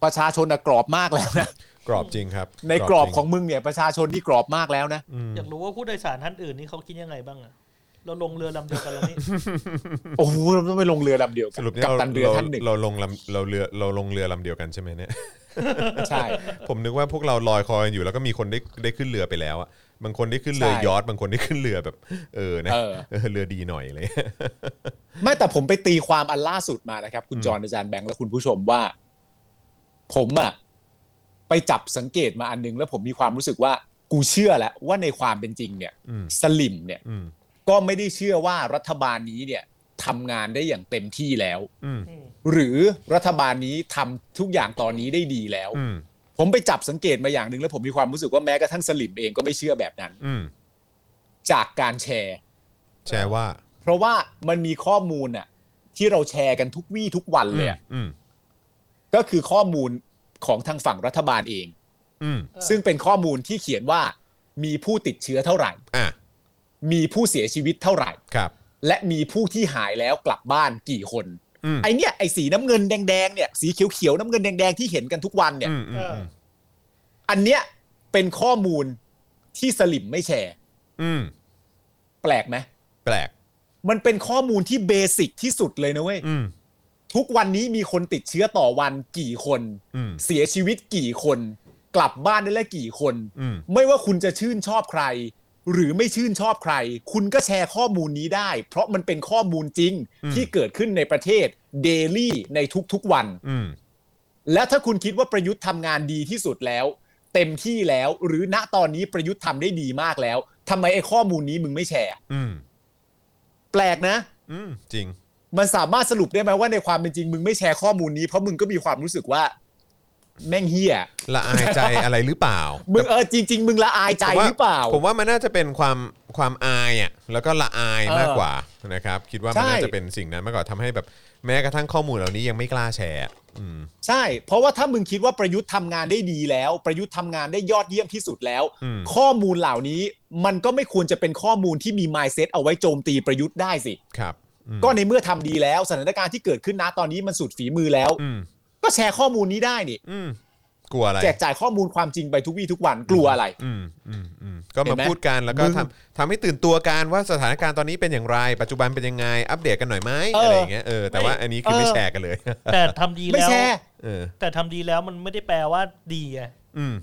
[0.04, 1.50] ประชาชนน่ะกรอบมากแล้วนะ
[1.88, 7.54] กรอบจริงครับในกรอบจของมึงเนี่ยประชาชนที่กรอบมากแล้วนะอืมอยากรู้ว่าผู้โดยสารท่านอื่นนี่เขาคิดยังไงบ้างอะ
[8.06, 9.18] เราลงเรือลำเดียวกันแล้วนี่
[10.18, 15.12] โอ้โหเราต้องไปลงเรือลำเดียวกัสนรุปนี่กับเราตันเรือเราท่านหนึ่งเราลงลำเราเรือเราลงเรือลำเดียวกันใช่ไหมเนี่ย
[16.10, 16.24] ใช่
[16.68, 19.70] ผมนึกว่าพวกเราลอยคอกันอยู่แล้วก็มีคนได้ได้ขึ้นเรือไปแล้วอะ
[20.04, 21.96] บางคนได้ขึ้นเรือใช่ยอทบางคนได้ขึ้นเรือแบบ
[22.36, 24.04] เออนะเออเออเรือดีหน่อยเลย
[25.24, 28.82] ไม่แต่ผมไปตีความอันล่าสุดมานะครับ คุณจรอาจารย์แบงค์และคุณผู้ชมว่า
[30.16, 30.52] ผมอะ
[31.50, 33.74] ไปจับสังเกตมาอันนึง แล้วผมมีความรู้สึกว่า
[34.12, 37.26] กูเชื่อแล้วว่าในความเป็นจริงเนี่ยอืมสลิมเนี่ยอืม
[37.70, 39.64] ก็ไม่ได้เชื่อว่ารัฐบาลนี้เนี่ย
[40.06, 42.78] ทำงานได้อย่างเต็มที่แล้วอืมอืมหรือ
[43.14, 45.96] รัฐบาลนี้ทำทุกอย่างตอนนี้ได้ดีแล้ว อืม
[46.38, 50.44] ผมไปจับสังเกตมาอย่างหนึ่งแล้วผมมีความรู้สึกว่าแม้กระทั่งสลิมเองก็ไม่เชื่อแบบนั้น อืม
[51.52, 52.38] จากการแชร์
[53.08, 53.46] แชร์ว่า
[53.82, 54.14] เพราะว่า
[54.50, 55.48] มันมีข้อมูลน่ะ
[55.98, 58.08] ที่เราแชร์กันทุกวี่ทุกวันเลยอะอืม
[59.16, 59.90] ก็คือข้อมูล
[60.46, 61.68] ของทางฝั่งรัฐบาลเอง
[62.24, 64.02] อืมซึ่งเป็นข้อมูลที่เขียนว่า
[64.64, 66.10] มีผู้ติดเชื้อเท่าไหร่ อะ
[66.92, 68.52] มีผู้เสียชีวิตเท่าไหร่ครับ
[68.88, 71.26] และมีผู้ที่หายแล้วกลับบ้านกี่คน
[71.66, 76.26] อืมไอเนี้ยไอสีน้ำเงินแดงๆเนี่ยสีเขียวๆน้ำเงินแดงๆที่เห็นกันทุกวันเนี่ย อืมอืมอืม
[77.30, 77.62] อันเนี้ย
[78.14, 78.86] เป็นข้อมูล
[79.58, 80.54] ที่สลิมไม่แชร์
[81.02, 81.22] อืม
[82.24, 82.56] แปลกไหม
[83.06, 83.30] แปลก
[83.90, 86.44] มันเป็นข้อมูลที่เบสิกที่สุดเลยนะเว้ยอืม
[87.16, 89.62] ทุกวันนี้มีคนติดเชื้อต่อวันกี่คน
[89.96, 91.40] อืมเสียชีวิตกี่คน
[91.96, 95.04] กลับบ้านได้แล้วกี่คน อืม ไม่ว่าคุณจะชื่นชอบใคร
[95.72, 96.74] หรือไม่ชื่นชอบใคร
[97.12, 99.94] คุณก็แชร์ข้อมูลนี้ได้ เพราะมันเป็นข้อมูลจริง
[100.24, 101.48] อืมที่เกิดขึ้นในประเทศ
[101.84, 102.60] เดลี่ใน
[102.94, 103.68] ทุกๆวันอืม
[104.54, 106.86] และถ้าคุณคิดว่าประยุทธ์ทำงานดีที่สุดแล้ว
[107.34, 110.38] เต็มที่แล้ว หรือณตอนนี้ประยุทธ์ทำได้ดีมากแล้ว
[110.70, 112.52] ทำไมไอ้ข้อมูลนี้มึงไม่แชร์อืม
[113.72, 114.16] แปลกนะ
[114.52, 115.08] อืมจริง
[115.58, 119.44] มันสามารถสรุปได้ไหมว่าในความเป็นจริง มึงไม่แชร์ข้อมูลนี้เพราะมึงก็มีความรู้สึกว่า
[120.50, 120.96] แม่งเฮีย
[121.36, 122.62] ละอายใจอะไรหรือเปล่า
[122.94, 125.98] มึงเออจริง ๆ มึงละอายใจผมว่าหรือเปล่า ผมว่ามันน่าจะเป็นความ
[126.38, 128.54] ความอายอะแล้วก็ละอายเออมากกว่า
[128.94, 131.06] นะครับ คิดว่ามันใช่น่าจะเป็นสิ่งนั้นมากกว่าทำให้แบบ
[131.46, 133.28] แม้กระทั่งข้อมูลเหล่านี้ยังไม่กล้าแชร์
[133.60, 140.02] อืมใช่ เพราะว่าถ้ามึงคิดว่าประยุทธ์ทำงานได้ดีแล้ว ประยุทธ์ทำงานได้ยอดเยี่ยมที่สุดแล้วอืมข้อมูลเหล่านี้
[140.46, 144.34] มันก็ไม่ควรจะเป็นข้อมูลที่มี mindset เอาไว้โจมตีประยุทธ์ได้สิครับ
[144.70, 148.38] อืมก็ในเมื่อทำดีแล้วสถานการณ์ที่เกิดขึ้นนะตอนนี้มันสุดฝีมือแล้วอืม
[148.84, 150.28] ก็แชร์ข้อมูลนี้ได้นี่อืม
[150.94, 162.38] กลัวอะไรแจกจ่ายข้อมูลความจริงไปทุกวี่ทุกวันกลัวอะไร อืมอืมอืมก็เห็มานไหมพูดกันแล้วก็มึงทำทำให้ตื่นตัวกันว่าสถานการณ์ตอนนี้เป็นอย่างไร ปัจจุบันเป็นยังไงอัปเดตกันหน่อยไหมเออออะไรอย่างเงี้ยเออแต่ว่าอันนี้คือไม่เออแชร์กันเลย
[162.74, 165.82] แต่ทำดีไม่แล้วแชร์เออแต่ทำดีแล้วมันไม่ได้แปลว่า
[166.14, 166.42] ดีไง
[166.78, 166.96] อืม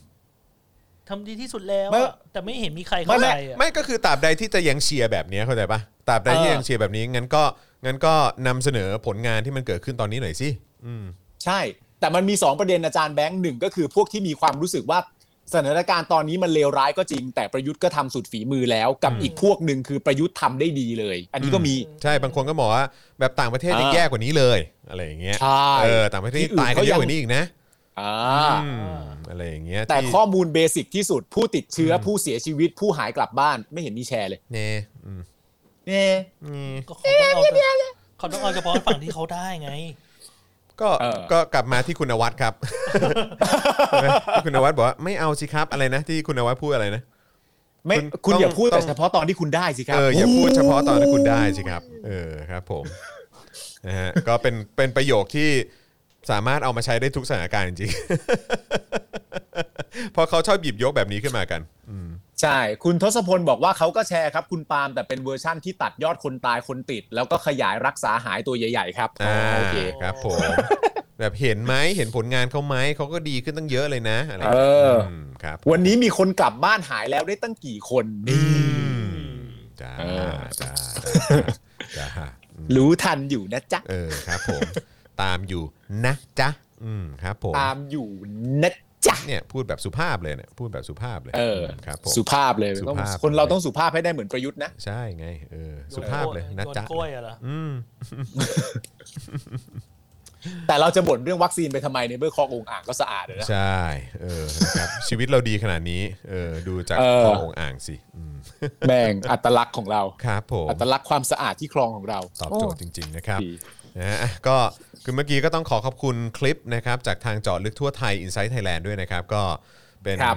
[1.09, 7.43] ทำดีที่สุดแล้วไม่อะแต่ไม่เห็นมีใครเข้าใจอะไม่ก็คือตราบใดที่จะยังเชียร์แบบนี้เข้าใจปะตราบใดที่เออยังเชียร์แบบนี้งั้นก็
[7.85, 8.15] งั้นก็
[8.47, 10.49] นำเสนอผลงานที่มันเกิดขึ้นตอนนี้หน่อยสิ
[10.87, 11.05] อืม
[11.45, 11.61] ใช่
[12.01, 15.01] แต่มันมี 2 ประเด็นอาจารย์แบงค์หนึ่งก็คือพวกที่มีความรู้สึกว่า
[15.53, 22.85] สถานการณ์ตอนนี้มันเลวร้ายก็จริง แต่ประยุทธ์ก็ทำสุดฝีมือแล้ว กับอืมอีกพวกหนึ่งคือประยุทธ์ทำได้ดีเลย อันนี้ก็มีใช่บางคนก็บอกว่า
[23.21, 27.45] แบบต่างประเทศยังอ่าแย่กว่านี้เลย อะไรอย่างเงี้ยใช่เออต่างประเทศที่อื่นตายกันเขาเยยัอะงกว่านี้อีกนะ
[28.01, 28.15] อ่า
[28.65, 34.69] อืมอะไรอย่างเงี้ยแต่ที่ข้อมูลเบสิกที่สุดผู้ติดเชื้อผู้เสียชีวิตผู้หายกลับบ้านไม่เห็นมีแชร์เลยเน่
[35.07, 35.21] อืม
[35.87, 36.13] เนี่ย
[36.47, 37.89] นี่ก็เขาต้องเอาแต่
[38.19, 39.73] เขาต้องเอาเฉพาะฝั่งที่เขาได้ไง
[40.83, 42.55] ก็เออ ก็กลับมาที่คุณนวัดครับ
[44.33, 47.03] ที่คุณนวัดบอกว่าไม่เอาสิครับอะไรนะ ที่คุณนวัดพูดอะไรนะ
[47.87, 52.85] ไม่คุณคุณอย่าต้องพูดแต่ต้อง เฉพาะตอนที่คุณได้สิครับเอออย่าพูดเฉพาะตอนที่คุณได้สิครับ เออครับผม
[53.87, 55.49] นะฮะก็เป็นเป็นประโยคที่
[56.31, 58.01] สามารถเอามาใช้ได้ทุกสถานการณ์จริงๆ
[60.13, 61.61] เพราะเขาชอบหยิบยกแบบนี้ขึ้นมากัน
[61.91, 62.09] อืม
[62.41, 70.41] ใช่ คุณทศพลบอกว่าเขาก็แชร์ครับ คุณปาล์มแต่เป็นเวอร์ชั่นที่ตัดยอดคนตายคนติด แล้วก็ขยายรักษาหายตัวใหญ่ ๆ ครับอ่าโอเคครับผม
[71.19, 74.59] แบบเห็นไหมเห็นผลงานเขาไหมเขาก็ดีขึ้นตั้งเยอะเลยนะอะไรเอ
[74.91, 78.45] อ มครับวันนี้มีคนกลับบ้านหายแล้วได้ตั้งกี่คนอืนี่
[79.03, 79.07] ม
[79.81, 80.73] จ้าเออ จ้า
[81.05, 81.15] จ้า
[81.97, 82.07] จ้า
[82.57, 84.63] อืมรู้ทันอยู่นะจ๊ะ เออครับผม
[85.23, 85.63] ตามอยู่
[86.05, 86.49] นะจ๊ะ
[86.85, 88.09] อืมครับผม ตามอยู่
[88.63, 88.73] นะ
[89.07, 97.73] จ๊ะเนี่ยพูดแบบสุภาพเลยเนี่ยพูดแบบสุภาพเลยเออครับผมสุภาพเลยสุต้องภาพคนเราต้องสุภาพให้ได้เหมือนประยุทธ์นะ ใช่ไงเออสุภาพเลยนะจ๊ะโยกล้วยอะเหรออืม
[100.67, 103.81] แต่เราจะบ่นเรื่องวัคซีนไปทำไมในเมื่อคลององค์อ่างก็สะอาดเลยนะใช่
[104.23, 108.35] เออนะครับชีวิตเราดีขนาดนี้เออดูจากเออคลององอ่างสิอืม
[108.89, 113.53] แม่งอัตลักษณ์ของเราครับผมอัตลักษณ์ความสะอาดที่คลองของเราตอบโจทย์จริง ๆ นะครับดี
[113.99, 114.57] นะฮะอะก็
[115.05, 119.43] คือเมื่อกี้ก็ต้องขอขอบคุณคลิปนะครับจากทางเจาะลึกทั่วไทย Inside Thailand ด้วยนะครับ ก็
[120.03, 120.37] เป็นครับ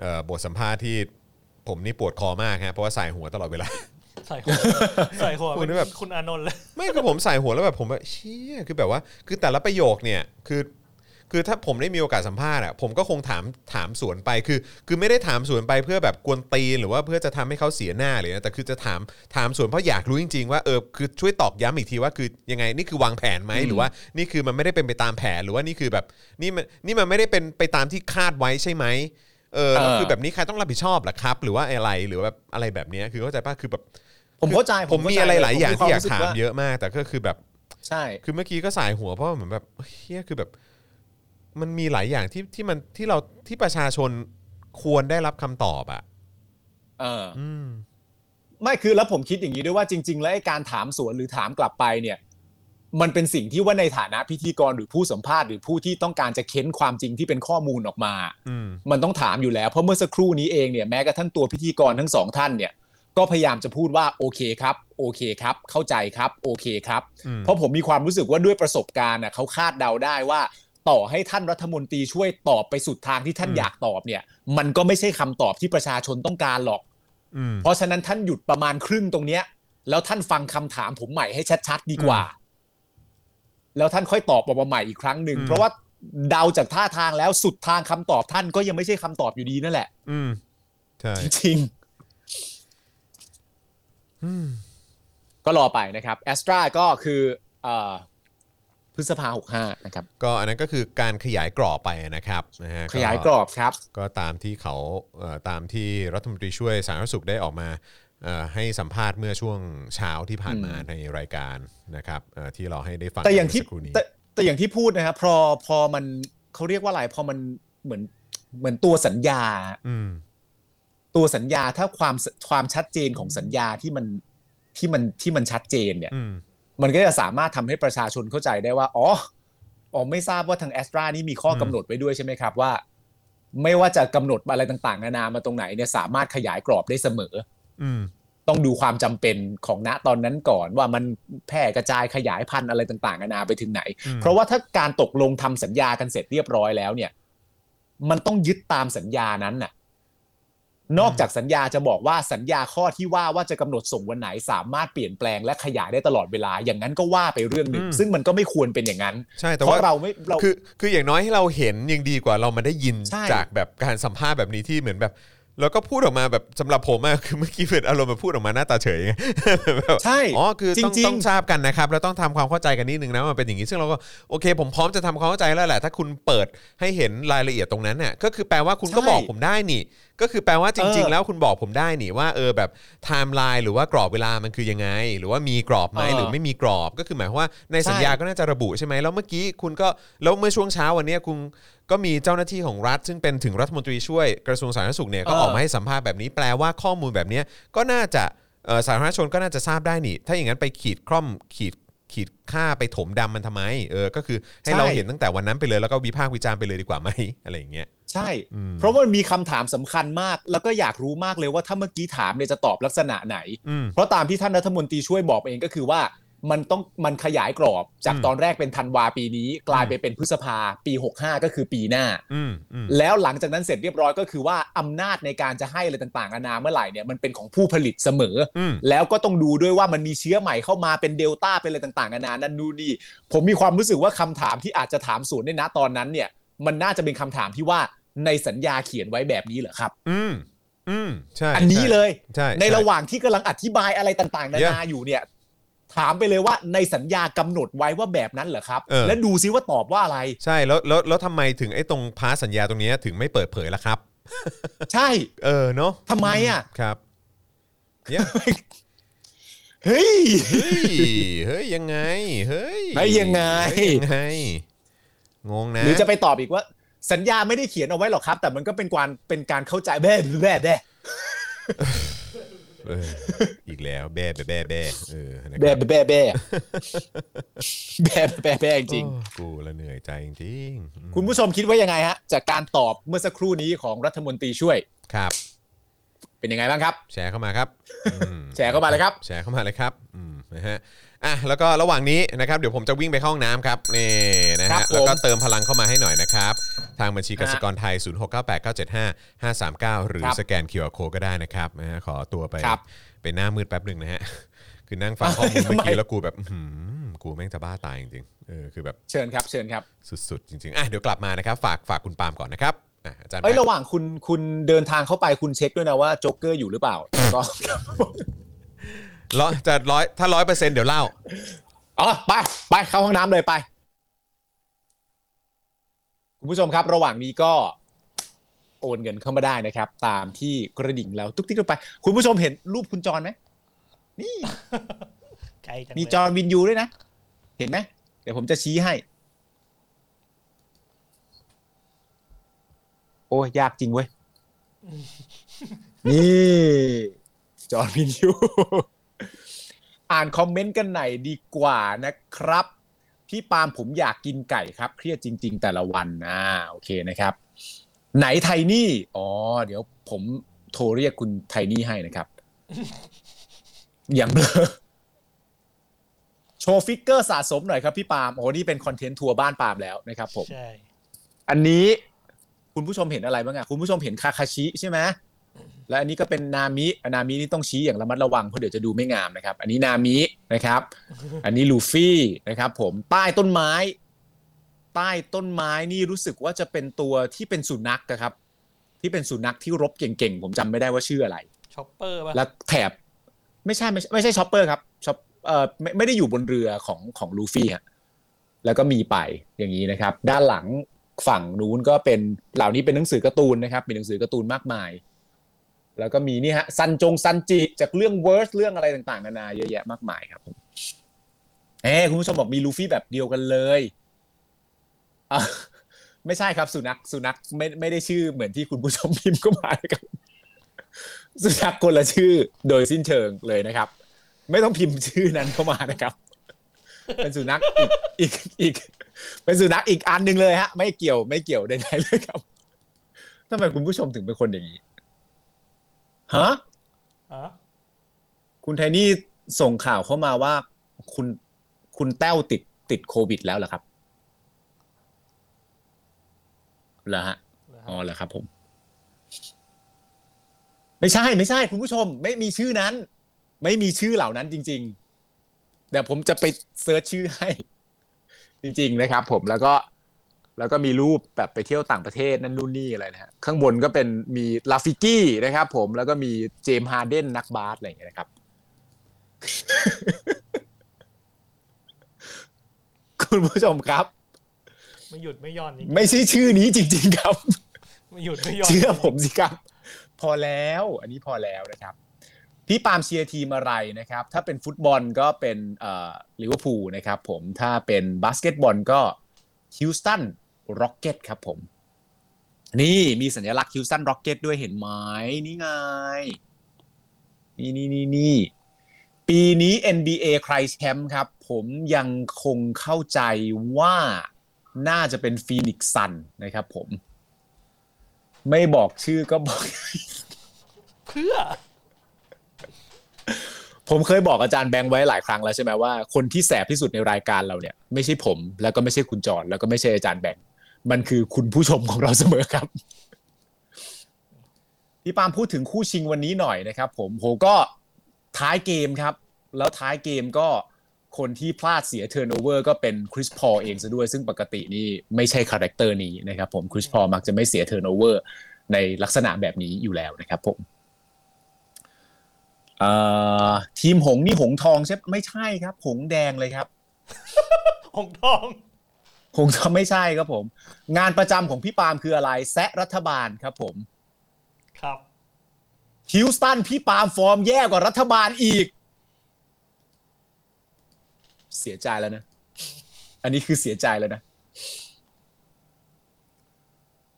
[0.00, 0.96] เอ่อบทสัมภาษณ์ที่
[1.68, 3.68] ผมนี่ปวดคอมากฮะเพราะว่าใส่หัวตลอดเวลา
[4.28, 4.52] ใส่หัว
[5.20, 10.60] ใส่หัวคุณเป็นแบบ คุณอานนท์เลย ไม่คือผมใส่หัวแล้วแบบผมแบบเชี่ยคือแบบว่า คือแต่ละประโยคเนี่ย คือ
[11.32, 14.58] คือถ้าผมได้มีโอกาสสัมภาษณ์อะผมก็คงถามถามสวนไปคือ
[14.88, 19.00] คือไม่ได้ถามสวนไปเพื่อแบบกวนตีนหรือว่าเพื่อจะทำให้เขาเสียหน้าเลยนะแต่คือจะถาม
[19.36, 26.04] ถามสวนเพราะอยากรู้จริง ๆ ว่าเออคือช่วยตอกย้ำอีกทีว่าคือยังไงนี่คือวางแผนไหมหรือว่านี่คือมันไม่ได้เป็นไปตามแผนหรือว่านี่คือแบบ
[26.42, 28.84] นี่มันนี่มันไม่ได้เป็นไปตามที่คาดไว้ใช่ไหม
[29.54, 33.82] เออแล้วเออคือแบบนี้ใครต้องรับผิดชอบล่ะครับ หรือว่าอะไรหรือว่าแบบอะไรแบบเนี้ยคือเข้าใจป่ะคือแบบ
[34.40, 37.36] ผมเข้าใจผมมีเข้ใจอะไรหลายอย่างผที่อยากควรู้สึถามว่เยอะมาก แต่ก็คือแบบ
[37.88, 40.50] ใช่ คือเมื่อกี้ก็สายหัวเพราะว่าเหมือนแบบเฮียคือแบบ
[41.60, 44.10] มันมีหลายอย่างที่ที่มันที่เราที่ประชาชน
[44.82, 46.02] ควรได้รับคำตอบอะ
[47.00, 47.66] เออ อืม
[48.62, 52.18] ไม่คือแล้วผมคิดอย่างนี้ด้วยว่าจริง ๆ แล้วไอ้การถามสวนหรือถามกลับไปเนี่ย
[53.00, 58.14] มันเป็นสิ่งที่ว่าในฐานะพิธีกรหรือผู้สัมภาษณ์หรือผู้ที่ต้องการจะเค้นความจริงที่เป็นข้อมูลออกมา
[58.48, 62.72] อืม มันต้องถามอยู่แล้วเพราะเมื่อสักครู่นี้เองเนี่ยแม้กระทั่งตัวพิธีกรทั้งสองท่านเนี่ย
[63.16, 70.40] ก็พยายามจะพูดว่าโอเคครับ โอเคครับ เข้าใจครับ โอเคครับ อืม เพราะผมมีความรู้สึกว่าด้วยประสบการณ์น่ะเขาคาดเดาได้ว่า
[70.88, 74.22] ต่อให้ท่านรัฐมนตรีช่วยตอบไปสุดทางที่ท่านอยากตอบเนี่ย
[74.58, 76.80] มันก็ไม่ใช่คำตอบที่ประชาชนต้องการหรอก
[77.36, 79.42] อืมเพราะฉะนั้นท่านหยุดประมาณครึ่งตรงเนี้ย
[79.90, 82.22] แล้วท่านฟังคำถามผมใหม่ให้ชัดๆดีกว่า
[83.78, 85.70] แล้วท่านค่อยตอบออกมาใหม่อีกครั้งหนึ่งอืมเพราะว่า
[86.30, 90.28] เดาจากท่าทางแล้วสุดทางคำตอบท่านก็ยังไม่ใช่คำตอบอยู่ดีนั่นแหละ อืม
[91.00, 91.68] ใช่จริงๆ
[95.44, 97.20] ก็รอไปนะครับแอสตราก็คือ
[97.62, 97.92] เอ่อ
[98.98, 104.74] พฤษภาหกห้านะครับ ก็อันนั้นก็คือการขยายกรอบไปนะครับนะฮะขยายกรอบครับ ก็ตามที่เขา
[105.18, 107.68] เอ่อตามที่รัฐมนตรีช่วยสาธารณสุขได้ออกมา
[108.22, 109.58] เอ่อให้สัมภาษณ์เมื่อช่วง
[109.96, 111.56] เช้าที่ผ่านมาอืมในรายการ
[111.96, 114.02] นะครับเอ่อที่เราให้ได้ฟังแต่อย่างที่เมื่สักครู่นี้ แต่
[114.34, 115.34] แต่อย่างที่พูดนะครับพอ
[115.66, 116.04] พอมัน
[116.54, 117.38] เขาเรียกว่าอะไรพอมัน
[117.84, 118.02] เหมือน
[118.58, 119.42] เหมือนตัวสัญญา
[119.88, 120.08] อืม
[121.16, 124.06] ตัวสัญญาถ้าความสความชัดเจนของสัญญาที่มัน
[124.78, 126.32] ที่มันที่มันชัดเจนเนี่ย อืม
[126.82, 129.08] มันก็จะสามารถทำให้ประชาชนเข้าใจได้ว่า อ๋อ
[129.94, 132.72] อ๋อไม่ทราบว่าทางแอสตรานี่มีข้อกำหนดไว้ด้วยใช่ไหมครับว่า
[133.62, 137.34] ไม่ว่าจะกำหนดอะไรต่างๆนานามาตรงไหนเนี่ยสามารถขยายกรอบได้เสมอ
[137.82, 138.00] อืม
[138.48, 141.04] ต้องดูความจำเป็นของณตอนนั้นก่อนว่ามัน
[141.48, 147.10] แพร่กระจายขยายพันธุ์อะไรต่างๆนานาไปถึงไหนอืมเพราะว่าถ้าการตกลงทำสัญญากันเสร็จเรียบร้อยแล้วเนี่ย
[148.10, 149.72] มันต้องยึดตามสัญญานั้นน่ะ
[150.98, 165.14] นอกจากสัญญาจะบอกว่าสัญญาข้อที่ว่าว่าจะกำหนดส่งวันไหนสามารถเปลี่ยนแปลงและขยายได้ตลอดเวลา อย่างนั้นก็ว่าไปเรื่องหนึ่งอืมซึ่งมันก็ไม่ควรเป็นอย่างนั้น ใช่แต่เพว่าราะเราไม่เราคือคืออย่างน้อยให้เราเห็นยังดีกว่าเรามาได้ยินใช่จากแบบการสัมภาษณ์แบบนี้ที่เหมือนแบบ
[165.60, 169.12] แล้วก็พูดออกมาแบบสำหรับผมอะคือเมื่อกี้เป็นอารมณ์แบบพูดออกมาหน้าตาเฉยไง
[169.82, 173.96] แบบใช่อ๋อคือต้องจริงๆต้องทราบกันนะครับแล้วต้องทำความเข้าใจกันนิดนึงนะว่ามันเป็นอย่างนี้ซึ่งเราก็
[174.30, 176.46] โอเค ผมพร้อมจะทำความเข้าใจแล้วแหละถ้าคุณเปิด
[176.80, 179.82] ให้เห็นรายละเอียดตรงนั้นเนี่ยก็คือแปลว่าคุณก็ใช่บอกผมได้นี่
[180.20, 182.70] ก็คือแปลว่าจริงเอๆอแล้วคุณบอกผมได้นี่ว่าเออแบบ
[183.04, 184.88] ไทม์ไลน์หรือว่ากรอบเวลามันคือยังไง
[185.18, 189.88] หรือว่ามีกรอบไหมเออหรือไม่มีกรอบก็คือหมายความว่าในสัญญาใช่ก็น่าจะระบุใช่ไหมแล้วเมื่อกี้คุณก็
[190.22, 191.38] แล้วเมื่อช่วงเช้าวันเนี้ยคุณ
[191.90, 197.44] ก็มีเจ้าหน้าที่ของรัฐ ซึ่งเป็นถึงรัฐมนตรีช่วยกระทรวงสาธารณสุขเนี่ยก็เออออกมาให้สัมภาษณ์แบบนี้แปลว่าข้อมูลแบบเนี้ย
[197.76, 198.24] ก็น่าจะ
[198.66, 201.74] เอ่อสาธารณชนก็น่าจะทราบได้นี่ ถ้าอย่างนั้นไปขีดคล่อมขีด
[202.12, 203.62] ขีดค่าไปถมดำมันทำไม
[203.92, 207.08] เออ ก็คือให้เราเห็นตั้งแต่วันนั้นไปเลยแล้วก็วิพากษ์วิจารณ์ไปเลยดีกว่าไหม
[207.44, 213.38] อะไรอย่างเงี้ย ใช่อืมเพราะว่ามันมีคำถามสำคัญมาก แล้วก็อยากรู้มากเลยว่าถ้าเมื่อกี้ถามเนี่ยจะตอบลักษณะไหน
[213.68, 216.00] อืมเพราะตามที่ท่านรัฐมนตรีช่วยบอกเองก็คือว่า
[216.50, 222.04] มันต้องมันขยายกรอบจากอืมตอนแรกเป็นธันวาปีนี้ กลายไปเป็นพฤษภาปี 65 ก็คือปีหน้า
[222.34, 232.92] อืมอืมแล้วหลังจากนั้นเสร็จเรียบร้อยก็คือว่าอำนาจในการจะให้อะไรต่างๆนานาเมื่อไหร่เนี่ยมันเป็นของผู้ผลิตเสมออมแล้วก็ต้องดูด้วยว่ามันมีเชื้อใหม่เข้ามาเป็นเดลต้าเป็นอะไรต่างๆนานานั่นนู่นนี่
[233.32, 236.28] ผมมีความรู้สึกว่าคำถามที่อาจจะถามสวนในณตอนนั้นเนี่ย
[236.66, 237.80] มันน่าจะเป็นคำถามที่ว่า
[238.24, 240.32] ในสัญญาเขียนไว้แบบนี้เหรอครับ อืม
[240.90, 245.22] อืมใช่อันนี้เลยใช่ในช่ระหว่างที่กำลังอธิบายอะไรต่างๆนานาอยู่เนี่ย
[245.96, 253.98] ถามไปเลยว่าในสัญญากำหนดไว้ว่าแบบนั้นเหรอครับเออและดูซิว่าตอบว่าอะไรใช่แล้วแล้วแล้วทำไมถึงไอ้ตรงพาร์ทสัญญาตรงเนี้ยถึงไม่เปิดเผยล่ะครับ
[254.92, 255.08] ใช่
[255.44, 256.96] เออเนาะทำไมอะครับ
[258.10, 258.52] เนี่ยเฮ้ย
[259.86, 260.92] เฮ้ย
[261.46, 261.96] เฮ้ยยังไง
[262.48, 263.42] เฮ้ยเฮ้ยยังไง
[263.74, 264.18] เฮ้ยยังไง
[265.50, 266.62] งงนะหรือจะไปตอบอีกว่า
[267.12, 270.76] สัญญาไม่ได้เขียนเอาไว้หรอกครับ แต่มันก็เป็นการเป็นการเข้าใจแบ่แบ่แบ่
[272.86, 273.08] เออ
[273.68, 276.20] อีกแล้วแบ้แบ้แบ้แบ้เออนะคแบ่รับแบ่แบ่
[278.04, 284.76] แบ่แบ่แบ่จริงโอ้กูละเหนื่อยใจจริงๆอืมๆคุณผู้ชมคิดว่ายังไงฮะ จากการตอบเมื่อสักครู่นี้ของรัฐมนตรีช่วย
[285.14, 285.32] ครับ
[286.38, 287.68] เป็นยังไงบ้างครับ แชร์เข้ามาครับ
[288.14, 290.78] อืมแชร์เข้ามาเลยครับ แชร์เข้ามาเลยครับอืมนะฮะ
[291.24, 294.10] อะแล้วก็ระหว่างนี้นะครับเดี๋ยวผมจะวิ่งไปเข้าห้องน้ำครับนี่
[294.60, 296.54] นะครัฮะบผม แล้วก็เติมพลังเข้ามาให้หน่อยนะครับ
[296.98, 302.80] ทางบัญชีกสิกรไทย 0698975539 หรือครับสแกน QR Code ก็ได้นะครับนะฮะขอตัวไปครับ
[303.22, 304.20] ไปหน้ามืดแป๊บหนึ่งนะฮะ
[304.88, 306.60] คือนั่งฟังข้อมูลทำไมเมื่อกี้แล้วกูแบบอื้อหื
[307.04, 309.82] อกูแม่งจะบ้าตายจริงๆเออคือแบบเชิญครับเชิญครับ
[310.28, 312.74] สุดๆ จริงๆอะเดี๋ยวกลับมานะครับ ฝากฝากคุณปาล์มก่อนนะครับ
[313.06, 316.96] อะอาจารย์เอ้ยแป๊บระหว่างคุณคุณเดินทางเข้าไปคุณเช็คด้วยนะว่าโจ๊กเกอร์อยู่หรือเปล่า
[317.34, 317.40] ก็
[319.40, 321.02] ร้อยจะร้อยถ้าร้อยเปอร์เซ็นต์เดี๋ยวเล่า
[322.00, 322.32] อ๋อไป
[322.70, 323.52] ไปเข้าห้องน้ำเลยไป
[326.38, 327.52] คุณผู้ชมครับ ระหว่างนี้ก็
[328.80, 331.74] โอนเงินเข้ามาได้นะครับ ตามที่กระดิ่งแล้วทุกที่ลงไป
[332.04, 333.30] คุณผู้ชมเห็นรูปคุณจรไหม
[334.20, 334.34] นี่
[335.64, 336.88] ไกลจังมีเลยจอร์นวินยูด้วยนะ
[337.58, 337.78] เห็นไหม
[338.22, 338.94] เดี๋ยวผมจะชี้ให้
[343.28, 344.06] โอ้ยยากจริงเว้ย
[346.06, 346.58] นี่
[347.72, 348.30] จอร์นวินยู
[350.12, 352.66] อ่านคอมเมนต์กันหน่อยดีกว่านะครับ
[353.28, 357.32] พี่ปาล์มผมอยากกินไก่ครับ เครียดจริง ๆ แต่ละวันอ่าโอเคนะครับ
[358.18, 359.26] ไหนไทนี่อ๋อ
[359.66, 360.22] เดี๋ยวผม
[360.72, 362.26] โทรเรียกคุณไทนี่ให้นะครับ
[364.16, 364.66] อย่างเบลอ
[366.60, 370.68] โชว์ฟิกเกอร์สะสมหน่อยครับพี่ปาล์มโอ้โหนี่เป็น content ทัวร์บ้านปาล์มแล้วนะครับผมใช่
[371.50, 371.84] อันนี้
[372.74, 374.98] คุณผู้ชมเห็นอะไรบ้างอะคุณผู้ชมเห็นคาคาชิใช่ไหม
[375.88, 380.16] และอันนี้ก็เป็นนามินามินี่ต้องชี้อย่างระมัดระวังเพราะเดี๋ยวจะดูไม่งามนะครับ อันนี้นามิ
[380.54, 380.80] นะครับ
[381.44, 382.18] อันนี้ลูฟี่
[382.48, 383.72] นะครับ ผมใต้ต้นไม้
[384.96, 388.32] ใต้ต้นไม้นี่รู้สึกว่าจะเป็นตัวที่เป็นสุนัขนะครับ
[389.00, 391.38] ที่เป็นสุนัขที่รบเก่งๆผมจำไม่ได้ว่าชื่ออะไร
[391.74, 392.90] ช็อปเปอร์ป่ะแล้วแถบ
[393.66, 395.16] ไม่ใช่ไม่ใช่ไม่ใช่ช็อปเปอร์ครับช็อป
[395.46, 397.82] เอ่อไม่ไม่ได้อยู่บนเรือของของลูฟี่ฮะ
[398.64, 399.16] แล้วก็มีไป
[399.58, 400.66] อย่างนี้นะครับ ด้านหลัง
[401.28, 402.20] ฝั่งนู้นก็เป็น
[402.56, 404.90] เหล่านี้เป็นหนังสือการ์ตูนนะครับ มีหนังสือการ์ตูนมากมาย
[405.98, 410.40] แล้วก็มีนี่ฮะซันจงซันจิจากเรื่องเวิร์สเรื่องอะไรต่างๆนานาเยอะแยะมากมายครับ
[411.84, 413.80] เอ้คุณผู้ชมบอกมีลูฟี่แบบเดียวกันเลย
[415.32, 415.40] อะ
[416.26, 420.04] ไม่ใช่ครับสุนัขสุนัขไม่ไม่ได้ชื่อเหมือนที่คุณผู้ชมพิมพ์เข้ามาครับ
[421.42, 422.32] สุนัขคนละชื่อ
[422.68, 423.88] โดยสิ้นเชิงเลยนะครับ
[424.50, 426.12] ไม่ต้องพิมพ์ชื่อนั้นเข้ามานะครับ
[427.16, 428.74] เป็นสุนัขอีกอีกอีก
[429.44, 432.40] เป็นสุนัขอีกอันหนึ่งเลยฮะ ไม่เกี่ยวไม่เกี่ยวใดๆเลยครับ
[433.50, 434.78] ทำไมคุณผู้ชมถึงเป็นคนอย่างนี้
[436.34, 436.48] ฮะ
[437.32, 437.44] อะ
[438.64, 439.08] คุณไทนี่
[439.60, 440.52] ส่งข่าวเข้ามาว่า
[441.14, 441.26] คุณ
[441.98, 442.60] คุณแต้วติด
[442.90, 443.82] ติดโควิดแล้วเหรอครับ
[447.08, 447.36] เหรอฮะ
[447.88, 448.44] อ๋อเหรอครับ ผม
[451.00, 452.92] ไม่ใช่ไม่ใช่ คุณผู้ชม ไม่มีชื่อนั้น
[453.64, 454.80] ไม่มีชื่อเหล่านั้นจริง
[455.36, 456.44] ๆ เดี๋ยวผมจะไป
[456.82, 457.48] search ชื่อให้
[458.62, 459.72] จริง ๆ นะครับ ผมแล้วก็
[460.58, 464.06] แล้วก็มีรูปแบบไปเที่ยวต่างประเทศนั่นนู่นนี่อะไรนะฮะข้างบนก็เป็น
[464.36, 466.32] มีลาฟิกี้นะครับ ผมแล้วก็มี
[466.64, 468.28] เจมส์ฮาร์เดนนักบาสอะไรอย่างเงี้ยนะครับ
[473.22, 474.04] คุณผู้ชมครับ
[475.08, 477.36] ไม่หยุดไม่หย่อนจริงไม่ใช่ชื่อนี้จริง ๆ ครับ
[478.10, 479.52] ไม่หยุดไม่หย่อนเชื่อผมสิครับ
[480.20, 481.94] พอแล้ว อันนี้พอแล้วนะครับ
[482.68, 486.12] พี่ปาล์มเชียร์ทีมอะไรนะครับ ถ้าเป็นฟุตบอลก็เป็นเอ่อ
[486.42, 489.00] ลิเวอร์พูลนะครับ ผมถ้าเป็นบาสเกตบอลก็
[489.78, 490.22] ฮิวสตัน
[490.80, 491.58] ร็อกเก็ตครับผม
[492.80, 494.88] นี่มีสัญลักษณ์ฮิวสตันร็อกเก็ตด้วยเห็นไหม
[495.46, 495.66] นี่ไง
[497.58, 498.36] นี่นี่นี่นี่
[499.28, 501.64] ปีนี้ NBA ใครแชมป์ครับ ผม
[501.94, 502.08] ยัง
[502.44, 503.20] คงเข้าใจ
[503.78, 503.96] ว่า
[504.88, 506.12] น่าจะเป็นฟีนิกซ์ซัน
[506.44, 506.88] นะครับผม
[508.50, 509.62] ไม่บอกชื่อก็บอก
[511.06, 511.34] เพื่อ
[513.88, 520.42] ผมเคยบอกอาจารย์แบงค์ไว้หลายครั้งแล้วใช่ไหมว่าคนที่แสบที่สุดในรายการเราเนี่ย ไม่ใช่ผม แล้วก็ไม่ใช่คุณจอนแล้วก็ไม่ใช่อาจารย์แบงค์
[520.90, 522.66] มันคือคุณผู้ชมของเราเสมอครับ
[525.02, 527.54] พี่ปาล์มพูดถึงคู่ชิงวันนี้หน่อยนะครับ ผมโหก็
[528.38, 529.14] ท้ายเกมครับ
[529.58, 530.48] แล้วท้ายเกมก็
[531.18, 534.86] คนที่พลาดเสีย turnover ก็เป็นคริสพอลเองซะด้วย ซึ่งปกตินี่
[535.16, 538.20] ไม่ใช่ character นี้นะครับผมคริสพอลมักจะไม่เสีย turnover
[538.72, 540.58] ในลักษณะแบบนี้อยู่แล้วนะครับผม
[543.80, 546.66] ทีมหงส์นี่หงส์ทองใช่ไม่ใช่ครับ หงส์แดงเลยครับ
[547.96, 548.44] หงส์ทอง
[549.36, 550.44] หงส์ทองไม่ใช่ครับผม
[550.98, 553.74] งานประจำของพี่ปาล์มคืออะไร แซะรัฐบาลครับผม
[554.80, 554.98] ครับ
[556.12, 558.66] ฮิวสตันพี่ปาล์มฟอร์มแย่กว่ารัฐบาลอีก
[561.60, 562.24] เสียใจแล้วนะ
[563.22, 564.22] อันนี้คือเสียใจแล้วนะ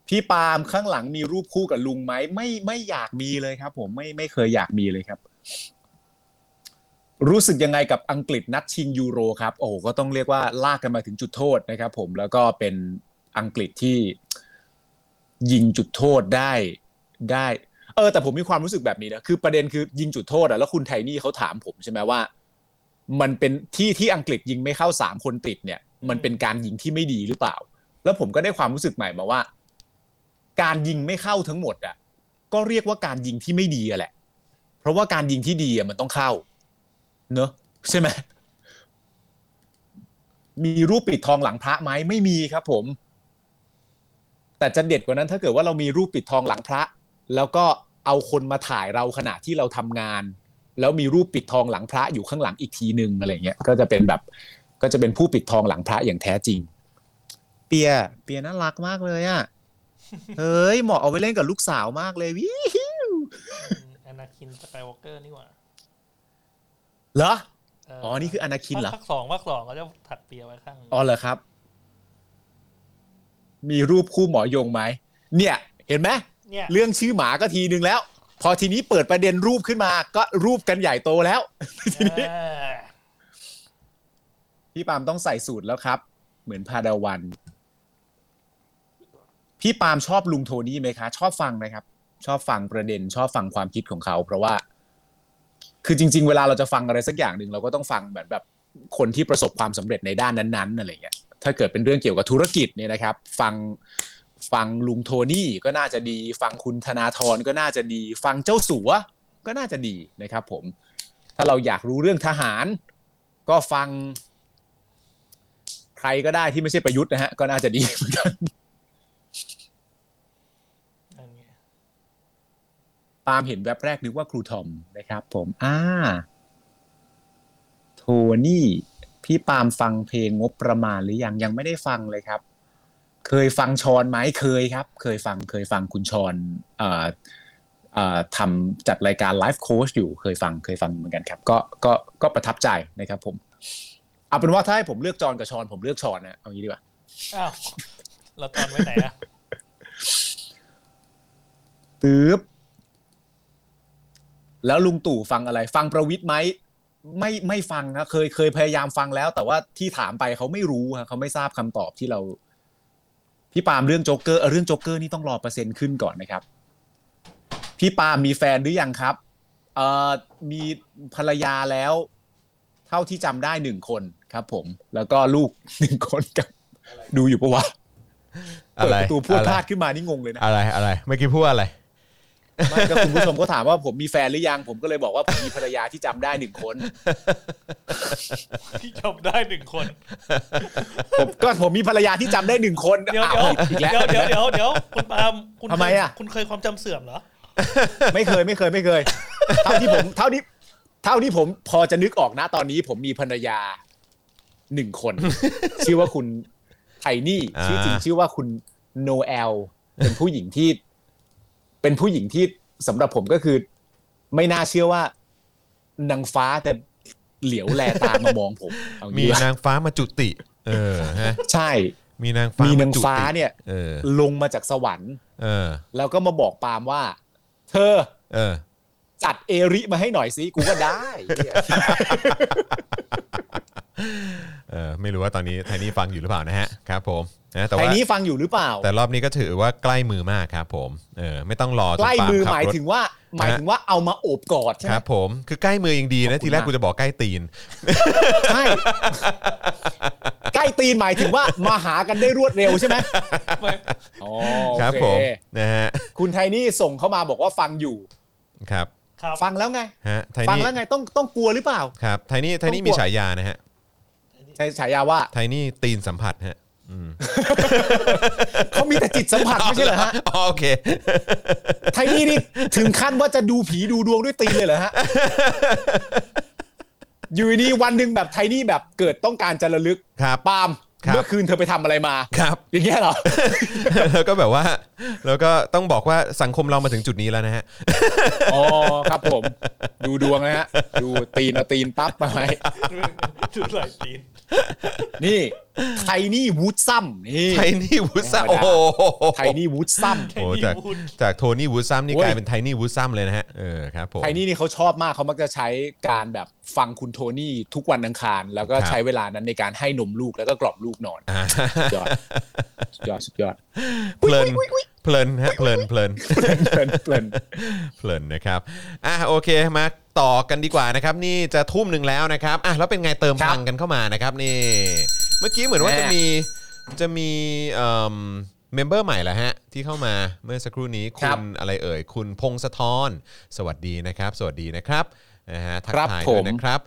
[0.09, 5.19] พี่ปาล์มข้างหลังมีรูปคู่กับลุงไหมไม่ไม่อยากมีเลยครับ ผมไม่ไม่เคยอยากมีเลยครับ
[7.29, 12.75] รู้สึกยังไงกับอังกฤษนัดชิงยูโรครับ โอ้โหก็ต้องเรียกว่าลากกันมาถึงจุดโทษนะครับผมแล้วก็เป็น
[13.39, 13.99] อังกฤษที่
[15.53, 16.53] ยิงจุดโทษได้
[17.33, 17.47] ได้
[17.97, 22.21] เออ แต่ผมมีความรู้สึกแบบนี้นะคือประเด็นคือยิงจุดโทษอะแล้วคุณไทนี่เขาถามผมใช่ไหมว่า
[23.21, 27.57] มันเป็นที่ที่อังกฤษยิงไม่เข้าสามคนติดเนี่ย มันเป็นการยิงที่ไม่ดีหรือเปล่า
[28.05, 29.41] แล้วผมก็ได้ความรู้สึกใหม่มาว่า
[30.63, 31.95] การยิงไม่เข้าทั้งหมดอะ
[32.53, 34.13] ก็เรียกว่าการยิงที่ไม่ดีอะแหละ
[34.81, 36.31] เพราะว่าการยิงที่ดีอะมันต้องเข้า
[37.35, 37.51] เนอะ
[37.91, 38.09] ใช่ไหม
[40.65, 42.85] มีรูปปิดทองหลังพระไหมไม่มีครับ ผม
[44.59, 46.83] แต่จะเด็ดกว่านั้นถ้าเกิดว่าเรามีรูปปิดทองหลังพระ
[47.35, 47.65] แล้วก็
[48.07, 50.23] เอาคนมาถ่ายเราขณะที่เราทำงาน
[50.81, 54.21] แล้วมีรูปปิดทองหลังพระอยู่ข้างหลังอีกทีหนึ่งอะไรเงี้ยก็จะเป็นแบบ
[54.83, 56.59] ก็จะเป็นผู้ปิดทองหลังพระอย่างแท้จริง
[57.69, 57.91] เปีย
[58.25, 59.43] เปียน่ารักมากเลยอะ
[60.39, 62.51] เฮ้ยเหมาะเอาไว้เล่นกับลูกสาวมากเลยวิ
[63.09, 63.11] ว
[64.07, 65.47] อนาคินสกายวอล์กเกอร์นี่หว่า
[67.17, 67.35] เหรอ
[67.87, 71.37] เอ๋อ นี่คืออนาคินเหรอภาคสองภาคสองเขาจะถัดเปียไว้ข้าง อ๋อเหรอครับ
[73.71, 74.81] มีรูปคู่หมอยงไหม
[75.37, 75.57] เนี่ย
[75.89, 76.11] เห็นไหม
[76.51, 78.01] เนี่ยเรื่องชื่อหมาก็ทีนึงแล้ว
[78.43, 81.41] พอทีนี้เปิดประเด็นรูปขึ้นมา ก็รูปกันใหญ่โตแล้ว
[81.95, 82.35] ทีนี้เอ
[82.69, 82.73] อ
[84.75, 85.99] พี่ปาล์มต้องใส่สูตรแล้วครับ
[86.45, 87.21] เหมือนพาดาวัน
[89.61, 91.85] พี่ปาล์มชอบลุงโทนี่ไหมคะ ชอบฟังนะครับ
[92.27, 94.55] ชอบฟังประเด็น ชอบฟังความคิดของเขา เพราะว่า
[95.87, 98.43] คือจริง ๆ เวลาเราจะฟังอะไรสักอย่างหนึ่งเราก็ต้องฟังแบบแบบ
[98.99, 103.55] คนที่ประสบความสำเร็จในด้านนั้นๆอะไรเงี้ยถ้าเกิดเป็นเรื่องเกี่ยวกับธุรกิจเนี่ยนะครับ ฟัง
[104.53, 108.91] ฟังลุงโทนี่ก็น่าจะดี ฟังคุณธนาธรก็น่าจะดี ฟังเจ้าสัว
[109.47, 110.65] ก็น่าจะดีนะครับ ผม
[111.37, 112.67] ถ้าเราอยากรู้เรื่องทหาร
[113.49, 113.89] ก็ฟัง
[115.99, 118.31] ใครก็ได้ที่ไม่ใช่ประยุทธ์นะฮะก็น่าจะดีเหมือนกัน
[121.37, 121.49] นี้
[123.31, 124.67] ตามเห็นแว็บแรกนึกว่าครูทอม
[124.99, 125.77] นะครับผมอ่า
[127.97, 128.05] โท
[128.47, 128.65] นี่
[129.25, 132.41] พี่ปาล์มฟังเพลงงบประมาณหรือยังยังไม่ได้ฟังเลยครับ
[133.29, 136.35] เคยฟังชอนไหมเคยครับ เคยฟังเคยฟังคุณชอน
[136.79, 137.05] เอ่อ
[137.95, 141.93] เอ่อทำจัดรายการไลฟ์โค้ชอยู่เคยฟังเคยฟังเหมือนกันครับ ก็ก็
[142.23, 142.69] ก็ประทับใจ
[143.01, 143.35] นะครับผม
[144.29, 146.83] เอาเป็นว่าถ้าให้ผมเลือกจอนกับชอนผมเลือกชอนนะเอางี้ดีกว่า
[147.35, 147.53] อ้าว
[148.39, 149.13] เราตอนไว้ไหนอะ
[152.03, 152.41] ตึ๊บ
[154.67, 156.35] แล้วลุงตู่ฟังอะไร ฟังประวิทย์ไหม
[157.19, 162.21] ไม่ไม่ฟังครับเคยเคยพยายามฟังแล้ว แต่ว่าที่ถามไปเขาไม่รู้ครับเขาไม่ทราบคำตอบที่เรา
[163.53, 166.43] พี่ปาล์มเรื่องโจ๊กเกอร์เอ่อเรื่องโจ๊กเกอร์นี่ต้องรอเปอร์เซ็นต์ขึ้นก่อนนะครับ
[167.79, 169.15] พี่ปาล์มมีแฟนหรือยังครับ
[169.77, 170.11] เอ่อ
[170.51, 170.63] มี
[171.15, 171.93] ภรรยาแล้ว
[172.89, 175.51] เท่าที่จำได้หนึ่งคนครับ ผม แล้วก็ลูก
[175.81, 176.49] หนึ่งคนกับ
[177.17, 177.65] ดูอยู่ปะวะ
[178.79, 181.63] อะเปิดไรประตูพูดอะไรพลาดขึ้นมานี่งงเลยนะอะไรอะไรเมื่อกี้พูดอะไร
[182.69, 186.75] ไม่ก็คุณผู้ชมก็ถามว่าผมมีแฟนหรือยัง ผมก็เลยบอกว่าผมมีภรรยาที่จำได้หนึ่งคน
[188.83, 189.87] ที่จำได้หนึ่งคน
[191.19, 197.19] ผมก็ผมมีภรรยาที่จำได้หนึ่งคนเดี๋ยวอ้าอีกแล้ว เดี๋ยวเดี๋ยวเดี๋ยวเดี๋ยวคุณปาล์มคุณทำไมเคยอะ คุณเคยความจำเสื่อมเหรอ
[198.15, 199.03] ไม่เคยไม่เคยไม่เคย
[199.65, 200.41] เท่าที่ผมเท่าที่
[201.05, 203.59] เท่าที่ผมพอจะนึกออกนะตอนนี้ ผมมีภรรยา
[204.75, 205.15] หนึ่งคน
[205.87, 206.27] ชื่อว่าคุณ
[207.01, 208.47] ไทนี่ อ่า ชื่อจริงชื่อว่าคุณ
[209.03, 209.53] โนเอล
[209.97, 210.69] เป็นผู้หญิงที่
[211.83, 212.45] เป็นผู้หญิงที่
[212.87, 213.57] สำหรับผมก็คือ
[214.35, 215.03] ไม่น่าเชื่อว่า
[216.11, 216.73] นางฟ้าแต่
[217.45, 220.29] เหลียวแลตามามองผมเอามีงี้ว่านางฟ้ามาจุติ
[220.67, 221.71] เออฮะใช่
[222.23, 225.13] มีนางฟ้ามีมีนางฟ้าเนี่ยเออลงมาจากสวรรค์
[225.43, 227.03] เออ แล้วก็มาบอกปาล์มว่า
[227.71, 227.95] เธอ
[228.35, 228.55] เออ
[229.25, 231.03] จัดเอริมาให้หน่อยสิกูก็ได้
[234.73, 237.23] เออไม่รู้ว่าตอนนี้ไทนี่ฟังอยู่หรือเปล่านะฮะครับผม
[237.57, 243.01] นะแต่ไทว่านี้ฟังอยู่หรือเปล่า แต่รอบนี้ก็ถือว่าใกล้มือมากครับผมเออไม่ต้องรอจนใกล้ปาล์มือขับหมายรถ ถึงว่า
[243.39, 247.43] หมายถึงว่าเอามาโอบกอดใช่คไหม รับผมคือใกล้มือยังดีขอบนะคุณทีแรกมาก กูจะบอกใกล้ตีน
[248.53, 248.63] ใช่
[250.55, 252.97] ใกล้ตีนหมายถึงว่ามาหากันได้รวดเร็วใช่ไหม
[253.61, 253.73] ไม่
[254.23, 254.33] อ๋อ
[254.81, 255.25] ครับโอผมเค
[255.59, 255.87] นะฮะ
[256.19, 257.97] คุณไทนี่ส่งเข้ามาบอกว่าฟังอยู่
[258.71, 258.87] ครับ
[259.23, 266.57] ครับ ฟังแล้วไง ฮะไทฟังนี่แล้วไงต้องต้องกลัวหรือเปล่า ครับไทนี่ไทนี่ต้องกลัมีวฉายานะฮะใช้ฉายาว่าไทนี่ตีนสัมผัสฮะ
[266.91, 267.09] อืม
[268.73, 270.65] เขามีแต่จิตสัมผัสไม่ใช่เหรอฮะอ๋อโอเค
[271.95, 272.39] ไทนี่นี่
[272.77, 274.93] ถึงขั้นว่าจะดูผีดูดวงด้วยตีนเลยเหรอฮะ
[277.35, 283.15] อยู่ดีๆวันหนึ่งแบบไทนี่แบบเกิดต้องการจะระลึกครับปาล์มครับ เมื่อคืนเธอไปทำอะไรมาครับ อย่างเงี้ยเหรอ
[284.13, 284.65] แล้วก็แบบว่า
[285.27, 287.65] แล้วก็ต้องบอกว่าสังคมเรามาถึงจุดนี้แล้วนะฮะ
[288.55, 288.63] อ๋อ
[289.11, 289.43] ครับผม
[290.07, 290.67] ดูดวงนะฮะ
[291.03, 292.41] ดูตีนเอาตีนปั๊บมาไหม
[293.55, 294.21] ดูหลายตีน
[295.25, 295.39] นี่
[296.07, 298.69] ไทนี่วูดซัมนี่ไทนี่วูดซัมธรโอ้รมโห
[299.31, 305.69] ดาไทนี่วูดซัมโอ้โหจาก Tiny Wood จากโทนี่วูดซัมนี่โอ้ยกลายเป็นไทนี่วูดซัมเลยนะฮะเออครับผมไทนี่นี่เขาชอบมากเขามักจะใช้
[306.09, 311.43] การแบบฟังคุณโทนี่ทุกวันอังคาร แล้วก็ครับใช้เวลานั้นในการให้นมลูกแล้วก็กล่อมลูกนอนอ่า
[311.95, 312.09] ยอด
[312.97, 313.55] สุดยอดสุดยอด
[314.21, 314.47] เพลิน
[315.05, 317.25] เพลินฮะเพลินเพลินเพลินเพลินเพลิน
[317.99, 318.61] เพลินนะครับ
[319.07, 319.49] อะโอเค
[319.79, 319.85] มา
[320.21, 324.55] ต่อกันดีกว่านะครับ นี่จะทุ่มหนึ่งแล้วนะครับอะแล้วเป็นไงเติมพลังกันเข้ามานะครับนี่
[325.41, 326.25] เมื่อกี้เหมือนว่าแม่จะมี
[327.01, 327.31] จะมี
[327.75, 328.17] เอ่อ
[328.75, 330.15] member ใหม่แล้วฮะ ที่เข้ามา
[330.45, 333.11] เมื่อสักครู่นี้ครัคุบณอะไรเอ่ย คุณพงศธร
[333.57, 335.05] สวัสดีนะครับ สวัสดีนะครับ
[335.53, 336.81] นะฮะทักครับทายผด้วยมนะครับ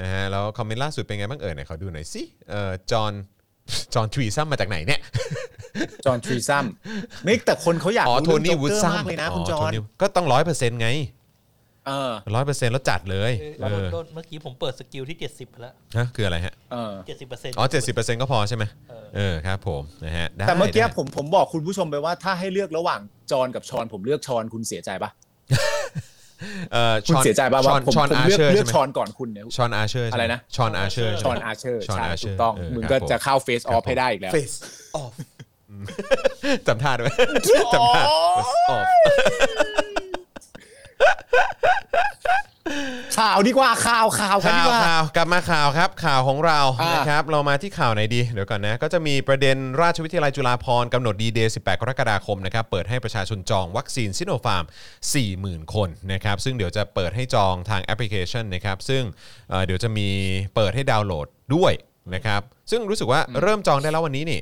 [0.00, 3.12] นะฮะแล้วคอมเมนต์ล่าสุดเป็นไงบ้างเอ่ยไหนขอดูหน่อยสิเอ่อจอห์น
[3.94, 5.00] จอห์นทรีซัมมาจากไหนเนี่ย
[6.04, 6.64] จอห์นทรีซัม
[7.24, 10.88] ไม่แต่คนเขาอยากอ๋อรู้โทนี่เรื่องวูดโจ๊กเกอร์ซัมมากเลยนะคุณจอห์นก็ต้องร้อยเปอร์เซ็นต์ไง
[11.88, 23.00] เออร้อยเปอร์เซ็นต์แล้วจัดเลยเอเอออโดนเมื่อกี้ผมเปิดสกิลที่เจ็ดสิบไปแล้วฮะคืออะไรฮะเออเจ็ดสิบเปอร์เซ็นต์อ๋อเจ็ดสิบเปอร์เซ็นต์ก็พอใช่ไหมเออเออครับผมนะฮะได้แต่เมื่อกี้ได้ผมผมบอกคุณผู้ชมไปว่าถ้าให้เลือกระหว่าง
[23.30, 25.10] จอห์นกับชอนผมเลือกชอนคุณเสียใจปะ
[26.72, 34.56] เอ่อคุณชอนเสียใจปะชว่าอนผมชอนผมอาเลือกเชอร์เลือกใช่ไหมชอนก่อนคุณเนี่ยชอนอาเชอร์อะไรนะชอนอาเชอร์ชอนอาเชอร์ชอนใช่อาเชอถูร์กต้องเมึงคก็รับผมจะเข้าเฟสออฟให้ได้อีกแล้ว face
[35.02, 35.14] off
[36.66, 37.12] จำท่าด้วย
[37.74, 38.02] จำท่า
[38.36, 38.86] face off
[43.18, 54.64] ข่าวดีกว่าข่าวข่าวกันข่าดีวกว่า ข่าวกลับมาข่าวครับข่าวของเราอ่าน นะครับเรามาที่ข่าวไหนดีเดี๋ยวก่อนนะ ก็จะมีประเด็นราชวิทยาลัยจุฬาภรณ์กำหนดดีเดย์18 กรกฎาคมนะครับเปิดให้ประชาชนจองวัคซีนซิโนฟาร์ม
[55.24, 59.02] 40,000 คนนะครับซึ่งเดี๋ยวจะเปิดให้จองทางแอปพลิเคชันนะครับซึ่ง
[59.50, 60.08] เอ่อเดี๋ยวจะมี
[60.54, 61.72] เปิดให้ดาวน์โหลดด้วย
[62.14, 62.40] นะครับ
[62.70, 64.40] ซึ่งรู้สึกว่าเริ่มจองได้แล้ววันนี้นี่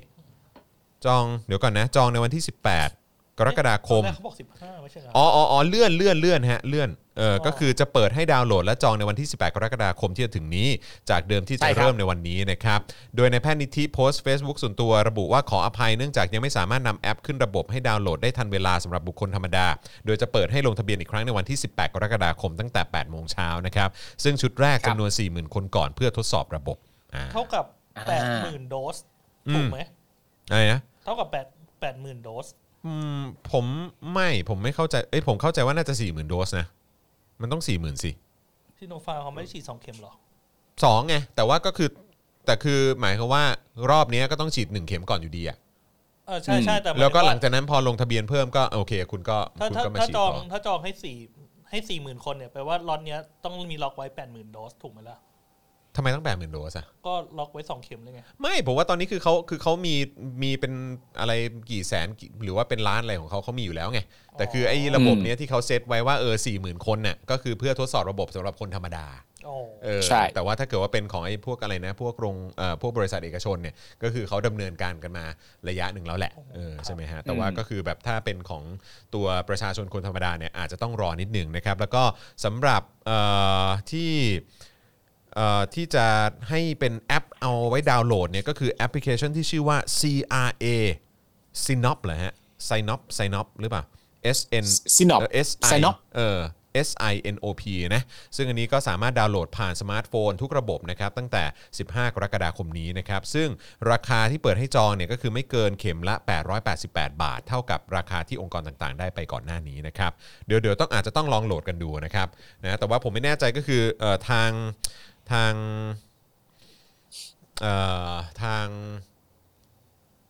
[1.07, 2.43] จองเดี๋ยวก่อนนะ จองในวันที่
[2.77, 3.04] 18
[3.39, 10.69] กรกฎาคมตอนแรกเขาบอกสิบห้าไม่ใช่เหรออ๋ออ๋ออ๋อเลื่อนเลื่อนเลื่อนฮะเลื่อนเอออ๋อก็คือจะเปิดให้ดาวน์โหลดและจองในวันที่ 18 กรกฎาคมที่จะถึงนี้
[11.11, 12.81] จากเดิมที่ใช่จะครับเริ่มในวันนี้นะครับ
[13.17, 19.67] โดยในแพทย์นิธิโพสต์ Facebook ส่วนตัวระบุว่าขออภัยเนื่องจากยังไม่สามารถนำแอปขึ้นระบบให้ดาวน์โหลดได้ทันเวลาสำหรับบุคคลธรรมดา
[20.07, 23.89] โดยจะเปิดให้ลงทะเบียนอีกครั้งในวันที่ 18 กรกฎาคมตั้งแต่ 8 โมงเช้านะครับ
[24.25, 26.77] ซึ่งชุดแรกครับจำนวน 40,000 คนก่อนเพื่อทดสอบระบบ
[27.15, 27.65] อ่าเท่ากับ
[27.97, 28.97] อ่าแปดหมื่นโดส
[29.49, 29.79] อืมถูกไหม
[30.51, 31.47] อะไรนะเท่ากับแปด
[31.81, 32.64] แปดหมื่นโดสอืม
[33.53, 33.65] ผม
[34.13, 36.67] ไม่ผมไม่เข้าใจเอ้ยผมเข้าใจว่าน่าจะ40,000โดสนะ
[37.41, 38.11] มันต้อง40,000สิ
[38.79, 40.13] ที่โนฟาร์มเขาไม่ได้ฉีดสองเข็มหรอ
[40.85, 41.89] สองไงแต่ว่าก็คือ
[42.47, 43.45] แต่คือหมายความว่า
[43.91, 45.59] รอบนี้ก็ต้องฉีดหนึ่งเข็มก่อนอยู่ดีอะ
[46.27, 51.17] เออใช่ใช่แต่แล้วก็หลังมายถึจากนั้นพอลงทะเบียนเพิ่มก็โอเค คุณก็ว่าถ้าคุณถ้าก็มาถ้าฉีดจองต่อถ้าจองให้สี่
[51.69, 55.19] ให้ให้สี่หมื่นคนเนี่ยแปลว่าล็อตเนี้ยต้องมีล็อกไว้แปดหมื่นโดสถูกไหมล่ะ
[55.97, 59.95] ทำไมต้องแปดหมื่นโดสอะก็ล็อกไว้สองเข็มเลยไง ไม่ผมว่าตอนนี้คือเขาคือเขามี
[60.43, 60.73] มีเป็น
[61.21, 61.33] อะไร
[61.71, 64.01] กี่แสนกี่หรือว่าเป็นล้านอะไรของเขาเขามีอยู่แล้วไง
[64.39, 69.07] แต่คือไอ้ระบบเนี้ยที่เขาเซตไว้ว่าเออสี่หมื่นคนเนี่ยก็คือเพื่อทดสอบระบบสำหรับคนธรรมดา
[69.47, 75.25] โอ้เออใช่แต่ว่าถ้าเกิดว่าเป็นของไอ้พวกอะไรนะ พวกโรงเอ่อพวกบริษัทเอกชนเนี่ยก็คือเขาดำเนินการกันมา
[75.69, 78.63] ระยะหนึ่งแล้วแหละเออใช่ไหมฮะแต่ว่าก็คือแบบถ้าเป็นของ
[79.15, 82.03] ตัวประชาชนคนธรรมดาเนี่ยอาจจะต้องรอนิดหนึ่งนะครับ แล้วก็
[82.45, 83.19] สำหรับเอ่
[83.65, 84.74] อที่เอ่อ
[85.75, 86.07] ที่จะ
[86.49, 90.67] ให้เป็นแอปเอาไว้ดาวน์โหลดเนี่ยก็คือแอปพลิเคชันที่ชื่อว่า CRA
[91.65, 92.35] Synop เหรอฮะ
[92.69, 93.83] Synop Synop หรือเปล่า
[94.37, 94.67] S N
[94.97, 96.41] Synop เออ S I Synop เออ
[96.89, 97.63] S I N O P
[97.95, 98.03] นะ
[98.37, 101.45] ซึ่งอันนี้ก็สามารถดาวน์โหลดผ่านสมาร์ทโฟนทุกระบบนะครับตั้งแต่
[101.79, 103.49] 15 กรกฎาคมนี้นะครับ ซึ่ง
[103.91, 106.15] ราคาที่เปิดให้จองเนี่ยก็คือไม่เกินเข็มละ
[106.69, 110.13] 888 บาท เท่ากับราคาที่องค์กรต่างๆ ได้ไปก่อนหน้านี้นะครับ
[110.47, 112.29] เดี๋ยวเดี๋ยวต้องอาจจะต้องลองโหลดกันดูนะครับ
[112.65, 114.51] นะแต่ว่าผมไม่แน่ใจก็คือเอ่อทาง
[115.33, 115.53] ทาง
[117.61, 117.75] เอ่
[118.13, 118.67] อทาง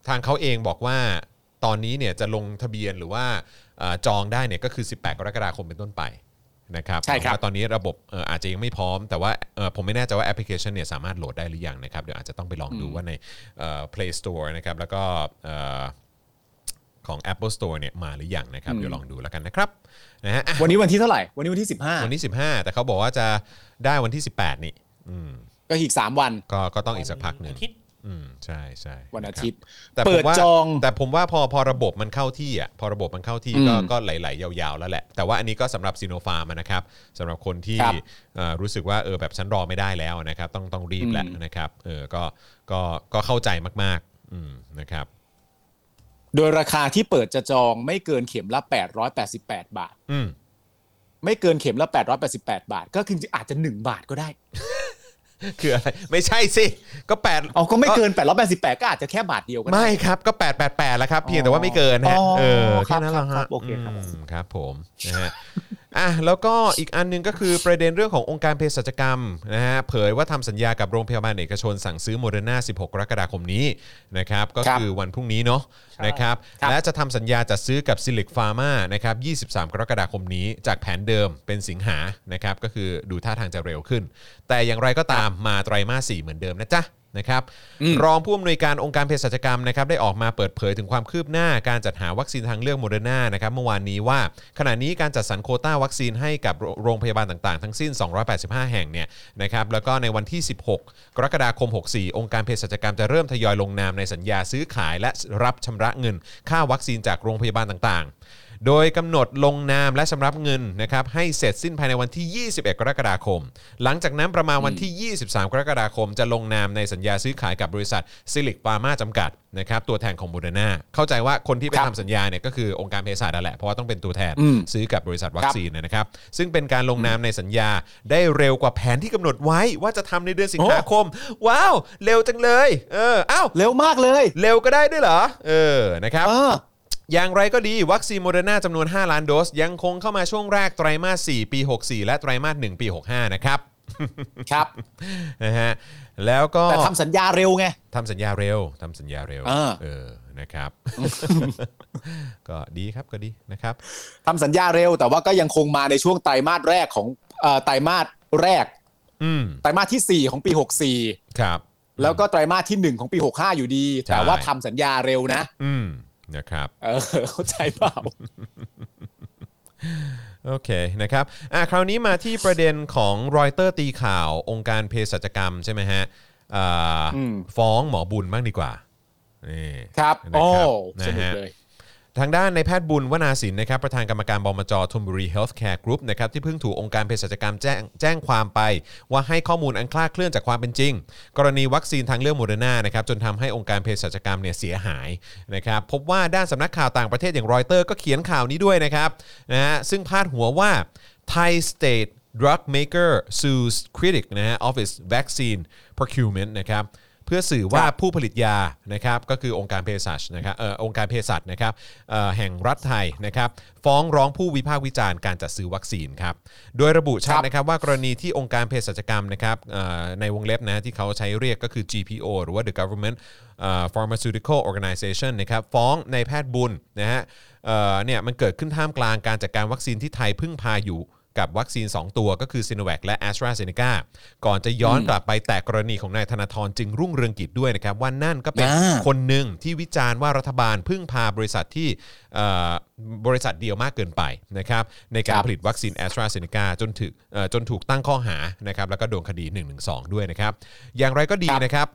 [0.08, 0.98] ทางเขาเองบอกว่า
[1.64, 3.24] ตอนนี้เนี่ยจะลงทะเบียนหรือว่า
[3.78, 6.02] เอ่อจองได้เนี่ยก็คือ 18 กรกฎาคมเป็นต้นไป
[6.76, 13.12] นะครับใช่ครับแต่ว่าตอนนี้ระบบเอ่ออาจจะยังไม่พร้อม แต่ว่าเอ่อผมไม่แน่ใจว่าแอปพลิเคชันเนี่ยสามารถโหลดได้หรือยังนะครับเดี๋ยวอาจจะต้องไปลองดูว่าใน
[13.58, 15.02] เอ่อ Play Store นะครับแล้วก็
[15.44, 15.82] เอ่อ
[17.06, 19.68] ของ Apple Store เนี่ยมาหรือยังนะครับเดี๋ยวลองดูแล้วกันนะครับ
[20.26, 23.26] นะฮะอะวันนี้วันที่เท่าไหร่ วันนี้วันที่สิบห้าวันที่ 15 แต่เขาบอกว่าจะ
[23.84, 24.74] ได้วันที่ 18 นี่
[25.10, 25.30] อืม
[25.70, 29.60] ก็อีกสามวัน ก็ก็ต้องอีกสักพักหนึ่งอาทิตย์ อืมใช่ใช่วันอาะครับทิตย์
[29.94, 36.82] แต่ผเปิมดว่าจอง แต่ผมว่าพอพอระบบมันเข้าที่อะพอระบบมันเข้าที่อืมก็ก็ไหลๆยาวๆแล้วแหละ แต่ว่าอันนี้ก็สำหรับซีโนฟาร์มนะครับ
[37.18, 37.94] สำหรับคนที่ครับ
[38.36, 42.22] เอ่อรู้สึกว่าเออแบบฉันรอไม่ได้แล้วนะครับ ต้องต้องรีบแหละอืม นะครับเออก็
[42.70, 42.80] ก็
[43.14, 43.48] ก็เข้าใจ
[43.82, 45.06] มาก ๆ อืมนะครับ
[46.36, 48.60] โดยราคาที่เปิดจะจองไม่เกินเข็มละ
[49.18, 50.26] 888 บาท อืม
[51.24, 51.88] ไม่เกินเข็มละ
[52.30, 54.28] 888 บาท ก็คืออาจจะ 1 บาทก็ได้
[55.60, 56.64] คืออะไร ไม่ใช่สิ
[57.10, 58.10] ก็แปดเอาก็ไม่เกิน
[58.44, 60.32] 888 ก็อาจจะแค่บาทเดียวก็ได้ ไม่ครับ ก็
[60.66, 64.74] 888แล้วครับ เพียงแต่ว่าไม่เกินฮะอ๋อเออครัแค่บนั้นแหละครัฮะบโอเคครับมครับผม
[65.06, 65.30] นะฮะ
[65.98, 69.20] อะแล้วก็อีกอันหนึงก็คือประเด็นเรื่องขององค์การเภสัชกรรม
[69.54, 73.64] นะฮะเผยว่าทำสัญญากับโรงพยาบาลเอกชนสั่งซื้อโมเดอร์นา16 กรกฎาคมนี้
[74.18, 75.62] นะครับก็ครับคือวันพรุ่งนี้เนาะ
[75.94, 81.98] ใช่นะครับครับและจะทำสัญญาจัดซื้อกับซิลลิคฟาร์มานะครับ23 กรกฎาคมนี้จากแผนเดิมเป็นสิงหา
[82.32, 84.02] นะครับก็คือดูท่าทางจะเร็วขึ้น
[84.48, 86.82] แต่อย่างไรก็ตามมาไตรมาส4เหมือนเดิมนะจ๊ะ
[87.18, 87.42] นะครับ
[88.04, 94.20] รองผู้อำนวยการองค์การเภสัชกรรมนะครับได้ออกมาเปิดเผยถึงความคืบหน้าการจัดหาวัคซีนทางเลือกโมเดอร์นานะครับเมื่อวานนี้ว่า
[94.58, 97.90] ขณะนี้การจัดสรรโควต้าวัคซีนให้กับโรโรงพยาบาลต่างๆ ทั้งสิ้น
[98.32, 99.06] 285 แห่งเนี่ย
[99.42, 100.40] นะครับแล้วก็ในวันที่
[100.74, 100.78] 16
[101.16, 105.10] กรกฎาคม 64 องค์การเภสัชกรรมจะเริ่มทยอยลงนามในสัญญาซื้อขายและ
[105.44, 106.16] รับชำระเงิน
[106.50, 108.14] ค่าวัคซีนจากโรงพยาบาลต่างๆ
[108.66, 113.40] โดยกำหนดลงนามและชำระเงินนะครับให้เสร็จสิ้นภายในวันที่ 21 กรกฎาคม
[113.82, 126.04] หลังจากนั้นประมาณวันที่ 23 กรกฎาคม จะลงนามในสัญญาซื้อขายกับบริษัทซิลลิคฟาร์มาจำกัดนะครับตัวแทนของโมเดอร์นาเข้าใจว่าคนที่ไปครับทำสัญญาเนี่ยก็คือองค์การเภสัชนั่นแหละเพราะว่าต้องเป็นตัวแทนอืมซื้อกับบริษัทวัคซีนนะครับ
[126.38, 127.70] ซึ่งเป็นการลงนามในสัญญา
[128.10, 131.04] ได้เร็วกว่าแผนที่กำหนดไว้ว่าจะทำในเดือนสิงหาคม
[131.46, 131.74] ว้าว
[132.04, 143.58] เร็วจังเลย เอออ้าวเร็วมากเลย เร็วก็ได้ด้วยเหรอเออนะครับเอออย่างไรก็ดีวัคซีนโมเดอร์นาจำนวน 5 ล้านโดส ยังคงเข้ามาช่วงแรกไตรมาส 4 ปี 64 และไตรมาส 1 ปี 65 นะครับ
[144.52, 144.66] ครับ
[145.44, 145.72] นะฮะ
[146.26, 150.06] แล้วก็แต่ทำสัญญาเร็วไงทำสัญญาเร็วทำสัญญาเร็วอ่าเออ
[150.40, 150.70] นะครับ
[152.48, 153.74] ก็ดีครับก็ดีนะครับ
[154.26, 157.06] ทำสัญญาเร็วแต่ว่าก็ยังคงมาในช่วงไตรมาสแรกของ
[157.40, 158.06] เอ่อไตรมาส
[158.42, 158.66] แรก
[159.24, 160.50] อืมไตรมาสที่ 4 ของปี
[161.40, 165.86] ครับ64แล้วก็ไตรมาสที่ 1 ของปี 65 อยู่ดีใช่แต่ว่าทำสัญญาเร็วนะอืม
[166.36, 167.94] นะครับ เออเข้าใจเปล่า
[170.46, 170.70] โอเค
[171.02, 171.24] นะครับ
[171.54, 176.02] อะคราวนี้มาที่ประเด็นของรอยเตอร์ตีข่าวองค์การเภสัชกรรมใช่ไหมฮะ
[176.56, 178.72] อ่าอืมฟ้องหมอบุญบ้างดีกว่า
[179.48, 181.50] นี่ครับนะโอ้ครับสนุกนะฮะเลย
[182.20, 188.60] ทางด้านนายแพทย์บุญวนาสินนะครับประธานกรรมการบมจธนบุรีเฮลท์แคร์กรุ๊ปนะครับที่เพิ่งถูกองค์การเภสัชกรรมแจ้งแจ้งความไป
[189.12, 190.92] ว่าให้ข้อมูลอันคลาดเคลื่อนจากความเป็นจริง
[191.38, 195.08] กรณีวัคซีนทางเลือกโมเดอร์นานะครับจนทำให้องค์การเภสัชกรรมเนี่ยเสียหาย
[195.54, 199.10] นะครับพบว่าด้านสำนักข่าวต่างประเทศอย่างรอยเตอร์ก็เขียนข่าวนี้ด้วยนะครับ
[199.52, 200.70] นะฮะซึ่งพาดหัวว่า
[201.32, 202.10] Thai State
[202.40, 203.10] Drug Maker
[203.40, 205.60] sues critic นะฮะ of its vaccine
[205.98, 206.84] procurement นะครับ
[207.26, 208.56] เพื่อสื่อว่าผู้ผลิตยา
[208.94, 211.72] นะครับก็คือองค์การเภสัชนะครับเอ่อองค์การเภสัชนะครับ
[212.10, 213.48] เอ่อแห่งรัฐไทยนะครับ
[213.84, 216.34] ฟ้องร้องผู้วิพากษ์วิจารณ์การจัดซื้อวัคซีนครับ
[216.78, 223.16] โดยระบุชัดครับนะครับว่ากรณีที่องค์การเภสัชกรรมนะครับเอ่อในวงเล็บนะที่เขาใช้เรียกก็คือ GPO หรือว่า the government
[223.60, 227.22] เอ่อ pharmaceutical organization นะครับฟ้องในแพทย์บุญนะฮะ
[227.66, 231.00] เอ่อเนี่ยมันเกิดขึ้นท่ามกลางการจัดการวัคซีนที่ไทยพึ่งพาอยู่
[231.38, 233.46] กับวัคซีน 2 ตัวก็คือ s i n o v a c และ a s t r
[233.48, 233.90] a z เซ e c a
[234.46, 241.88] ก่อนจะย้อนกลับไปแตกกรณีของนายธนาธรจึงรุ่งเรืองกิจด้วยนะครับ ว่านั่นก็เป็นอ่าคนหนึ่งที่วิจารณ์ว่ารัฐบาลพึ่งพาบริษัทที่
[242.34, 242.72] เอ่อ
[243.26, 244.22] บริษัทเดียวมากเกินไป
[244.58, 244.84] นะครับ
[245.14, 248.36] ในการครับผลิตวัคซีน a s t r a z เซ e c a จนถึงเอ่อจนถูกตั้งข้อหา
[248.68, 249.44] นะครับแล้วก็โดนคดี
[249.80, 250.52] 112ด้วยนะครับ
[250.98, 251.88] อย่างไรก็ดีนะครับ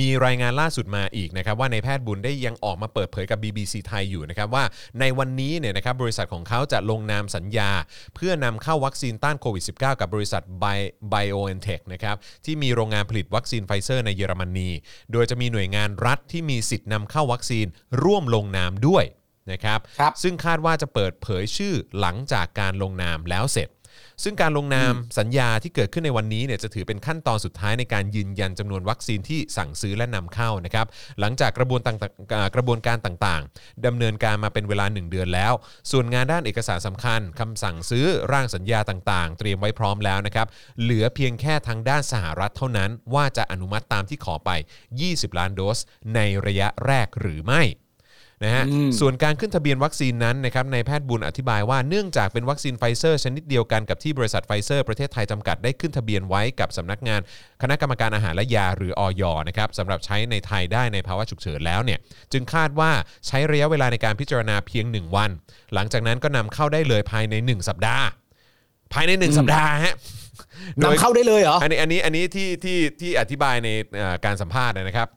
[0.00, 4.64] มีรายงานล่าสุดมาอีกนะครับว่าในายแพทย์บุญได้ยังออกมาเปิดเผยกับ BBC ไทยอยู่นะครับว่า
[5.00, 7.70] ในวันนี้เนี่ยนะครับบริษัทของเขาจะลงนามสัญญา
[8.14, 14.70] เพื่อนำเข้าวัคซีนต้านโควิด -19 กับบริษัท Bi- BioNTech นะครับที่มีโรงงานผลิตวัคซีนไฟเซอร์ในเยอรมนี
[15.12, 17.66] โดยจะมีหน่วยงานรัฐที่มีสิทธิ์นำเข้าวัคซีน
[18.02, 19.04] ร่วมลงนามด้วย
[19.52, 23.68] นะครับครับซึ่งคาดว่าจะเปิดเผยชื่อหลังจากการลงนามแล้วเสร็จ
[24.22, 30.86] ซึ่งการลงนามสัญญาที่เกิดขึ้นในวันนี้เนี่ยจะถือเป็นขั้นตอนสุดท้ายในการยืนยันจำนวนวัคซีนที่สั่งซื้อและนำเข้านะครับ
[31.20, 35.52] หลังจากกระบวนต่างๆอ่ากระบวนการต่างๆดำเนินการมาเป็นเวลา 1 เดือนแล้ว
[35.90, 40.46] ส่วนงานด้านเอกสารสำคัญคำสั่งซื้อร่างสัญญาต่างๆ เตรียมไว้พร้อมแล้วนะครับ
[40.82, 44.50] เหลือเพียงแค่ทางด้านสหรัฐเท่านั้น ว่าจะอนุมัติตามที่ขอไป
[44.94, 45.78] 20 ล้านโดส
[46.14, 47.62] ในระยะแรกหรือไม่
[48.44, 48.64] นะฮะ
[49.00, 57.20] ส่วนการขึ้นทะเบียนวัคซีนนั้นนะครับนายแพทย์บุญอธิบายว่าเนื่องจากเป็นวัคซีนไฟเซอร์ชนิดเดียวกันกับที่บริษัทไฟเซอร์ประเทศไทยจำกัดได้ขึ้นทะเบียนไว้กับสำนักงาน
[57.62, 61.98] คณะกรรมการอาหารและยาหรืออยนะครับสำหรับใช้ในไทยได้ในภาวะฉุกเฉินแล้วเนี่ย
[62.32, 62.90] จึงคาดว่า
[63.26, 65.30] ใช้ระยะเวลาในการพิจารณาเพียง 1 วัน
[65.74, 68.06] หลังจากนั้นก็นำเข้าได้เลยภายใน 1 สัปดาห์
[68.92, 69.94] ภายใน 1 สัปดาห์ฮะ
[70.78, 75.08] โดยนำเข้าได้เลยเหรออันนี้อันนี้อันนี้ที่ที่ที่อธิบายในเอ่อการสัมภาษณ์นะครับ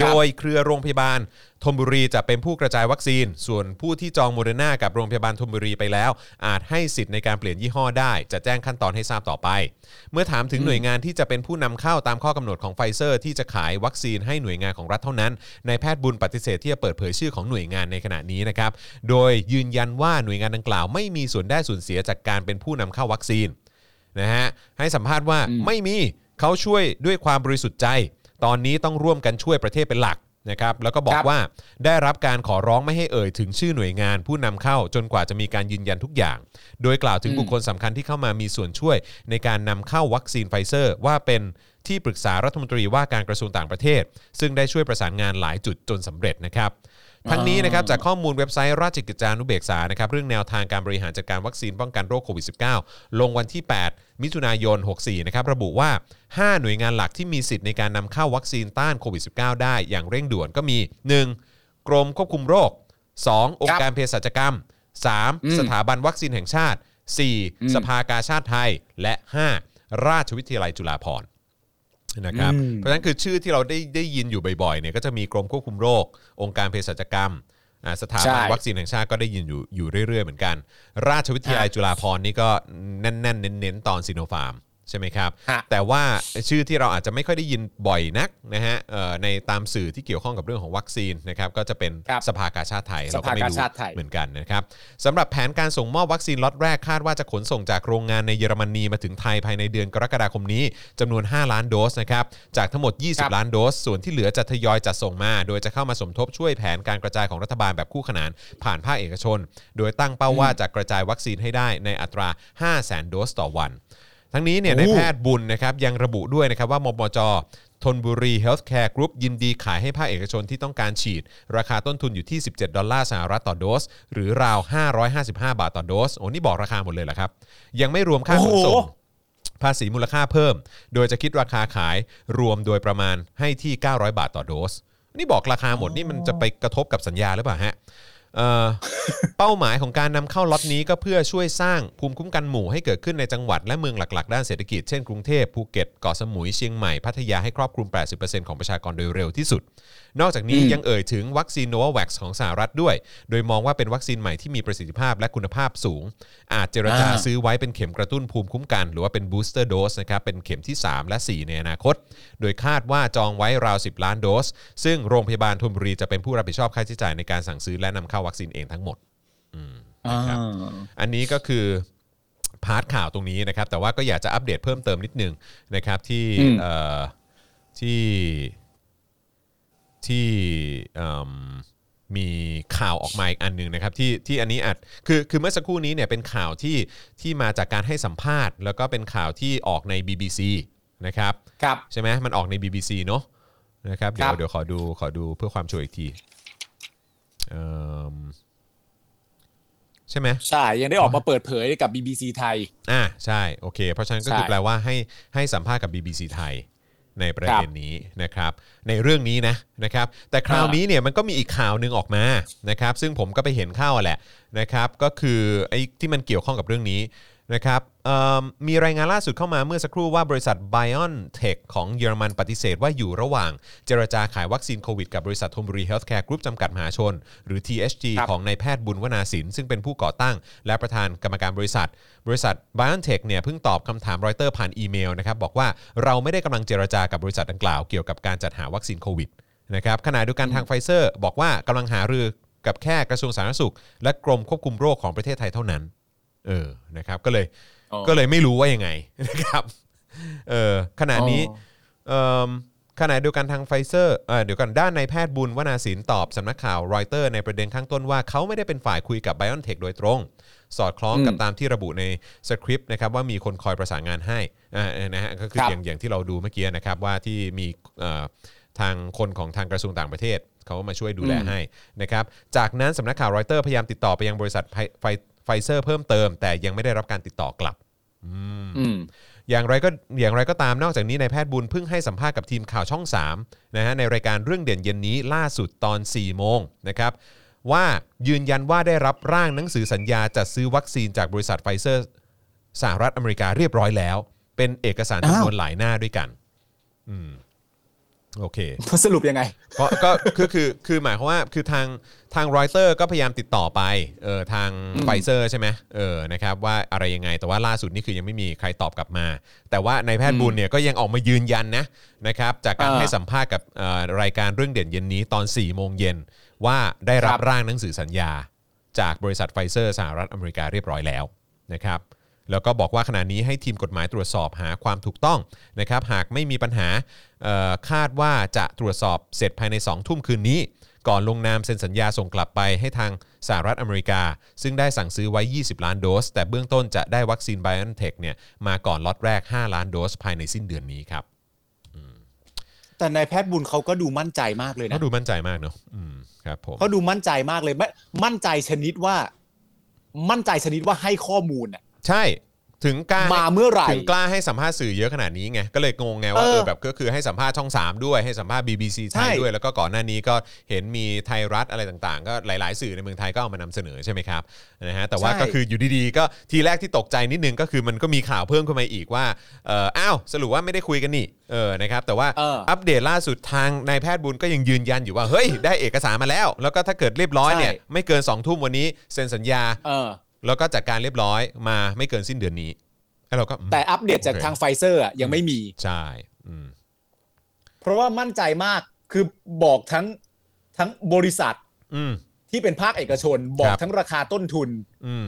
[0.00, 1.18] ครัโดบยเครือโรงพยาบาล
[1.64, 6.10] ธนบุรีจะเป็นผู้กระจายวัคซีน ส่วนผู้ที่จองโมเดอร์นากับโรงพยาบาลธนบุรีไปแล้ว
[6.46, 9.48] อาจให้สิทธิ์ในการเปลี่ยนยี่ห้อได้ จะแจ้งขั้นตอนให้ทราบต่อไป
[10.12, 15.32] เมื่อถามถึงหน่วยงานที่จะเป็นผู้นำเข้าตามข้อกำหนดของไฟเซอร์ที่จะขายวัคซีนให้หน่วยงานของรัฐเท่านั้น
[15.68, 18.70] นายแพทย์บุญปฏิเสธที่จะเปิดเผยชื่อของหน่วยงานในขณะนี้นะครับ
[19.08, 23.48] โดยยืนยันว่าหน่วยงานดังกล่าวไม่มีส่วนได้ส่วนเสียจากการเป็นผู้นำเข้าวัคซีน
[24.20, 24.46] นะฮะ
[24.78, 25.96] ให้สัมภาษณ์ว่าไม่มี
[26.40, 27.86] เขาช่วยด้วยความบริสุทธิ์ใจ
[28.44, 30.18] ตอนนี้ต้องร่วมกันช่วยประเทศเป็นหลัก
[30.50, 31.40] นะครับแล้วก็บอกครับ ว่า
[31.84, 36.38] ได้รับการขอร้องไม่ให้เอ่ยถึงชื่อหน่วยงาน ผู้นำเข้าจนกว่าจะมีการยืนยันทุกอย่าง
[36.82, 38.96] โดยกล่าวถึงบุคคลสำคัญที่เข้ามามีส่วนช่วย
[39.30, 41.42] ในการนำเข้าวัคซีนไฟเซอร์ ว่าเป็น
[41.86, 44.02] ที่ปรึกษารัฐมนตรีว่าการกระทรวงต่างประเทศ
[44.40, 46.70] ซึ่งได้ช่วยประสานงานหลายจุดจนสำเร็จนะครับ
[47.30, 52.44] ทั้งนี้นะครับจากข้อมูลเว็บไซต์ราชกิจจานุเบกษานะครับเรื่องแนวทางการบริหารจัดการวัคซีนป้องกันโรคโควิด
[52.82, 55.90] -19 ลงวันที่ 8 มิถุนายน 64 นะครับระบุว่า
[56.26, 60.78] 5 หน่วยงานหลักที่มีสิทธิ์ในการนำเข้าวัคซีนต้านโควิด -19 ได้อย่างเร่งด่วนก็มี
[61.32, 61.88] 1.
[61.88, 62.70] กรมควบคุมโรค
[63.16, 63.62] 2.
[63.62, 64.54] องค์การเภสัชกรรม
[65.06, 65.58] 3.
[65.58, 66.78] สถาบันวัคซีนแห่งชาติ
[67.26, 67.74] 4.
[67.74, 68.70] สภากาชาติไทย
[69.02, 69.14] และ
[69.60, 70.06] 5.
[70.06, 71.27] ราชวิทยาลัยจุฬาภรณ์
[72.26, 76.04] นะครับเพราะฉะนั้นคือชื่อที่เราได้ได้ยินอยู่บ่อยๆเนี่ยก็จะมีกรมควบคุมโรค
[76.42, 77.32] องค์การเภสัชกรรม
[77.84, 80.56] อ่าสถาบันใช่วัคซีนแห่งชาติก็ได้ยินอยู่อยู่เรื่อยๆเหมือนกัน
[81.08, 82.48] ราชวิทยาลัยจุฬาภรณ์นี่ก็
[83.02, 84.54] แน่นๆเน้นๆตอนซีโนฟาร์ม
[84.90, 86.02] ใช่ไหมครับ ฮะ แต่ว่า
[86.48, 94.62] ชื่อที่เราอาจจะไม่ค่อยได้ยินบ่อยนักนะฮะเอ่อในตามสื่อที่เกี่ยวข้องกับเรื่องของวัคซีนนะครับก็จะเป็นครับสภากาชาติไทยเราก็ไม่สภาการู้ชาติไทย เหมือนกันนะครับ
[95.04, 100.64] สำหรับแผนการส่งมอบวัคซีนล็อตแรกคาดว่าจะขนส่งจากโรงงานในเยอรมนีมาถึงไทยภายในเดือนกรกฎาคมนี้
[101.00, 102.24] จำนวน 5 ล้านโดสนะครับ
[102.56, 108.30] จากทั้งหมด ครับ20ล้านโดส ส่วนที่เหลือจะทยอยจัดส่งมา โดยจะเข้ามาสมทบช่วยแผนการกระจายของรัฐบาลแบบคู่ขนาน
[108.64, 109.38] ผ่านภาคเอกชน
[109.76, 112.28] โดยตั้งเป้าว่าจะกระจายวัคซีนให้ได้ในอัตรา
[112.60, 113.70] 5 0 0 0 0 0 โดสต่อวัน
[114.32, 117.18] ทั้งนี้เนี่ยโอ้ในายแพทย์บุญนะครับยังระบุด้วยนะครับว่าบมจ
[117.84, 121.22] ธนบุรีเฮลท์แคร์กรุ๊ปยินดีขายให้ภาคเอกชนที่ต้องการฉีด
[121.56, 123.82] ราคาต้นทุนอยู่ที่ 17 ดอลลาร์สหรัฐต่อโดส
[124.12, 124.58] หรือราว
[125.08, 127.30] 555 บาทต่อโดส โอ้นี่บอกราคาหมดเลยเหรอครับ
[127.80, 128.90] ยังไม่รวมค่าขนส่งโอ้โห
[129.62, 130.54] ภาษีมูลค่าเพิ่ม
[130.94, 131.96] โดยจะคิดราคาขาย
[132.38, 134.72] รวมโดยประมาณให้ที่ 900 บาทต่อโดส
[135.18, 137.74] นี่บอกราคาหมดนี่มันจะไปกระทบกับสัญญาหรือเปล่าฮะ
[139.38, 147.88] เป้าหมายของการนำเข้าล็อตนี้ก็เพื่อช่วยสร้างภูมิคุ้มกันหมู่ให้เกิดขึ้นในจังหวัดและเมืองหลักๆ ด้านเศรษฐกิจเช่นกรุงเทพภูเก็ตเกาะสมุยเชียงใหม่พัทยาให้ครอบคลุม
[148.18, 149.62] 80%ของประชากรโดยเร็วที่สุด
[150.20, 152.94] นอกจากนี้ยังเอ่ยถึงวัคซีนโนวาแว็กซ์ของสหรัฐด้วย
[153.30, 156.02] โดยมองว่าเป็นวัคซีนใหม่ที่มีประสิทธิภาพและคุณภาพสูง
[156.54, 161.94] อาจเจรจาอ่าซื้อไว้เป็นเข็มกระตุ้นภูมิคุ้มกัน หรือว่าเป็นบูสเตอร์โดสนะครับเป็นเข็มที่ 3 และ 4 ในอนาคต
[162.40, 164.46] โดยคาดว่าจองไว้ราว 10 ล้านโดส
[164.84, 168.96] ซึ่งโรงพยาบาลธนบุรีจะเป็นผู้รับผิดชอบค่าใช้จ่ายในการสั่งซื้อและนำเข้าวัคซีนเองทั้งหมด
[170.28, 170.38] ครับ
[171.00, 171.64] อันนี้ก็คือ
[172.64, 175.32] พาร์ทข่าวตรงนี้นะครับ แต่ว่าก็อยากจะอัปเดตเพิ่มเติมนิดนึง
[175.76, 176.98] นะครับที่อืมเอ่อ
[177.80, 178.00] ที่
[180.06, 180.26] ที่
[180.96, 181.30] เอิ่ม
[182.16, 182.28] มี
[182.78, 184.76] ข่าวออกมาอีกอันหนึ่งนะครับที่ที่อันนี้อาจ
[185.06, 186.76] คือคือเมื่อสักครู่นี้เนี่ยเป็นข่าวที่
[187.20, 190.40] ที่มาจากการให้สัมภาษณ์ แล้วก็เป็นข่าวที่ออกใน BBC
[191.06, 193.22] นะครับครับใช่ไหมมันออกใน BBC เนอะ
[193.90, 196.06] นะครับเดี๋ยครัวบเดี๋ยวขอดูขอดูเพื่อความชัวร์อีกที
[197.50, 197.66] เอิ่
[198.12, 198.16] ม
[200.10, 202.56] ใช่ไหมใช่ยังได้ออกมาเปิดเผยกับ BBC ไทย
[202.90, 204.94] อ่าใช่โอเค เพราะฉะนั้นก็คือใช่แปลว่าให้
[205.34, 206.54] ให้สัมภาษณ์กับ BBC ไทย
[207.20, 208.52] ในประเด็นนี้นะครับ
[208.88, 209.54] ในเรื่องนี้นะ
[209.84, 212.24] นะครับ แต่คราวนี้เนี่ยมันก็มีอีกข่าวหนึ่งออกมา
[212.70, 214.18] นะครับ ซึ่งผมก็ไปเห็นเข้าแหละ
[214.58, 215.40] นะครับ ก็คือ
[215.70, 217.00] ไอ้ที่มันเกี่ยวข้องกับเรื่องนี้
[217.54, 223.50] นะครับเอิ่มมีรายงานล่าสุดเข้ามาเมื่อสักครู่ว่าบริษัท BioNTech ของเยอรมันปฏิเสธว่าอยู่ระหว่าง
[223.86, 227.14] เจรจาขายวัคซีนโควิดกับบริษัทธนบุรีเฮลท์แคร์กรุ๊ปจำกัดมหาชน
[227.46, 231.88] หรือ THG ครับของนายแพทย์บุญวนาสิน ซึ่งเป็นผู้ก่อตั้ง และประธานกรรมการบริษัท
[232.26, 235.68] บริษัท BioNTech เนี่ยเพิ่งตอบคำถามรอยเตอร์ผ่านอีเมลนะครับบอกว่า
[236.04, 239.28] เราไม่ได้กำลังเจรจากับบริษัทดังกล่าวเกี่ยวกับการจัดหาวัคซีนโควิด
[239.76, 242.26] นะครับขณะเดียวกันทางไฟเซอร์บอกว่ากำลังหารือ
[242.66, 245.82] กับแค่กระทรวงสาธารณสุข และกรมควบคุมโรคของประเทศไทยเท่านั้น
[246.48, 246.66] เออ
[246.98, 247.46] นะครับก็เลย
[247.92, 248.88] อ๋อก็เลยไม่รู้ว่ายังไง
[249.28, 249.62] นะครับ
[250.50, 251.56] เออขณะนี้อ๋อ
[252.08, 252.50] เอิ่ม
[253.00, 260.20] ขณะเดียวกันทางไฟเซอร์เอ่อเดี๋ยวกันด้านนายแพทย์บุญวนาสินตอบสำนักข่าวรอยเตอร์ในประเด็นข้างต้นว่าเขาไม่ได้เป็นฝ่ายคุยกับ BioNTech โดยตรง
[260.78, 262.04] สอดคล้องกับอืมตามที่ระบุใน
[262.48, 264.38] สคริปต์นะครับว่ามีคนคอยประสานงานให้
[264.76, 267.66] อ่านะฮะก็คือครับอย่างอย่างที่เราดูเมื่อกี้นะครับว่าที่มี
[268.00, 268.22] เอ่อ
[268.80, 271.58] ทางคนของทางกระทรวงต่างประเทศ เขามาช่วยดูแลให้
[272.02, 272.24] นะครับ
[272.56, 274.64] จากนั้นสำนักข่าวรอยเตอร์พยายามติดต่อไปยังบริษัท
[275.00, 275.04] ไฟ
[275.48, 277.76] ไฟไฟเซอร์เพิ่มเติม แต่ยังไม่ได้รับการติดต่อกลับ
[278.26, 278.38] อื
[278.94, 278.98] ม
[279.50, 279.88] อย่างไรก็
[280.20, 283.04] อย่างไรก็ตามนอกจากนี้นายแพทย์บุญเพิ่งให้สัมภาษณ์กับทีมข่าวช่อง
[283.40, 287.12] 3นะฮะในรายการเรื่องเด่นเย็นนี้ล่าสุดตอน 4 โมงนะครับ
[287.72, 287.84] ว่า
[288.28, 292.04] ยืนยันว่าได้รับร่างหนังสือสัญญาจัดซื้อวัคซีนจากบริษัทไฟเซอร์
[292.82, 294.16] สหรัฐอเมริกาเรียบร้อยแล้ว
[294.56, 296.28] เป็นเอกสารจำนวนหลายหน้าด้วยกัน
[297.10, 297.30] อืม
[298.40, 298.58] โอเค
[299.04, 299.42] สรุปยังไง
[299.78, 301.86] ก็ก็คือคือคือหมายความว่าคือทาง
[302.34, 303.82] ทางรอยเตอร์ก็พยายามติดต่อไป
[304.24, 304.70] เออทาง
[305.04, 309.26] ไฟเซอร์ใช่ไหมเออนะครับว่าอะไรยังไงแต่ว่าล่าสุดนี่คือยังไม่มีใครตอบกลับมา
[309.70, 311.84] แต่ว่านายแพทย์บุญเนี่ยก็ยังออกมายืนยันนะ
[312.28, 316.16] นะครับจากการอ่าให้สัมภาษณ์กับเอ่อรายการเรื่องเด่นเย็นนี้ตอน4ี่โมงเย็น
[316.66, 318.30] ว่าได้รับครับ ร่างหนังสือสัญญา
[319.00, 321.24] จากบริษัทไฟเซอร์สหรัฐอเมริกาเรียบร้อยแล้ว
[321.74, 322.00] นะครับ
[322.50, 325.38] แล้วก็บอกว่าขณะนี้ให้ทีมกฎหมายตรวจสอบหาความถูกต้อง
[325.80, 326.88] นะครับหากไม่มีปัญหา
[327.42, 330.60] เอ่อคาดว่าจะตรวจสอบเสร็จภายใน 2 ทุ่มคืนนี้
[331.08, 333.12] ก่อนลงนามเซ็นสัญญาส่งกลับไปให้ทาง
[333.48, 334.22] สหรัฐอเมริกา
[334.62, 338.34] ซึ่งได้สั่งซื้อไว้ 20 ล้านโดส แต่เบื้องต้นจะได้วัคซีน BioNTech เนี่ย
[338.66, 341.24] มาก่อนล็อตแรก 5 ล้านโดสภายในสิ้นเดือนนี้ครับ
[342.98, 346.14] แต่นายแพทย์บุญเขาก็ดูมั่นใจมากเลยนะเขาดูมั่นใจมากเนาะอืม
[346.46, 347.88] ครับผมเขาดูมั่นใจมากเลยไม่
[348.24, 349.16] มั่นใจชนิดว่า
[350.30, 352.22] มั่นใจชนิดว่าให้ข้อมูลน่ะใช่
[352.84, 360.34] ถึงกล้ามาเมื่อไหร่ ถึงกล้าให้สัมภาษณ์สื่อเยอะขนาดนี้ไงก็เลยงงไงว่าเออเออแบบก็คือให้สัมภาษณ์ช่อง 3 ด้วยให้สัมภาษณ์ BBC ไทใช่ยด้วยแล้วก็ก่อนหน้านี้ก็
[360.70, 364.42] เห็นมีไทยรัฐอะไรต่างๆ ก็หลายๆ สื่อในเมืองไทยก็เอามานำเสนอใช่ไหมครับ
[364.84, 369.24] นะฮะแต่ว่าก็คืออยู่ดีๆ ก็ทีแรกที่ตกใจนิดนึงก็คือมันก็มีข่าวเพิ่มขึ้นมาอีกว่า
[369.66, 380.08] เอออ้าวสรุปว่าไม่ได้คุยกันนี่เออนะครับแต่ว่าเอออัปเดตล่าสุดทางนายแพทย์บุญก็ยังยืนยันอยู่ว่าเฮ้ยได้เอกสารมาแล้ว แล้วก็ถ้าเกิดเรียบร้อยเนี่ยใช่ไม่เกิน2องทุ่มวันนี้เซ็นสัญญาเออ
[380.46, 382.70] แล้วก็จัดการเรียบร้อยมาไม่เกินสิ้นเดือนนี้
[383.26, 386.02] แล้วเราก็อืมแต่อัปเดตจากโอเคทางไฟเซอร์อะยังไม่มีใช่
[386.46, 386.66] อืม
[387.80, 388.80] เพราะว่ามั่นใจมาก
[389.12, 389.24] คือ
[389.64, 390.06] บอกทั้ง
[390.78, 391.54] ทั้งบริษัท
[391.94, 392.12] อืม
[392.50, 394.68] ที่เป็นภาคเอกชน บอคกรับทั้งราคาต้นทุน
[395.06, 395.26] อืม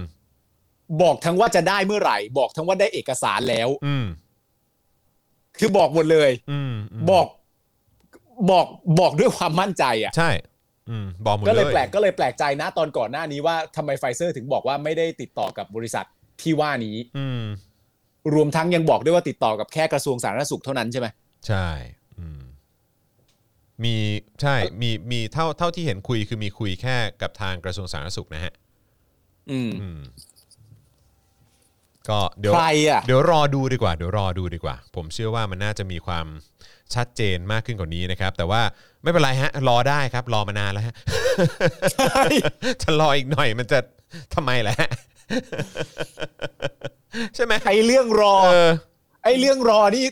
[1.03, 4.07] บอกทั้งว่าจะได้เมื่อไหร่ บอกทั้งว่าได้เอกสารแล้วอืม
[5.59, 6.73] คือบอกหมดเลยอืม
[7.03, 7.27] มบอก
[8.51, 8.67] บอก
[9.01, 10.50] บอกด้วยความมั่นใจอะ ใช่อืม
[11.27, 16.07] บอกหมดก็เลยเลยแปลกก็เลยแปลกใจนะตอนก่อนหน้านี้ว่าทำไมไฟเซอร์ถึงบอกว่าไม่ได้ติดต่อกับบริษัท
[16.43, 17.45] ที่ว่านี้ อืม
[18.35, 21.07] รวมทั้งยังบอกด้วยว่าติดต่อกับแค่กระทรวงสาธารณสุขเท่านั้นใช่ไหม
[21.47, 21.69] ใช่
[22.19, 22.41] อืม
[23.85, 23.97] มี
[24.41, 28.53] ใช่มีมีเท่าเท่าที่เห็นคุยคือมีคุยแค่กับทางกระทรวงสาธารณสุขนะฮะ
[29.51, 30.01] อืมอืม
[32.09, 36.27] ก็เดี๋ยวใครอะเดี๋ยวรอดูดีกว่า เดี๋ยวรอดูดีกว่า ผมเชื่อว่ามันน่าจะมีความ
[36.95, 38.63] ชัดเจนมากขึ้นกว่านี้นะครับ แต่ว่า
[39.03, 40.95] ไม่เป็นไรฮะ รอได้ครับ รอมานานแล้วฮะ
[42.83, 43.79] จะรออีกหน่อยมันจะ
[44.35, 44.89] ทำไมล่ะฮะ
[47.35, 48.71] ใช่ไหมไอเรื่องรอเออ
[49.25, 50.05] ไอเรื่องรอนี่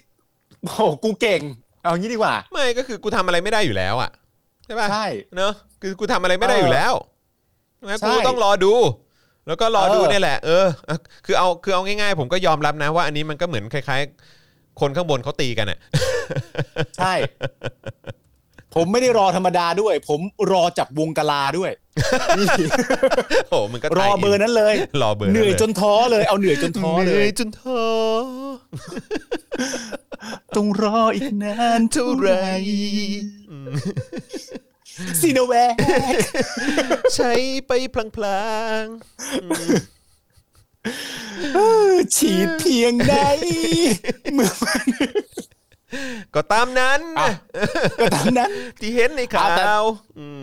[0.62, 1.40] โอ้โหกูเก่ง
[1.82, 4.10] เอางี้ดีกว่า ไม่ก็คือกูทำอะไรไม่ได้อยู่แล้วอะ
[4.64, 5.06] ใช่ป่ะใช่
[5.36, 5.52] เนอะ
[5.82, 6.94] คือกูทำอะไรไม่ได้อยู่แล้ว
[7.76, 8.72] ใช่ไหมใช่กูต้องรอดู
[9.46, 14.00] แล้วก็รอดูเออ เนี่ยแหละเออเออคือเอาคือเอาง่ายๆ ผมก็ยอมรับนะว่าอันนี้มันก็เหมือนคล้าย
[14.40, 15.78] ๆ คนข้างบนเขาตีกันอะ
[16.96, 17.12] ใช่
[18.78, 20.20] ผมไม่ได้รอธรรมดาด้วย ผม
[20.52, 21.70] รอจับวงกลาด้วย
[22.38, 22.46] นี่
[23.50, 27.82] โอ้มันก็รอเบอร์นั้นเลย รอเบอร์เหนื่อยจนท้อเลย เอาเหนื่อยจนท้อเหเลนื่อยยจนท้อ
[30.56, 32.30] ต้องรออีกนานเท่าไหร
[35.20, 35.74] ซีโนแวค
[37.14, 37.32] ใช้
[37.66, 38.46] ไปพลา
[38.82, 38.84] ง
[42.16, 43.14] ฉีดเพียงใด
[44.34, 45.57] เมื่อมันๆ
[46.34, 47.30] ก็ตามนั้นอะ
[48.00, 48.50] ก็ตามนั้น
[48.80, 49.82] ที่เห็นในข่าอะแต่ว
[50.18, 50.40] อืม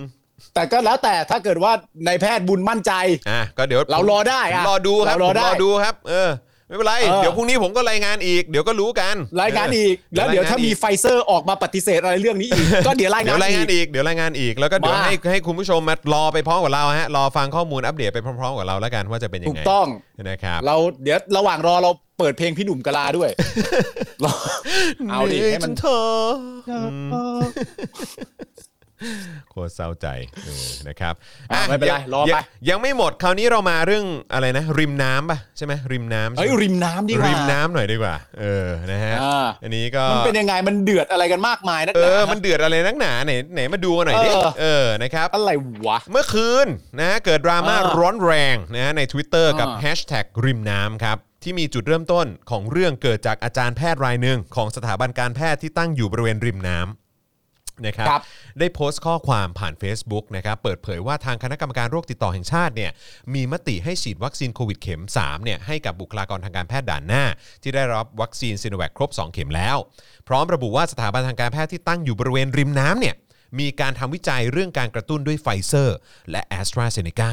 [0.53, 1.71] แต่ก็แล้วแต่ถ้าเกิดว่า
[2.05, 2.93] ในายแพทย์บุญมั่นใจ
[3.29, 6.29] อะก็เดี๋ยวเรารอได้ผมอะรอดูครับเรารอผมได้รอดูครับ เออ
[6.67, 19.87] ไม่เป็นไรเออเดี๋ยวพรุ่งนี้ผมก็รายงานอีก เดี๋ยวก็รู้กัน รายงานอีกเแล้วเดี๋ยวถ้ามีรยงนอีกไฟเซอร์ออกมาปฏิเสธอะไรเรื่องนี้อีก ก็เดี๋ยวรายงาเดี๋ยนวรายงานอีกอีก เดี๋ยวรายงานอีก แล้วก็เดี๋ยวมาให้ให้คุณผู้ชมมารอไปพร้อมกับเราฮะ รอฟังข้อมูลอัปเดตไปพร้อมๆกับเราแล้วกันว่าจะเป็นยัถูงกไงต้อง
[20.23, 23.29] นะครับ เราเดี๋ยวระหว่างรอเราเปิดเพลงพี่หนุ่มกะลาด้วย
[24.23, 24.33] รอ
[25.09, 26.05] เอาดิให้มันเธอ
[29.51, 30.07] โคตรเศร้าใจ
[30.45, 31.13] เออนะครับ
[31.51, 45.51] อะไม่เป็นไรยังรอไป ยังยังไม่หมดคราวนี้เรามาเรื่องอะไรนะ ริมน้ำป่ะใช่ไหมริมน้ำใช่เอ้ยไหมริมน้ำดีกว่า ริมน้ำหน่อยดีกว่า เออนะฮะอ่า อันนี้ก็ มันเป็นยังไงมันเดือดอะไรกันมากมายนักหเอนา อ มันเดือดอะไรนักหนาไหนไหนมาดูกันหน่อยดิ เออ เออ นะครับ อะไร
[45.85, 46.67] วะ เมื่อคืน
[46.99, 57.04] นะเกิดดราม่าอ่าร้อนแรงนะใน Twitter กับอ่า แฮชแท็กริมน้ำครับ ที่มีจุดเริ่มต้นของเรื่องเกิดจากอาจารย์แพทย์รายหนึ่งของสถาบันการแพทย์ที่ตั้งอยู่บริเวณริมน้ำ
[57.85, 58.21] นะครับครับ
[58.59, 62.91] ได้โพสต์ข้อความผ่าน Facebook นะครับเปิดเผยว่าทางคณะกรรมการโรคติดต่อแห่งชาติเนี่ย
[63.33, 67.23] มีมติให้ฉีดวัคซีนโควิดเข็ม3เนี่ยให้กับบุคลากรทางการแพทย์ด่านหน้า
[67.61, 69.77] ที่ได้รับวัคซีนซีโนแวคครบ 2 เข็มแล้ว
[70.27, 73.15] พร้อมระบุว่าสถาบันทางการแพทย์ที่ตั้งอยู่บริเวณริมน้ำเนี่ย
[73.59, 75.97] มีการทำวิจัยเรื่องการกระตุ้นด้วยไฟเซอร์
[76.31, 77.31] และแอสตราเซเนกา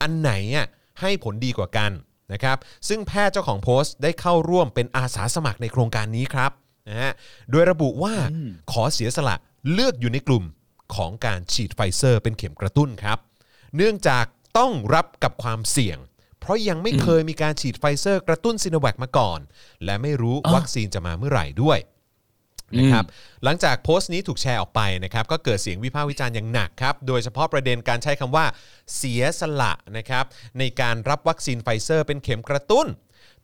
[0.00, 0.66] อันไหนอะ
[1.00, 1.90] ให้ผลดีกว่ากัน
[2.32, 2.56] นะครับ
[2.88, 6.50] ซึ่งแพทย์เจ้าของโพสต์ได้เข้าร่วมเป็นอาสาสมัครในโครงการนี้ครับ
[6.88, 7.12] นะฮะ
[7.50, 8.14] โดยระบุว่า
[8.72, 9.36] ขอเสียสละ
[9.72, 10.44] เลือกอยู่ในกลุ่ม
[10.94, 13.18] ของการฉีดไฟเซอร์เป็นเข็มกระตุ้นครับ
[13.76, 14.24] เนื่องจาก
[14.58, 15.98] ต้องรับกับความเสี่ยง
[16.40, 19.40] เพราะยังไม่เคยมีการฉีดไฟเซอร์กระตุ้นซีโนแวคมาก่อน
[19.84, 21.78] และไม่รู้วัคซีนจะมาเมื่อไหร่ด้วย
[22.78, 23.04] นะครับ
[23.44, 28.46] หลังจากโพสต์นี้ถูกแชร์ออกไปนะครับก็เกิดเสียงวิพากษ์วิจารณ์อย่างหนักครับโดยเฉพาะประเด็นการใช้คำว่า
[28.96, 30.24] เสียสละนะครับ
[30.58, 32.86] ในการรับวัคซีนไฟเซอร์เป็นเข็มกระตุ้น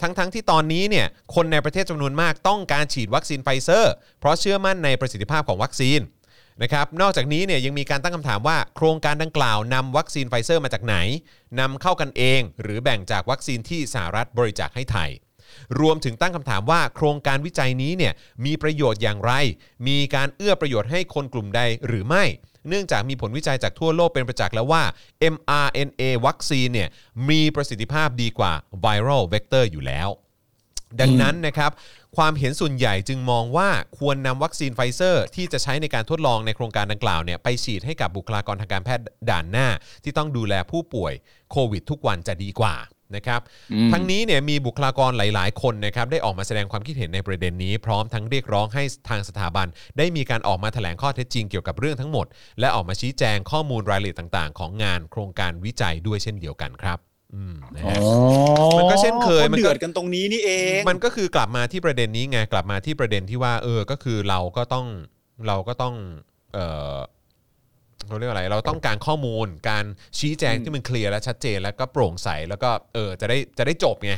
[0.00, 6.00] ทั้งๆที่ตอนนี้เนี่ยคนในประเทศจำนวนมากต้องการฉีดวัคซีนไฟเซอร์ เพราะเชื่อมั่นในประสิทธิภาพของวัคซีน
[6.62, 10.96] นะครับนอกจากนี้เนี่ยยังมีการตั้งคำถามว่า โครงการดังกล่าวนำวัคซีนไฟเซอร์มาจากไหน
[11.60, 15.10] นำเข้ากันเอง หรือแบ่งจากวัคซีนที่สหรัฐบริจาคให้ไทย
[15.80, 18.12] รวมถึงตั้งคำถามว่า โครงการวิจัยนี้เนี่ย
[18.44, 19.32] มีประโยชน์อย่างไร
[19.88, 22.24] มีการเอื้อประโยชน์ให้คนกลุ่มใดหรือไม่
[22.68, 24.82] เนื่องจากมีผลวิจัยจากทั่วโลกเป็นประจักษ์แล้วว่า
[25.34, 26.88] mRNA วัคซีนเนี่ย
[27.28, 28.52] มีประสิทธิภาพดีกว่า
[28.84, 30.08] viral vector อยู่แล้ว
[31.00, 31.70] ดังนั้นนะครับ
[32.16, 33.68] ความเห็นส่วนใหญ่จึงมองว่า
[33.98, 39.68] ควรนำวัคซีนไฟเซอร์ ที่จะใช้ในการทดลองในโครงการดังกล่าวเนี่ยไปฉีดให้กับบุคลากรทางการแพทย์ด่านหน้า
[40.04, 41.12] ที่ต้องดูแลผู้ป่วย
[41.50, 42.74] โควิดทุกวันจะดีกว่า
[43.16, 43.40] นะครับ
[43.92, 49.66] ทั้งนี้เนี่ยมีบุคลากรหลาย ๆ คนนะครับได้ออกมาแสดงความคิดเห็นในประเด็นนี้ พร้อมทั้งเรียกร้องให้ทางสถาบัน
[49.98, 52.26] ได้มีการออกมาแถลงข้อเท็จจริงเกี่ยวกับเรื่องทั้งหมด
[52.60, 56.98] และออกมาชี้แจงข้อมูลรายละเอียดต่าง ๆ ของงานโครงการวิจัยด้วยเช่นเดียวกันครับ
[57.34, 57.98] อืมนะฮะ
[58.78, 64.86] มันก็เช่นเคยมันก็เดือดกันตรงนี้นี่เอง มันก็คือกลับมาที่ประเด็นนี้ไงกลับมาที่ประเด็นที่ว่า เออก็คือเราก็ต้อง
[65.46, 65.94] เราก็ต้อง
[66.54, 66.58] เอ
[66.94, 66.96] อ
[68.06, 69.84] เขาเรียกว่าอะไรเราต้องการข้อมูล การ
[70.18, 74.14] ชี้แจงที่มันเคลียร์และชัดเจนแล้วก็โปร่งใสแล้วก็เออจะได้จะได้จบไง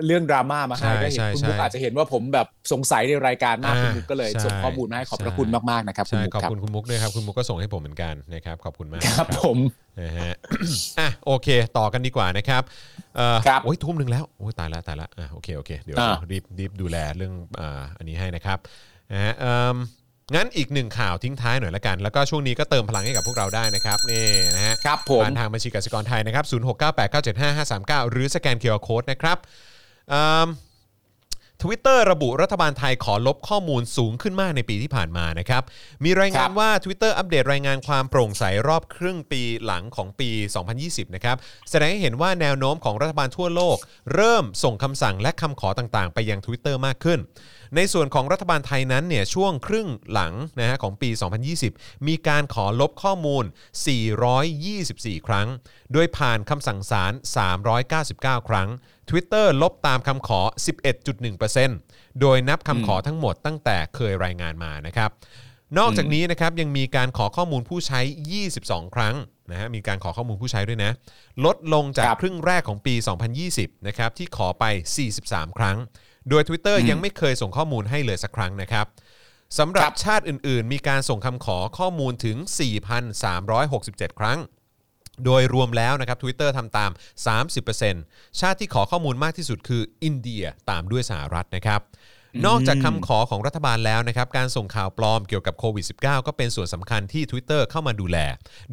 [0.05, 9.57] เรื่องดราม่ามาให้ใช่ก็เห็นใช่คุณมุกใช่อาจจะเห็นว่าผมแบบสงสัยในรายการมากอ่าคุณมุกก็เลยใช่ส่งข้อมูลมาให้ขอบพระใช่คุณมากๆนะครับคุณใช่มุกขอบครับคุณคุณมุกด้วยครับคุณมุกก็ส่งให้ผมเหมือนกันนะครับขอบคุณมากครับผม
[10.01, 10.33] นะฮะ
[10.99, 11.47] อะโอเค
[11.77, 12.63] ต่อกันดีกว่านะครับ
[13.15, 18.57] เอ่อครับโอ้ยทุ่มหนึ่งแล้วโอ้ยตายแล้วตายแล้วอะโอเคโอเคเดี๋ยวอ่ารีบรีบดูแลเรื่องอ่าอันนี้ให้นะครับ
[19.11, 19.77] นะฮะเอิ่ม
[20.35, 26.45] งั้นอีกหนึ่งข่าวทิ้งท้ายหน่อยละกัน แล้วก็ช่วงนี้ก็เติมพลังให้กับพวกเราได้นะครับนี่นะฮะครับผมผ่านทางบัญชีกสิกรไทยนะครับ
[28.03, 29.37] 0698975539หรือสแกน QR code นะครับ
[31.65, 35.63] ทวิตเตอร์ระบุรัฐบาลไทยขอลบข้อมูลสูงขึ้นมากในปีที่ผ่านมานะครับ
[36.03, 40.29] มีรายงานครับว่า Twitter อัปเดตรายงานความโปร่งใสรอบครึ่งปีหลังของปี
[40.73, 41.37] 2020 นะครับ
[41.69, 43.77] แสดงให้เห็นว่าแนวโน้มของรัฐบาลทั่วโลก
[44.15, 47.19] เริ่มส่งคำสั่งและคำขอต่างๆ ไปยัง Twitter มากขึ้น
[47.75, 51.09] ในส่วนของรัฐบาลไทยนั้นเนี่ยช่วงครึ่งหลังนะฮะของปี
[51.59, 53.45] 2020 มีการขอลบข้อมูล
[54.55, 55.47] 424 ครั้ง
[55.93, 57.13] โดยผ่านคำสั่งศาล
[57.79, 58.69] 399 ครั้ง
[59.09, 60.41] Twitter ลบตามคำขอ
[61.09, 65.09] 11.1%โดยนับคำขอทั้งหมดตั้งแต่เคยรายงานมานะครับ
[65.77, 67.99] นอกจากนี้นะครับยังมีการขอข้อมูลผู้ใช้
[68.47, 69.15] 22 ครั้ง
[69.51, 70.91] นะฮะมีการขอข้อมูลผู้ใช้ด้วยนะ
[71.45, 72.95] ลดลงจากครับครึ่งแรกของปี
[73.41, 74.65] 2020 นะครับที่ขอไป
[75.11, 75.77] 43 ครั้ง
[76.29, 78.85] โดย Twitter ยังไม่เคยส่งข้อมูลให้เลยสักครั้งนะครับ
[79.59, 82.37] สำหรับชาติอื่นๆ มีการส่งคำขอข้อมูลถึง
[83.07, 84.39] 4,367 ครั้ง
[85.25, 86.91] โดยรวมแล้วนะครับ Twitter ทำตาม
[87.65, 91.81] 30%ชาติที่ขอข้อมูลมากที่สุดคืออินเดียตามด้วยสหรัฐนะครับ
[92.45, 98.17] นอกจากคำขอของรัฐบาลแล้วนะครับ การส่งข่าวปลอมเกี่ยวกับโควิด -19 ก็เป็นส่วนสำคัญที่ Twitter เข้ามาดูแล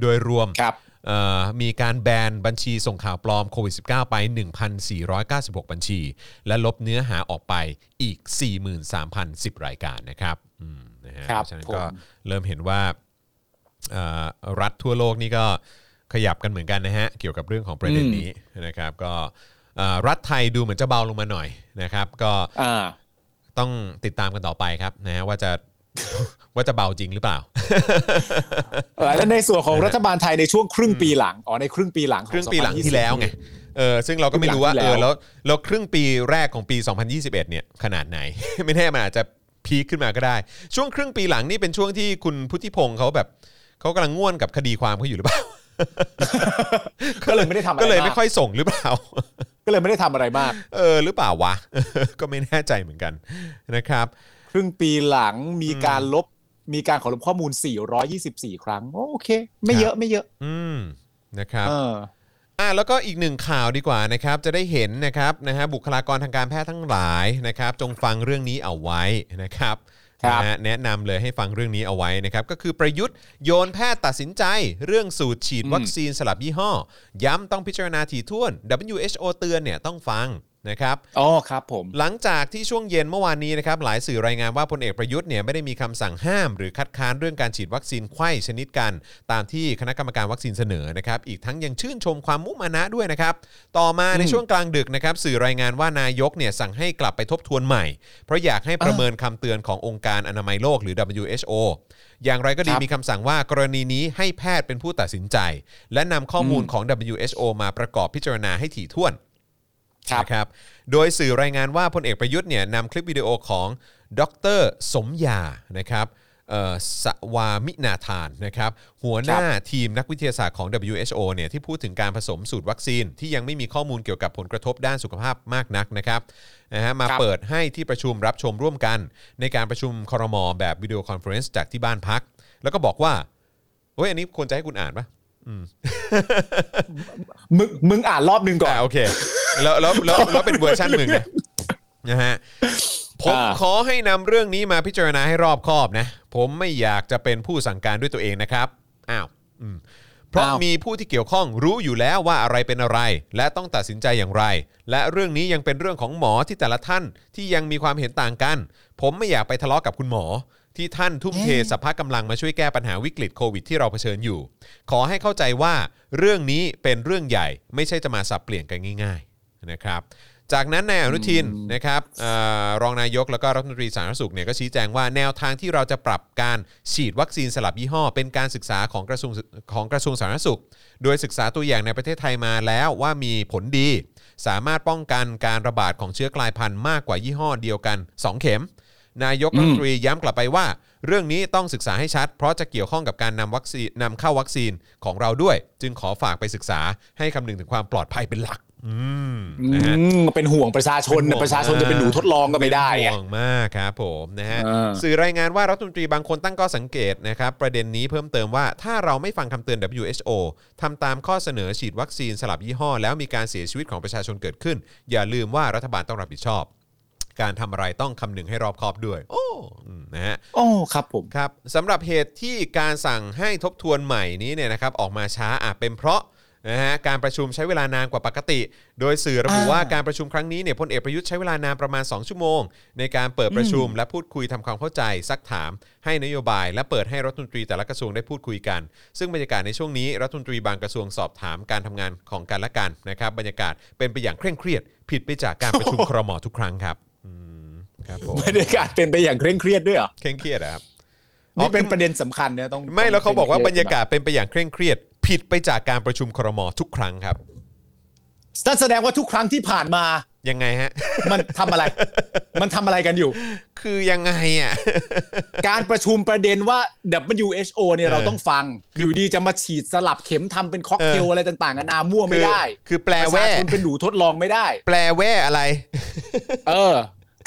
[0.01, 0.90] โดยรวมครับเอ่อ
[1.60, 4.16] มีการแบนบัญชีส่งข่าวปลอมโควิด -19 ไป
[4.94, 6.01] 1,496 บัญชี
[6.47, 7.55] และลบเนื้อหาออกไป
[8.02, 8.18] อีก
[8.93, 11.82] 43,010 รายการนะครับอืมนะฮะครัเพบราะฉะนั้นผมก็
[12.28, 12.81] เริ่มเห็นว่า
[13.93, 14.24] เอ่อ
[14.60, 15.44] รัฐทั่วโลกนี่ก็
[16.12, 18.28] ขยับกันเหมือนกันนะฮะ เกี่ยวกับเรื่องของประเด็นนี้
[18.66, 19.12] นะครับก็
[19.77, 21.48] เอ่อรัฐไทยดูเหมือนจะเบาลงมาหน่อย
[21.82, 22.32] นะครับ ก็
[22.62, 22.85] อ่า
[23.59, 23.70] ต้อง
[24.05, 25.51] ติดตามกันต่อไปครับนะฮะว่าจะ
[26.55, 27.39] ว่าจะเบาจริงหรือเปล่า
[28.97, 33.27] เออและในส่วนของรัฐบาลไทยในช่วงครึ่งปีหลัง อ๋อในครึ่งปีหลังของครึ่งปีหลัง2020ที่แล้วไง
[33.78, 35.14] เออซึ่งเราก็ไม่รู้ว่าครึ่เองปีอหลังที่แล้แล้วว
[35.47, 36.77] แล้วครึ่งปีแรกของปี
[37.09, 38.18] 2021 เนี่ยขนาดไหน
[38.66, 39.22] ไม่แน่มันอาจจะ
[39.66, 40.36] พีคขึ้นมาก็ได้
[40.74, 43.27] ช่วงครึ่งปีหลังนี่เป็นช่วงที่คุณพุทธิพงศ์เขาแบบ
[43.81, 45.40] เขากำลังง่วนกับคดีความเขาอยู่หรือเปล่า
[47.28, 48.89] ก็เลยไม่ได้ทำอะไรก็เลยไม่มากค่อยส่งหรือเปล่า
[49.66, 51.55] ก็เลยไม่ได้ทำอะไรมาก เออหรือเปล่าวะ
[52.20, 53.12] ก็ไม่แน่ใจเหมือนกัน
[53.77, 54.06] นะครับ
[54.51, 56.27] ครึ่งปีหลังมีการลบ
[56.74, 57.51] มีการขอลบข้อมูล
[58.06, 59.28] 424 ครั้ง โอเค
[59.64, 60.77] ไม่เยอะไม่เยอะ อืม
[61.39, 61.94] นะครับเออ
[62.59, 69.02] อะแล้วก็อีกหนึ่งข่าวดีกว่านะครับ จะได้เห็นนะครับนะฮะบุคลากรทางการแพทย์ทั้งหลายนะครับ จงฟังเรื่องนี้เอาไว้
[69.43, 69.77] นะครับ
[70.22, 74.44] ครับนะฮะแนะนำเลยให้ฟังเรื่องนี้เอาไว้นะครับ ก็คือประยุทธ์โยนแพทย์ตัดสินใจ
[74.86, 76.70] เรื่องสูตรฉีดวัคซีนสลับยี่ห้อ
[77.24, 78.52] ย้ำต้องพิจารณาถี่ถ้วน
[78.97, 80.28] WHO เตือนเนี่ยต้องฟัง
[80.69, 88.93] นะครับอ๋อครับผมหลังจากที่ช่วงเย็นเมื่อวานนี้นะครับหลายสื่อรายงานว่าพลเอกประยุทธ์เนี่ยไม่ได้มีคำสั่งห้าม หรือคัดค้านเรื่องการฉีดวัคซีนไข้ชนิดกัน
[89.32, 93.35] ตามที่คณะกรรมการวัคซีนเสนอนะครับอีกทั้งยังชื่นชมความมุมานะด้วยนะครับ
[93.78, 97.85] ต่อมาในช่วงกลางดึกนะครับสื่อรายงานว่านายกเนี่ยสั่งให้กลับไปทบทวนใหม่
[98.27, 101.53] เพราะอยากให้ประเมินคำเตือนขององค์การอนามัยโลกหรือ WHO
[102.24, 105.39] อย่างไรก็ดีครับมีคำสั่งว่ากรณีนี้ให้แพทย์เป็นผู้ตัดสินใจ
[105.95, 109.30] และนำข้อมูลของ WHO มาประกอบพิจารณาให้ถี่ถ้วนครับ
[110.22, 110.47] นะครับ
[110.93, 113.68] โดยสื่อรายงานว่าพลเอกประยุทธ์เนี่ยนำคลิปวิดีโอของ
[114.20, 114.22] ด
[114.59, 114.60] ร
[114.93, 115.40] สมยา
[115.78, 116.09] นะครับ
[116.51, 116.74] เอ่อ
[117.05, 118.70] สวามินาทานนะครับ
[119.05, 126.20] หัวหน้าทีมนักวิทยาศาสตร์ของ WHO เนี่ยที่พูดถึงการผสมสูตรวัคซีน ที่ยังไม่มีข้อมูลเกี่ยวกับผลกระทบด้านสุขภาพมากนักนะครับ
[126.74, 128.98] นะฮะมาครับเปิดให้ที่ประชุมรับชมร่วมกัน
[129.40, 132.20] ในการประชุมครมแบบวิดีโอคอนเฟอเรนซ์จากที่บ้านพัก
[132.62, 133.12] แล้วก็บอกว่า
[133.97, 135.06] เฮ้ยอันนี้ควรจะให้คุณอ่านปะ
[137.56, 138.98] มึงมึงอ่านรอบหนึ่งก่อนอ่าโอเค
[139.62, 141.18] แล้วแล้วแล้วแล้วเป็นเวอร์ชันมึงไง
[142.10, 142.35] นะฮะ
[143.22, 148.68] ผมอ่าขอให้นำเรื่องนี้มาพิจารณาให้รอบคอบนะ ผมไม่อยากจะเป็นผู้สั่งการด้วยตัวเองนะครับ
[149.10, 149.27] อ้าว
[149.62, 149.77] อืม
[150.31, 152.98] เพราะอ้าวมีผู้ที่เกี่ยวข้องรู้อยู่แล้วว่าอะไรเป็นอะไร
[153.36, 154.44] และต้องตัดสินใจอย่างไร
[154.90, 157.05] และเรื่องนี้ยังเป็นเรื่องของหมอที่แต่ละท่าน
[157.35, 158.59] ที่ยังมีความเห็นต่างกัน
[159.01, 160.24] ผมไม่อยากไปทะเลาะกับคุณหมอ
[160.77, 164.41] ที่ท่านทุ่มเทสภากำลังมาช่วยแก้ปัญหาวิกฤตโควิดที่เราเผชิญอยู่
[164.91, 165.75] ขอให้เข้าใจว่า
[166.19, 170.03] เรื่องนี้เป็นเรื่องใหญ่ไม่ใช่จะมาสับเปลี่ยนกันง่าย ๆนะครับ
[170.53, 172.25] จากนั้นนายอนุทินนะครับเอ
[172.67, 176.59] อรองนายกแล้วก็รัฐมนตรีสาธารณสุขเนี่ยก็ชี้แจงว่าแนวทางที่เราจะปรับการ
[176.93, 179.33] ฉีดวัคซีนสลับยี่ห้อ เป็นการศึกษาของกระทรวง
[179.75, 180.61] ของกระทรวงสาธารณสุข
[181.03, 183.89] โดยศึกษาตัวอย่างในประเทศไทยมาแล้วว่ามีผลดี
[184.47, 188.63] สามารถป้องกันการระบาดของเชื้อกลายพันธุ์มากกว่ายี่ห้อเดียวกัน 2 เข็ม
[189.25, 190.67] นายกรัฐมนตรีย้ำกลับไปว่า
[191.07, 194.73] เรื่องนี้ต้องศึกษาให้ชัด เพราะจะเกี่ยวข้องกับการนำวัคซีนนำเข้าวัคซีน
[195.05, 196.81] ของเราด้วย จึงขอฝากไปศึกษา
[197.19, 198.97] ให้คำนึงถึงความปลอดภัยเป็นหลักอื
[199.37, 199.39] ม
[199.75, 210.31] นะฮะอืมเป็นห่วงประชาชนเป็นห่วงนะประชาชนจะเป็นหนูทดลองก็ไม่ได้เป็นไง ห่วงมากครับผมนะฮะ เออ สื่อรายงานว่ารัฐมนตรีบางคนตั้งข้อสังเกตนะครับประเด็นนี้เพิ่มเติมว่าถ้าเราไม่ฟังคำเตือน WHO
[210.83, 214.77] ทำตามข้อเสนอฉีดวัคซีนสลับยี่ห้อ แล้วมีการเสียชีวิตของประชาชนเกิดขึ้น
[215.11, 216.65] อย่าลืมว่ารัฐบาลต้องรับผิดชอบ
[217.40, 219.47] การทำอะไรต้องคำนึงให้รอบคอบด้วย โอ้
[219.86, 226.23] อืมนะฮะ โอ้ครับผม ครับสำหรับเหตุที่การสั่งให้ทบทวนใหม่นี้เนี่ยนะครับออกมาช้าอาจเป็นเพราะ
[226.70, 228.61] นะฮะการประชุมใช้เวลานานกว่าปกติ
[229.01, 232.61] โดยสื่อระบุอ่าว่าการประชุมครั้งนี้เนี่ยพลเอกประยุทธ์ใช้เวลานานประมาณ 2 ชั่วโมง
[232.98, 235.70] ในการเปิดประชุมและพูดคุยทำความเข้าใจ ซักถาม
[236.05, 238.81] ให้นโยบาย และเปิดให้รัฐมนตรีแต่ละกระทรวงได้พูดคุยกัน
[239.19, 247.10] ซึ่งบรรยากาศในช่วงนี้รัฐมนตรีบางกระทรวงสอบถามการทำงานของกันและกันนะครับบรรยากาศเป็นไปอย่างเคร่งเครียด ผิดไปจากการประชุม ครมทุกครั้งครับอืมครั
[248.16, 250.82] บผมบรรยากาศเป็นไปอย่างเคร่งเครียดด้วยเหรอเคร่งเครียดอะครับ
[251.57, 254.97] นี่เป็นประเด็นสำคัญเนี่ยต้องไม่แล้วเขาบอกว่าต้งบรรยากาศเป็นไปอย่างเคร่งเครียด
[255.27, 257.37] ผิดไปจากการประชุมครมทุกครั้งครับ
[258.66, 260.05] นั่นแสดงว่าทุกครั้งที่ผ่านมา
[260.51, 260.91] ยังไงฮะ
[261.31, 261.85] มันทำอะไร
[262.61, 263.31] มันทำอะไรกันอยู่
[263.81, 264.73] คือยังไงอะ
[265.69, 266.78] การประชุมประเด็นว่า
[267.39, 268.65] WHO เนี่ยเออเราต้องฟัง
[268.99, 275.61] อยู่ดีจะมาฉีดสลับเข็มทำเป็นค็อกเทลเออออะไรต่างๆกันานามั่วไม่ได้ คือคือแปลว่าประแว่ชาชนเป็นหนูทดลองไม่ได้ แปลว่าอะไร
[276.69, 276.95] เออ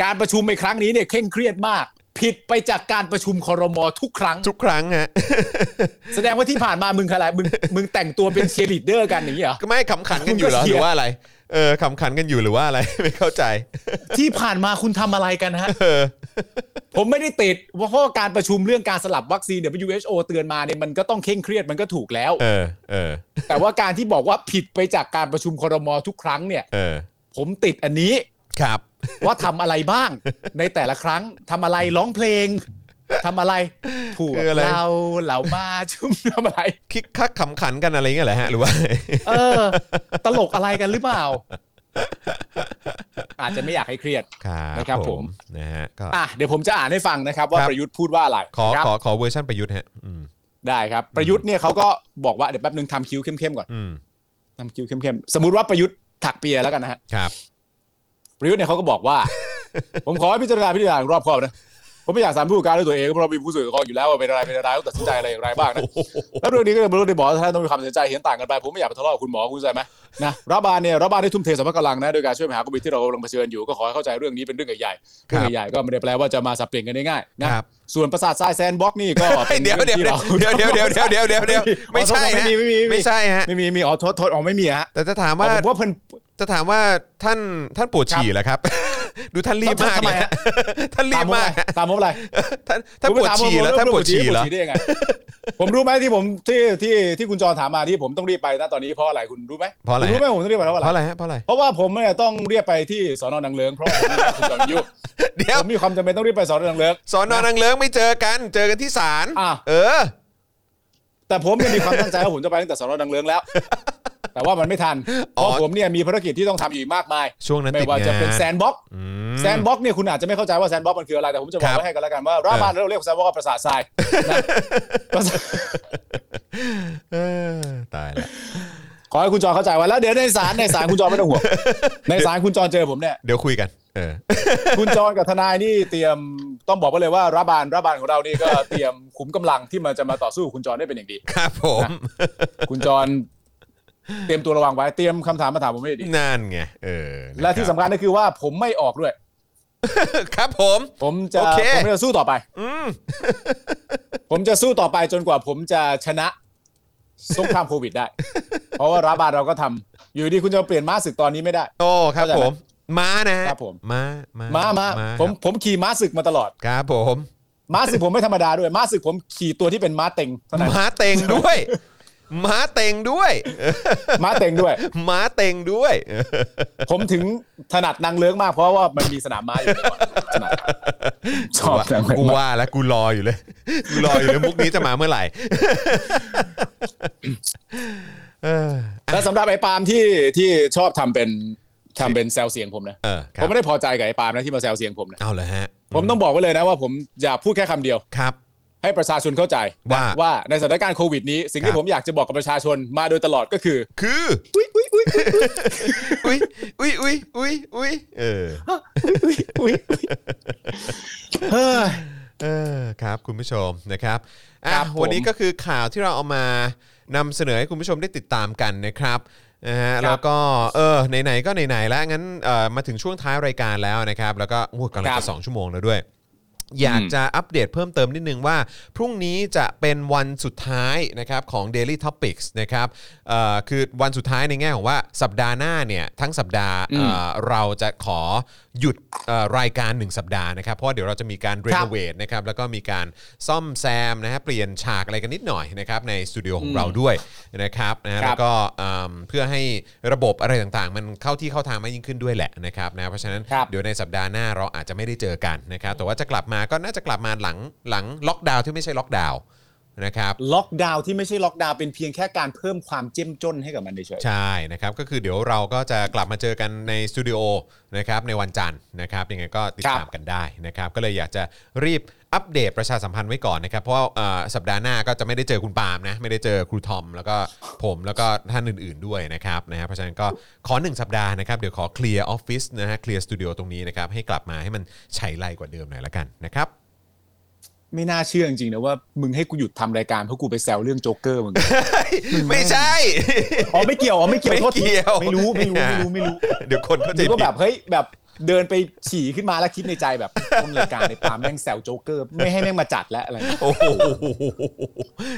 [0.02, 1.86] การประชุมในครั้งนี้เนี่ยเคร่งเครียดมาก
[2.20, 5.10] ผิดไปจากการประชุมครมทุกครั้ง ทุกครั้งฮะ
[6.15, 7.45] แสดงว่าที่ผ่านมามึงอะไรมึง
[7.76, 11.06] มึงแต่งตัวเป็นเชียร์ลีดเดอร์กันอย่างนี้เหรอก็ไม่ขำขันกันอยู่เหรอคุณก็เชียร์รือว่าอะไร
[11.53, 13.44] เออขำขันกันอยู่หรือว่าอะไร ไม่เข้าใจ
[14.18, 16.02] ที่ผ่านมาคุณทำอะไรกันฮะเออ
[16.98, 23.11] ผมไม่ได้ติดเพราะว่าการประชุมเรื่องการสลับวัคซีนเดี๋ยว WHO เตือนมาเนี่ยมันก็ต้องเคร่งเครียดมันก็ถูกแล้ว เออ เออ
[23.48, 26.95] แต่ว่าการที่บอกว่าผิดไปจากการประชุมครมทุกครั้งเนี่ยเออ
[27.36, 28.14] ผมติดอันนี้
[28.61, 28.80] ครับ
[29.25, 30.09] ว่าทำอะไรบ้าง
[30.59, 32.47] ในแต่ละครั้งทำอะไรร้องเพลง
[33.25, 33.53] ทำอะไร
[34.17, 34.85] ผูกคืออะไรเรา
[35.23, 36.61] เหล่ามาชุมทำอะไร
[36.93, 38.71] คิกคักขำขันกันอะไรเงี้ยเหรอฮะหรือว่า
[39.27, 39.61] เออ
[40.25, 41.23] ตลกอะไรกันหรือเปล่า
[43.41, 45.23] อาจจะไม่อยากให้เครียดครับนะครับผม
[45.57, 50.21] นะฮะก็อะเดี๋ยวผมจะอ่านให้ฟังนะครับ ว่าครับประยุทธ์พูดว่าอะไรขอครับขอขอเวอร์ชันประยุทธ์ฮะอืม
[50.67, 51.88] ได้ครับ ประยุทธ์เนี่ยเขาก็
[52.25, 53.91] บอกว่าเดี๋ยวแป๊บนึงทำคิ้วเข้มๆก่อนอืม
[54.59, 57.31] ทำคิ้วเข้มๆสมมติว่าประยุทธ์ถักเปียแล้วกันนะฮะครับ
[58.44, 59.18] ประยุทธ์เนี่ยเขาก็บอกว่า
[60.07, 61.53] ผมขอให้พิจารณาพิจารณาอย่างรอบคอบนะ
[62.06, 65.82] ผมไม่อยากสารผู้การด้วยตัวเองเพราะเรามีผู้สื่อข่าวอยู่แล้วว่าเป็นอะไรเป็นอะไรต้องตัดสินใจอะไรอย่างไรบ้างนะ
[66.41, 69.82] แล้วเรื่องนี้ก็ไม่รู้ในบอกว่าท่านต้องมีความตัดสินใจเห็นต่างกันไปผมไม่อยากไปทะเลาะกับคุณหมอคุณเข้าใจไหม
[70.24, 77.64] นะรัฐบาลเนี่ยรัฐบาลได้ทุ่มเทสรรพกำลังนะโดยการช่วยปัญหาโควิดที่เรากำลังเผชิญอยู่ก็ขอให้เข้าใจเรื่องนี้เป็นเรื่องใหญ่ๆเรื่องใหญ่ๆก็ไม่ได้แปลว่าจะมาสับเปลี่ยนกันได้ง่ายนะครับ
[77.95, 79.99] ส่วนประสาททรายแซนบ็อกนี่ก็เป็นเดี๋ยวเดี๋ยว
[80.41, 85.91] รื่องที่เดี๋ยวราเดี๋ยวเดี๋ยวเดี๋ยวเดี๋ยวเดี๋ยวเดี๋ยวเดี๋ยวไม่ใช่ไม่ฮะมีไม่มีไม่ใช่ฮะไม่มีไม่มีอ๋อโทษโทษอ๋อไม่มีฮะแต่จะถามว่าผมว่าเพิ่น
[86.39, 86.81] จะถามว่า
[87.23, 87.39] ท่าน
[87.77, 88.60] ท่านปวดฉี่เหรอครับ
[89.34, 90.30] ดูท่านรีบมากทำไมเลยฮะ
[90.95, 92.10] ท่านรีบมากฮะตามผมอะไร
[92.68, 94.73] ท่านท่านปวดฉี่แล้วท่านปวดฉี่เหรอปวดฉี่ได้ยังไง
[95.60, 104.77] ผมรู้ไหมที่ผมที่ที่ที่คุณจรถามมาที่ผมต้องรีบไปณตอนนี้เพราะอะไรคุณรู้ไหมเพราะอะไรคุณรู้ไหมผมต้องรีบไปเพราะเพราะอะไรอะไรฮะเพราะอะไรเพราะว่าผมเนี่ยต้องเรียกไปที่สอนอนังเลิงเพราะว่าผมมีคุณจรยุ
[105.38, 109.99] เดี๋ยวผมมีความจำเป็นต้องรีบไปสอนอนังเลิงสอนอนังเลิ้งไม่เจอกัน เจอกันที่ศาลอะเออ
[111.27, 113.41] แต่ผมเนี่ยมีความตั้งใจว่าผมจะไปตั้งแต่สอนอนังเลิงแล้ว
[114.34, 114.95] แต่ว่ามันไม่ทัน
[115.35, 119.02] อ๋อราะผมเนี่ยมีภารกิจที่ต้องทำอีกมากมายช่วงนั้นไม่ติดว่าจะงานเป็น sandboxอืม
[119.34, 123.81] sandbox็อกเนี่ยคุณอาจจะไม่เข้าใจว่า sandbox มันคืออะไร แต่ผมจะบอกครับไว้ให้กันแล้วกันว่ารัฐบาลเราเรียก sandbox ว่าปราสาททราย
[124.30, 124.38] นะ
[125.15, 125.39] ปราสาท
[127.14, 127.18] เอ
[127.57, 127.61] อ
[127.95, 128.30] ตายแล้ว
[129.11, 131.41] ขอให้คุณจรเข้าใจไว้แล้วเดี๋ยวในศาลในศาลคุณจรไม่ต้องห่วง
[132.10, 134.11] ในศาลคุณจรเจอผมเนี่ยเดี๋ยวคุยกันเออ
[134.80, 136.18] คุณจรกับทนายนี่เตรียม
[136.69, 141.89] ต้องบอกไว้เลยว่ารัฐบาลรัฐบาลของเรานี่ก็เตรียมขุมกำลังที่มันจะมาต่อสู้กับคุณจรได้เป็นอย่างดี ครับผม
[142.69, 143.07] คุณจร
[144.27, 149.13] เตรียมตัวระวังไว้เตรียมคำถามมาถามผมไม่ดีนั่นไงเออและที่สำคัญก็คือว่าผมไม่ออกด้วย
[150.35, 152.85] ครับผม ผมจะโอเค ผมจะสู้ต่อไป อืม
[154.31, 156.27] ผมจะสู้ต่อไปจนกว่าผมจะชนะ
[157.38, 158.05] สงครามโควิดได้
[158.71, 162.53] เพราะว่ารัฐบาลเราก็ทำอยู่ดีคุณจะเปลี่ยนม้าศึกตอนนี้ไม่ได้ โอ้ครับเข้าใจผไหมม
[162.97, 164.03] ม้านะฮะครับผม ม้า
[164.39, 167.17] ม้าม้าม้าม้ผมผมขี่ม้าศึกมาตลอด ครับผม
[167.73, 171.57] ม้าศึกผมไม่ธรรมดาด้วย ม้าศึกผมขี่ตัวที่เป็นม้าเต็งเท่านั้น ม้าเต็งด้วย
[172.45, 173.31] ม้าเต็งด้วย
[174.23, 174.73] ม้าเต็งด้วย
[175.10, 175.93] ม้าเต็งด้วย
[176.91, 177.23] ผมถึง
[177.73, 179.99] ถนัดนางเลื้งมากเพราะว่ามันมีสนามม้าอยู่ก่อน
[180.34, 180.51] ถนัด
[181.57, 183.38] ชอบนางเลื้งกูมากว่าแล้วกูรออยู่เลย
[183.89, 185.23] กูรออยู่เลยมุกนี้จะมาเมื่อไหร่
[188.43, 188.72] เออ
[189.11, 190.03] และสำหรับไอ้ปาล์มที่
[190.38, 191.30] ที่ชอบทำเป็น
[191.99, 196.91] ทำเป็นแซวเสียงผมนะเออคผรับมไม่ได้พอใจกับไอ้ปาล์มนะที่มาแซวเสียงผมนะเอาเลยฮะ ผมต้องบอกไว้เลยนะว่าผม
[197.23, 198.34] อยากพูดแค่คำเดียวครับ
[198.84, 199.57] ให้ประชาชนเข้าใจ
[199.91, 205.05] ว่าว่าในสถานการณ์โควิดนี้ สิ่งครัที่บผมอยากจะบอกกับประชาชนมาโดยตลอดก็คือ คืออุ้ยอุ้ยอุ้ย
[206.26, 206.39] อุ้ย
[206.81, 208.45] อุ้ยอุ้ยอุ้ยอุ้ยเออ
[209.26, 210.03] อุ้ยอุ้ยอุ้ย
[211.53, 211.89] เฮ้ย
[212.41, 212.47] เอ
[212.77, 214.19] อครับคุณผู้ชมนะครับ
[214.65, 216.45] อะครับผมวันนี้ก็คือข่าวที่เราเอามา
[217.15, 219.19] นำเสนอให้คุณผู้ชมได้ติดตามกันนะครับ
[219.68, 220.38] นะฮะครับแล้วก็
[220.76, 225.99] เออไหนๆก็ไหนๆแล้วงั้นเอ่อมาถึงช่วงท้ายรายการแล้วนะครับ แล้วก็โอ้กำลังครัจะบสองชั่วโมงแล้วด้วย
[226.82, 228.58] อยากจะอัปเดตเพิ่มเติมนิดนึงว่า
[228.95, 232.88] พรุ่งนี้จะเป็นวันสุดท้ายนะครับของ Daily Topics นะครับ
[233.30, 238.22] เอ่อคือวันสุดท้ายในแง่ของว่าสัปดาห์หน้าเนี่ยทั้งสัปดาห์เอ่อเราจะขอ
[238.80, 238.95] หยุด
[239.28, 243.06] เอ่อรายการ 1 สัปดาห์นะครับ เพราะว่าเดี๋ยวเราจะมีการรีโนเวทนะครับแล้วก็มีการ
[243.48, 247.16] ซ่อมแซมนะฮะเปลี่ยนฉากอะไรกันนิดหน่อยนะครับในสตูดิโอของเราด้วย
[247.64, 249.62] นะครับนะฮะครับแล้วก็เอิ่มเพื่อให้
[250.14, 257.57] ระบบอะไรต่างๆ มันเข้าที่เข้าทางมากยิ่งขึ้นด้วยแหละนะครับนะเพราะฉะนั้นครับเดี๋ยวในสัปดาห์หน้าเราอาจจะไม่ได้เจอกันนะครับแต่ว่าจะกลับมาก็น่าจะกลับมาหลัง
[257.90, 259.41] หลังล็อกดาวน์ที่ไม่ใช่ล็อกดาวน์
[260.06, 267.40] นะครับล็อกดาวน์ที่ไม่ใช่ล็อกดาวน์เป็นเพียงแค่การเพิ่มความเข้มข้นให้กับมันเฉยๆ ใช่นะครับก็คือเดี๋ยวเราก็จะกลับมาเจอกันในสตูดิโอ
[267.98, 271.44] นะครับในวันจันทร์นะครับยังไงก็ติดตามกันได้นะครับก็เลยอยากจะ
[271.85, 272.02] รีบ
[272.34, 277.35] อัปเดตประชาสัมพันธ์ไว้ก่อนนะครับ เพราะว่าเอ่อสัปดาห์หน้าก็จะไม่ได้เจอคุณปาล์มนะ ไม่ได้เจอครูทอม แล้วก็
[277.84, 280.27] ผมแล้วก็ท่านอื่นๆด้วยนะครับนะฮะเพราะฉะนั้นก็
[280.68, 284.84] ขอ 1 สัปดาห์นะครับ เดี๋ยวขอเคลียร์ออฟฟิศนะฮะเคลียร์สตูดิโอตรงนี้นะครับ ให้กลับมาให้มัน
[285.15, 286.84] ไฉไลกว่าเดิมหน่อยละกันนะครับครับๆ
[287.95, 291.53] ไม่น่าเชื่อจริงๆนะว่ามึงให้กูหยุดทำรายการเพราะกูไปแซวเรื่องโจ๊กเกอร์มึง
[292.49, 292.91] ไม่ใช่
[293.73, 296.35] อ๋อไม่เกี่ยวอ๋อไม่เกี่ยวไม่โทษทีเกี่ยว ไม่รู้ไม่รู้ไม่รู้ไม่รู้
[296.68, 298.05] เดี๋ยวคนเขาจะนึกว่าผิด แบบเฮ้ยแบบ
[298.47, 298.73] เดินไป
[299.07, 300.31] ฉี่ขึ้นมาแล้วคิดในใจแบบ
[300.64, 303.84] ต้นรายการไอ้ปาล์มแม่งแซวโจ๊กเกอร์ไม่ให้แม่งมาจัดแล้วอะไรโอ้โห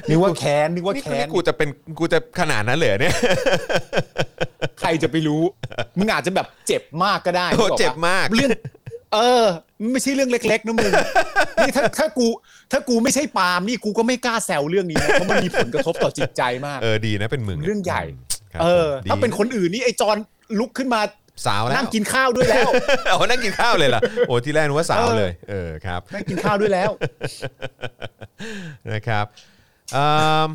[0.08, 1.70] นึกว่าแค้นนึกว่านี่แค้นนี่กูจะเป็น
[2.00, 3.16] กูจะขนาดนั้นเลยเหรอเนี่ย
[4.80, 5.42] ใครจะไปรู้
[5.98, 8.52] มึงอาจจะแบบเจ็บมากก็ได้โอ้นึกออกปะเจ็บมากเรื่อง
[9.14, 9.46] เออ
[9.82, 10.92] มันไม่ใช่เรื่องเล็กๆนะมึง
[11.60, 12.28] นี่ถ้าถ้ากู
[12.72, 18.04] ถ้ากูไม่ใช่ปาล์มนี่กูก็ไม่กล้าแซวเรื่องนี้นะเพราะมันมีผลกระทบต่อจิตใจมาก เออดีนะเป็นมึงเรื่องใหญ่
[18.54, 20.18] ครับเออดีถ้าเป็นคนอื่นนี่ไอ้จอน
[20.60, 21.02] ลุกขึ้นมา
[21.46, 22.70] สาวแล้วนั่งกินข้าวด้วยแล้ว
[23.10, 26.92] เอานั่งกินข้าวเลยเหรอโอ้ที่แรกนึกว่าสาวเลยเออครับนั่งกินข้าวด้วยแล้ว
[28.92, 29.26] นะครับ
[29.96, 30.06] อื
[30.46, 30.48] ม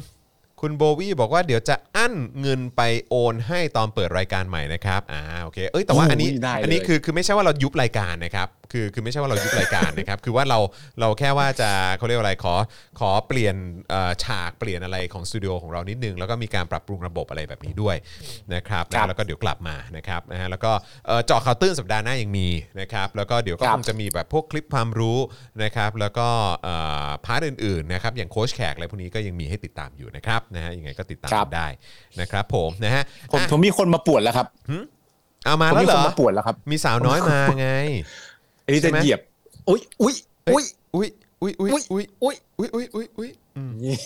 [0.60, 10.58] คุณโบวี่บอกว่าเดี๋ยวจะอั้นเงินไปโอนให้ตอนเปิดรายการใหม่นะครับ อ่าโอเค เอ้ยแต่ว่าอันนี้โอ้ยได้เลยอันนี้คือคือไม่ใช่ว่าเรายุบรายการนะครับ คือคือไม่ใช่ว่าเรายุบรายการนะครับ คือว่าเรา
[11.00, 12.54] เราแค่ว่าจะเขาเรียกว่าอะไรขอ
[13.00, 13.54] ขอเปลี่ยน
[13.90, 17.96] เอ่อฉากเปลี่ยนอะไรของสตูดิโอของเรานิดนึง แล้วก็มีการปรับปรุงระบบอะไรแบบนี้ด้วย
[18.54, 20.72] นะครับครับนะแล้วก็เดี๋ยวกลับมานะครับนะฮะแล้วก็
[21.06, 22.48] เอ่อเจาะข่าวตื้นสัปดาห์หน้ายังมี
[22.80, 25.18] นะครับแล้วก็เดี๋ยวก็ครับคงจะมีแบบพวกคลิปความรู้
[25.62, 26.28] นะครับแล้วก็
[26.64, 26.74] เอ่
[27.06, 31.68] อพาร์ทอื่นๆนะครับอย่างโค้ชแขกอะไรพวกนี้ก็ยังมีให้ติดตามอยู่นะครับนะฮะยังไงก็ติดตามครักับนได้
[32.20, 33.02] นะครับผมนะฮะ
[33.32, 34.46] ผมอะผมมีคนมาปวดแล้วครับ
[35.44, 37.70] เอามาผมแล้วมีเหรคนอมาปวดแล้วครับ มีสาวน้อยมาไง
[38.29, 39.20] ไอ้นี่ใช่จะไหมเหยียบ
[39.68, 40.14] อุ้ยอุ้ย
[40.52, 40.64] อุ้ย
[40.94, 43.96] อุ้ยอุ้ยอุ้ยอุ้ยอุ้ยอุ้ยอุ้ยอุ้ยอุ้ยอืมนี่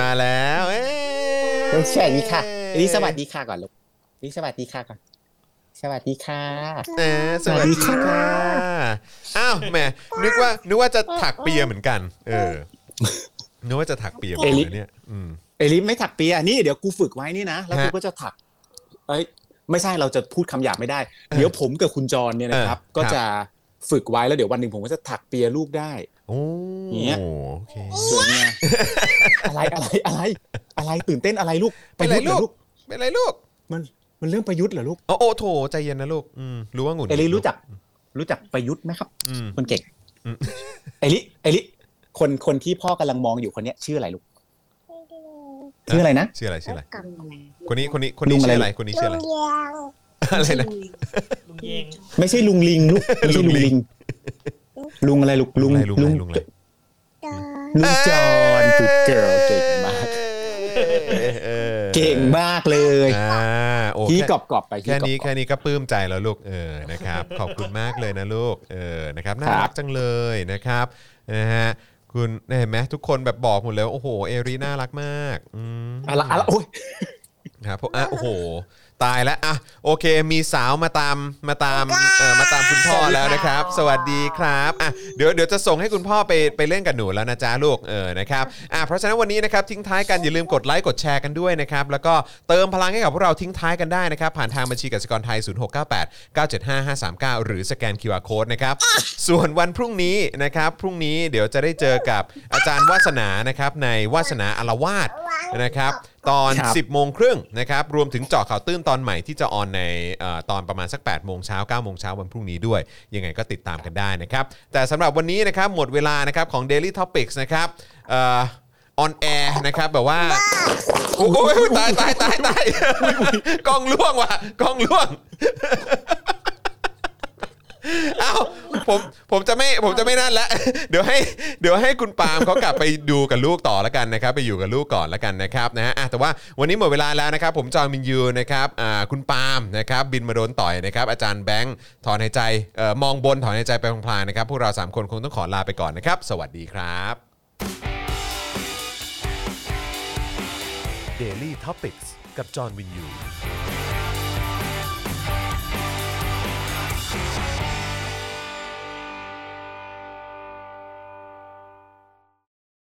[0.00, 0.82] มาแล้วเอ้
[1.80, 2.40] ยสวัสดีค่ะ
[2.72, 3.72] อันนี้สวัสดีค่ะก่อนลูก
[4.22, 4.98] นี่สวัสดีค่ะก่อน
[5.80, 6.42] สวัสดีค่ะ
[6.98, 8.22] เออสวัสดีค่ะ
[9.38, 9.78] อ้าวแหม
[10.22, 12.52] นึกว่านึกว่าจะถักเปียเหมือนกัน เออ
[13.66, 15.28] นึกว่าจะถักเปียเหมือนเอลิกันเนี่ยอืม
[15.58, 18.34] เอลิไม่ถักเปียนี่เดี๋ยวกูฝึกไว้นี่นะแล้วฮะกูก็จะถัก
[19.08, 19.22] เอ้ย
[19.70, 21.00] ไม่ใช่เราจะพูดคำหยาบไม่ได้
[21.36, 23.22] เดี๋ยวผมกับคุณจรเนี่ยนะครับเออก็จะ
[23.90, 25.92] ฝึกไว้แล้วเดี๋ยววันหนึ่งผมก็จะถักเปียลูกได้
[26.28, 26.40] โอ้
[27.06, 27.74] เนี่ยโอเค
[28.08, 28.50] สวยงาม
[29.48, 30.22] อะไรอะไรอะไร
[30.78, 32.50] อะไรตื่นเต้นอะไรลูกเป็นไรประยุทธ์หลูก
[32.88, 33.32] เป็นไรลูก
[33.72, 33.80] มัน
[34.20, 37.56] มันเรื่องประยุทธ์เหรอลูกโอ้โอ้โถใจเย็นนะลูกอืมรู้ว่าหงุดหเองิดลิรู้จัก
[38.18, 39.82] รู้จักประยุทธ์ไหมครับอืมคนเก่ง
[40.24, 40.36] อืม
[41.00, 41.60] เอลิเอลิ
[42.18, 44.24] คนคนที่พ่อกำลังมองอยู่คนเนี้ยชื่ออะไรลูก
[45.90, 47.32] ชื่ออะไรนะชื่ออะไรชื่ออะไรกำอะไร
[47.68, 49.72] คนนี้คนนี้คนลุนี้งอะไรชื่ออะไรคนนี้ชื่ออะไรลุงยาง
[50.34, 50.66] อะไรนะ
[51.48, 51.84] ลุงเยง
[52.18, 53.74] ไม่ใช่ลุงลิงลูกไม่ใช่ลุงลิง
[55.06, 56.38] ลุงอะไรลูกลุงอะไรลุงอะไรลุงอะไร
[57.76, 58.24] ลุงจอ
[58.60, 60.06] นจุดเกิร์ลเก่งมาก
[61.44, 61.50] เอ
[61.82, 62.78] อเก่งมากเล
[63.08, 63.48] ยอ่า
[63.94, 70.02] โอ้พี่แค่กรอบกรอบๆไปพี่แค่นี้กรแค่อบนี้ก็ปลื้มใจแล้วลูกเออนะครับ ขอบคุณมากเลยนะลูกเออนะครับน่าครัรับกจังเล
[70.34, 70.86] ยนะครับ
[71.34, 71.68] นะฮะ
[72.12, 72.28] คุณ
[72.58, 76.64] เห็นไหมทุกคนแบบบอกหมดเลยว่าโอ้โหเอรีน่ารักมากอืมๆอะไรอะไรโอ้ย
[77.66, 78.26] ครับผมอะโอ้โห
[79.04, 79.54] ตายแล้วอะ
[79.84, 81.16] โอเค มีสาวมาตาม
[81.48, 81.84] มาตาม
[82.18, 88.44] เอ่อมาตามคุณพ่อแล้วนะครับ สวัสดีครับอะเดี๋ยวเดี๋ยวจะส่งให้คุณพ่อไปไปเล่นกับหนูแล้วนะจ๊ะลูกเออนะครับ
[88.74, 92.14] อะเพราะฉะนั้นวันนี้นะครับทิ้งท้ายกันอย่าลืมกดไลค์กดแชร์กันด้วยนะครับแล้วก็
[92.48, 98.74] เติมพลังให้กับพวกเราทิ้งท้ายกันได้นะครับ ผ่านทางบัญชีกสิกรไทย 0698 975 539 หรือสแกน QR Code นะครับ
[99.28, 102.22] ส่วนวันพรุ่งนี้นะครับพรุ่งนี้เดี๋ยวจะได้เจอกับ
[102.52, 105.10] อาจารย์วาสนานะครับในวาสนาอารวาส
[105.64, 105.92] นะครับ
[106.28, 109.82] ตอน ครับ10 10 โมงครึ่งนะครับ รวมถึงเจาะข่าวตื้นตอนใหม่ที่จะออนใน
[110.20, 112.80] เอ่อตอนประมาณสัก 8 โมงเช้า 9 โมงเช้าวันพรุ่งนี้ด้วย
[113.14, 117.68] ยังไงก็ติดตามกันได้นะครับ แต่สำหรับวันนี้นะครับ หมดเวลานะครับของ Daily Topics นะครับ
[118.98, 120.20] ออนแอร์นะครับแบบว่า
[121.16, 122.64] โอ้ยตายตายตายตาย
[123.66, 125.08] กล้องล่วงว่ะกล้องล่วง
[128.20, 128.32] เอ้า
[128.88, 129.00] ผม
[129.32, 130.46] ผมจะไม่ผมจะไม่นั่นละ
[130.90, 131.16] เดี๋ยวให้
[131.60, 141.74] เดี๋ยวให้คุณปาล์มเขากลับไปดูกับลูกต่อแล้วกันนะครับ ไปอยู่กับลูกก่อนแล้วกันนะครับนะฮะอะแต่ว่าวันนี้หมดเวลาแล้วนะครับ ผมจอห์นมินยูนะครับอ่าคุณปาล์มนะครับบินมาโดนต่อยนะครับ อาจารย์แบงค์
[142.06, 142.40] ถอนหายใจ
[142.76, 147.14] เอ่อมองบนถอนหายใจไปพลางๆนะครับ พวกเราสามคนคงต้องขอลาไปก่อนนะครับ สวัสดีครับ
[151.20, 151.98] Daily t o p i c ก
[152.38, 153.06] กับจอห์นวินยู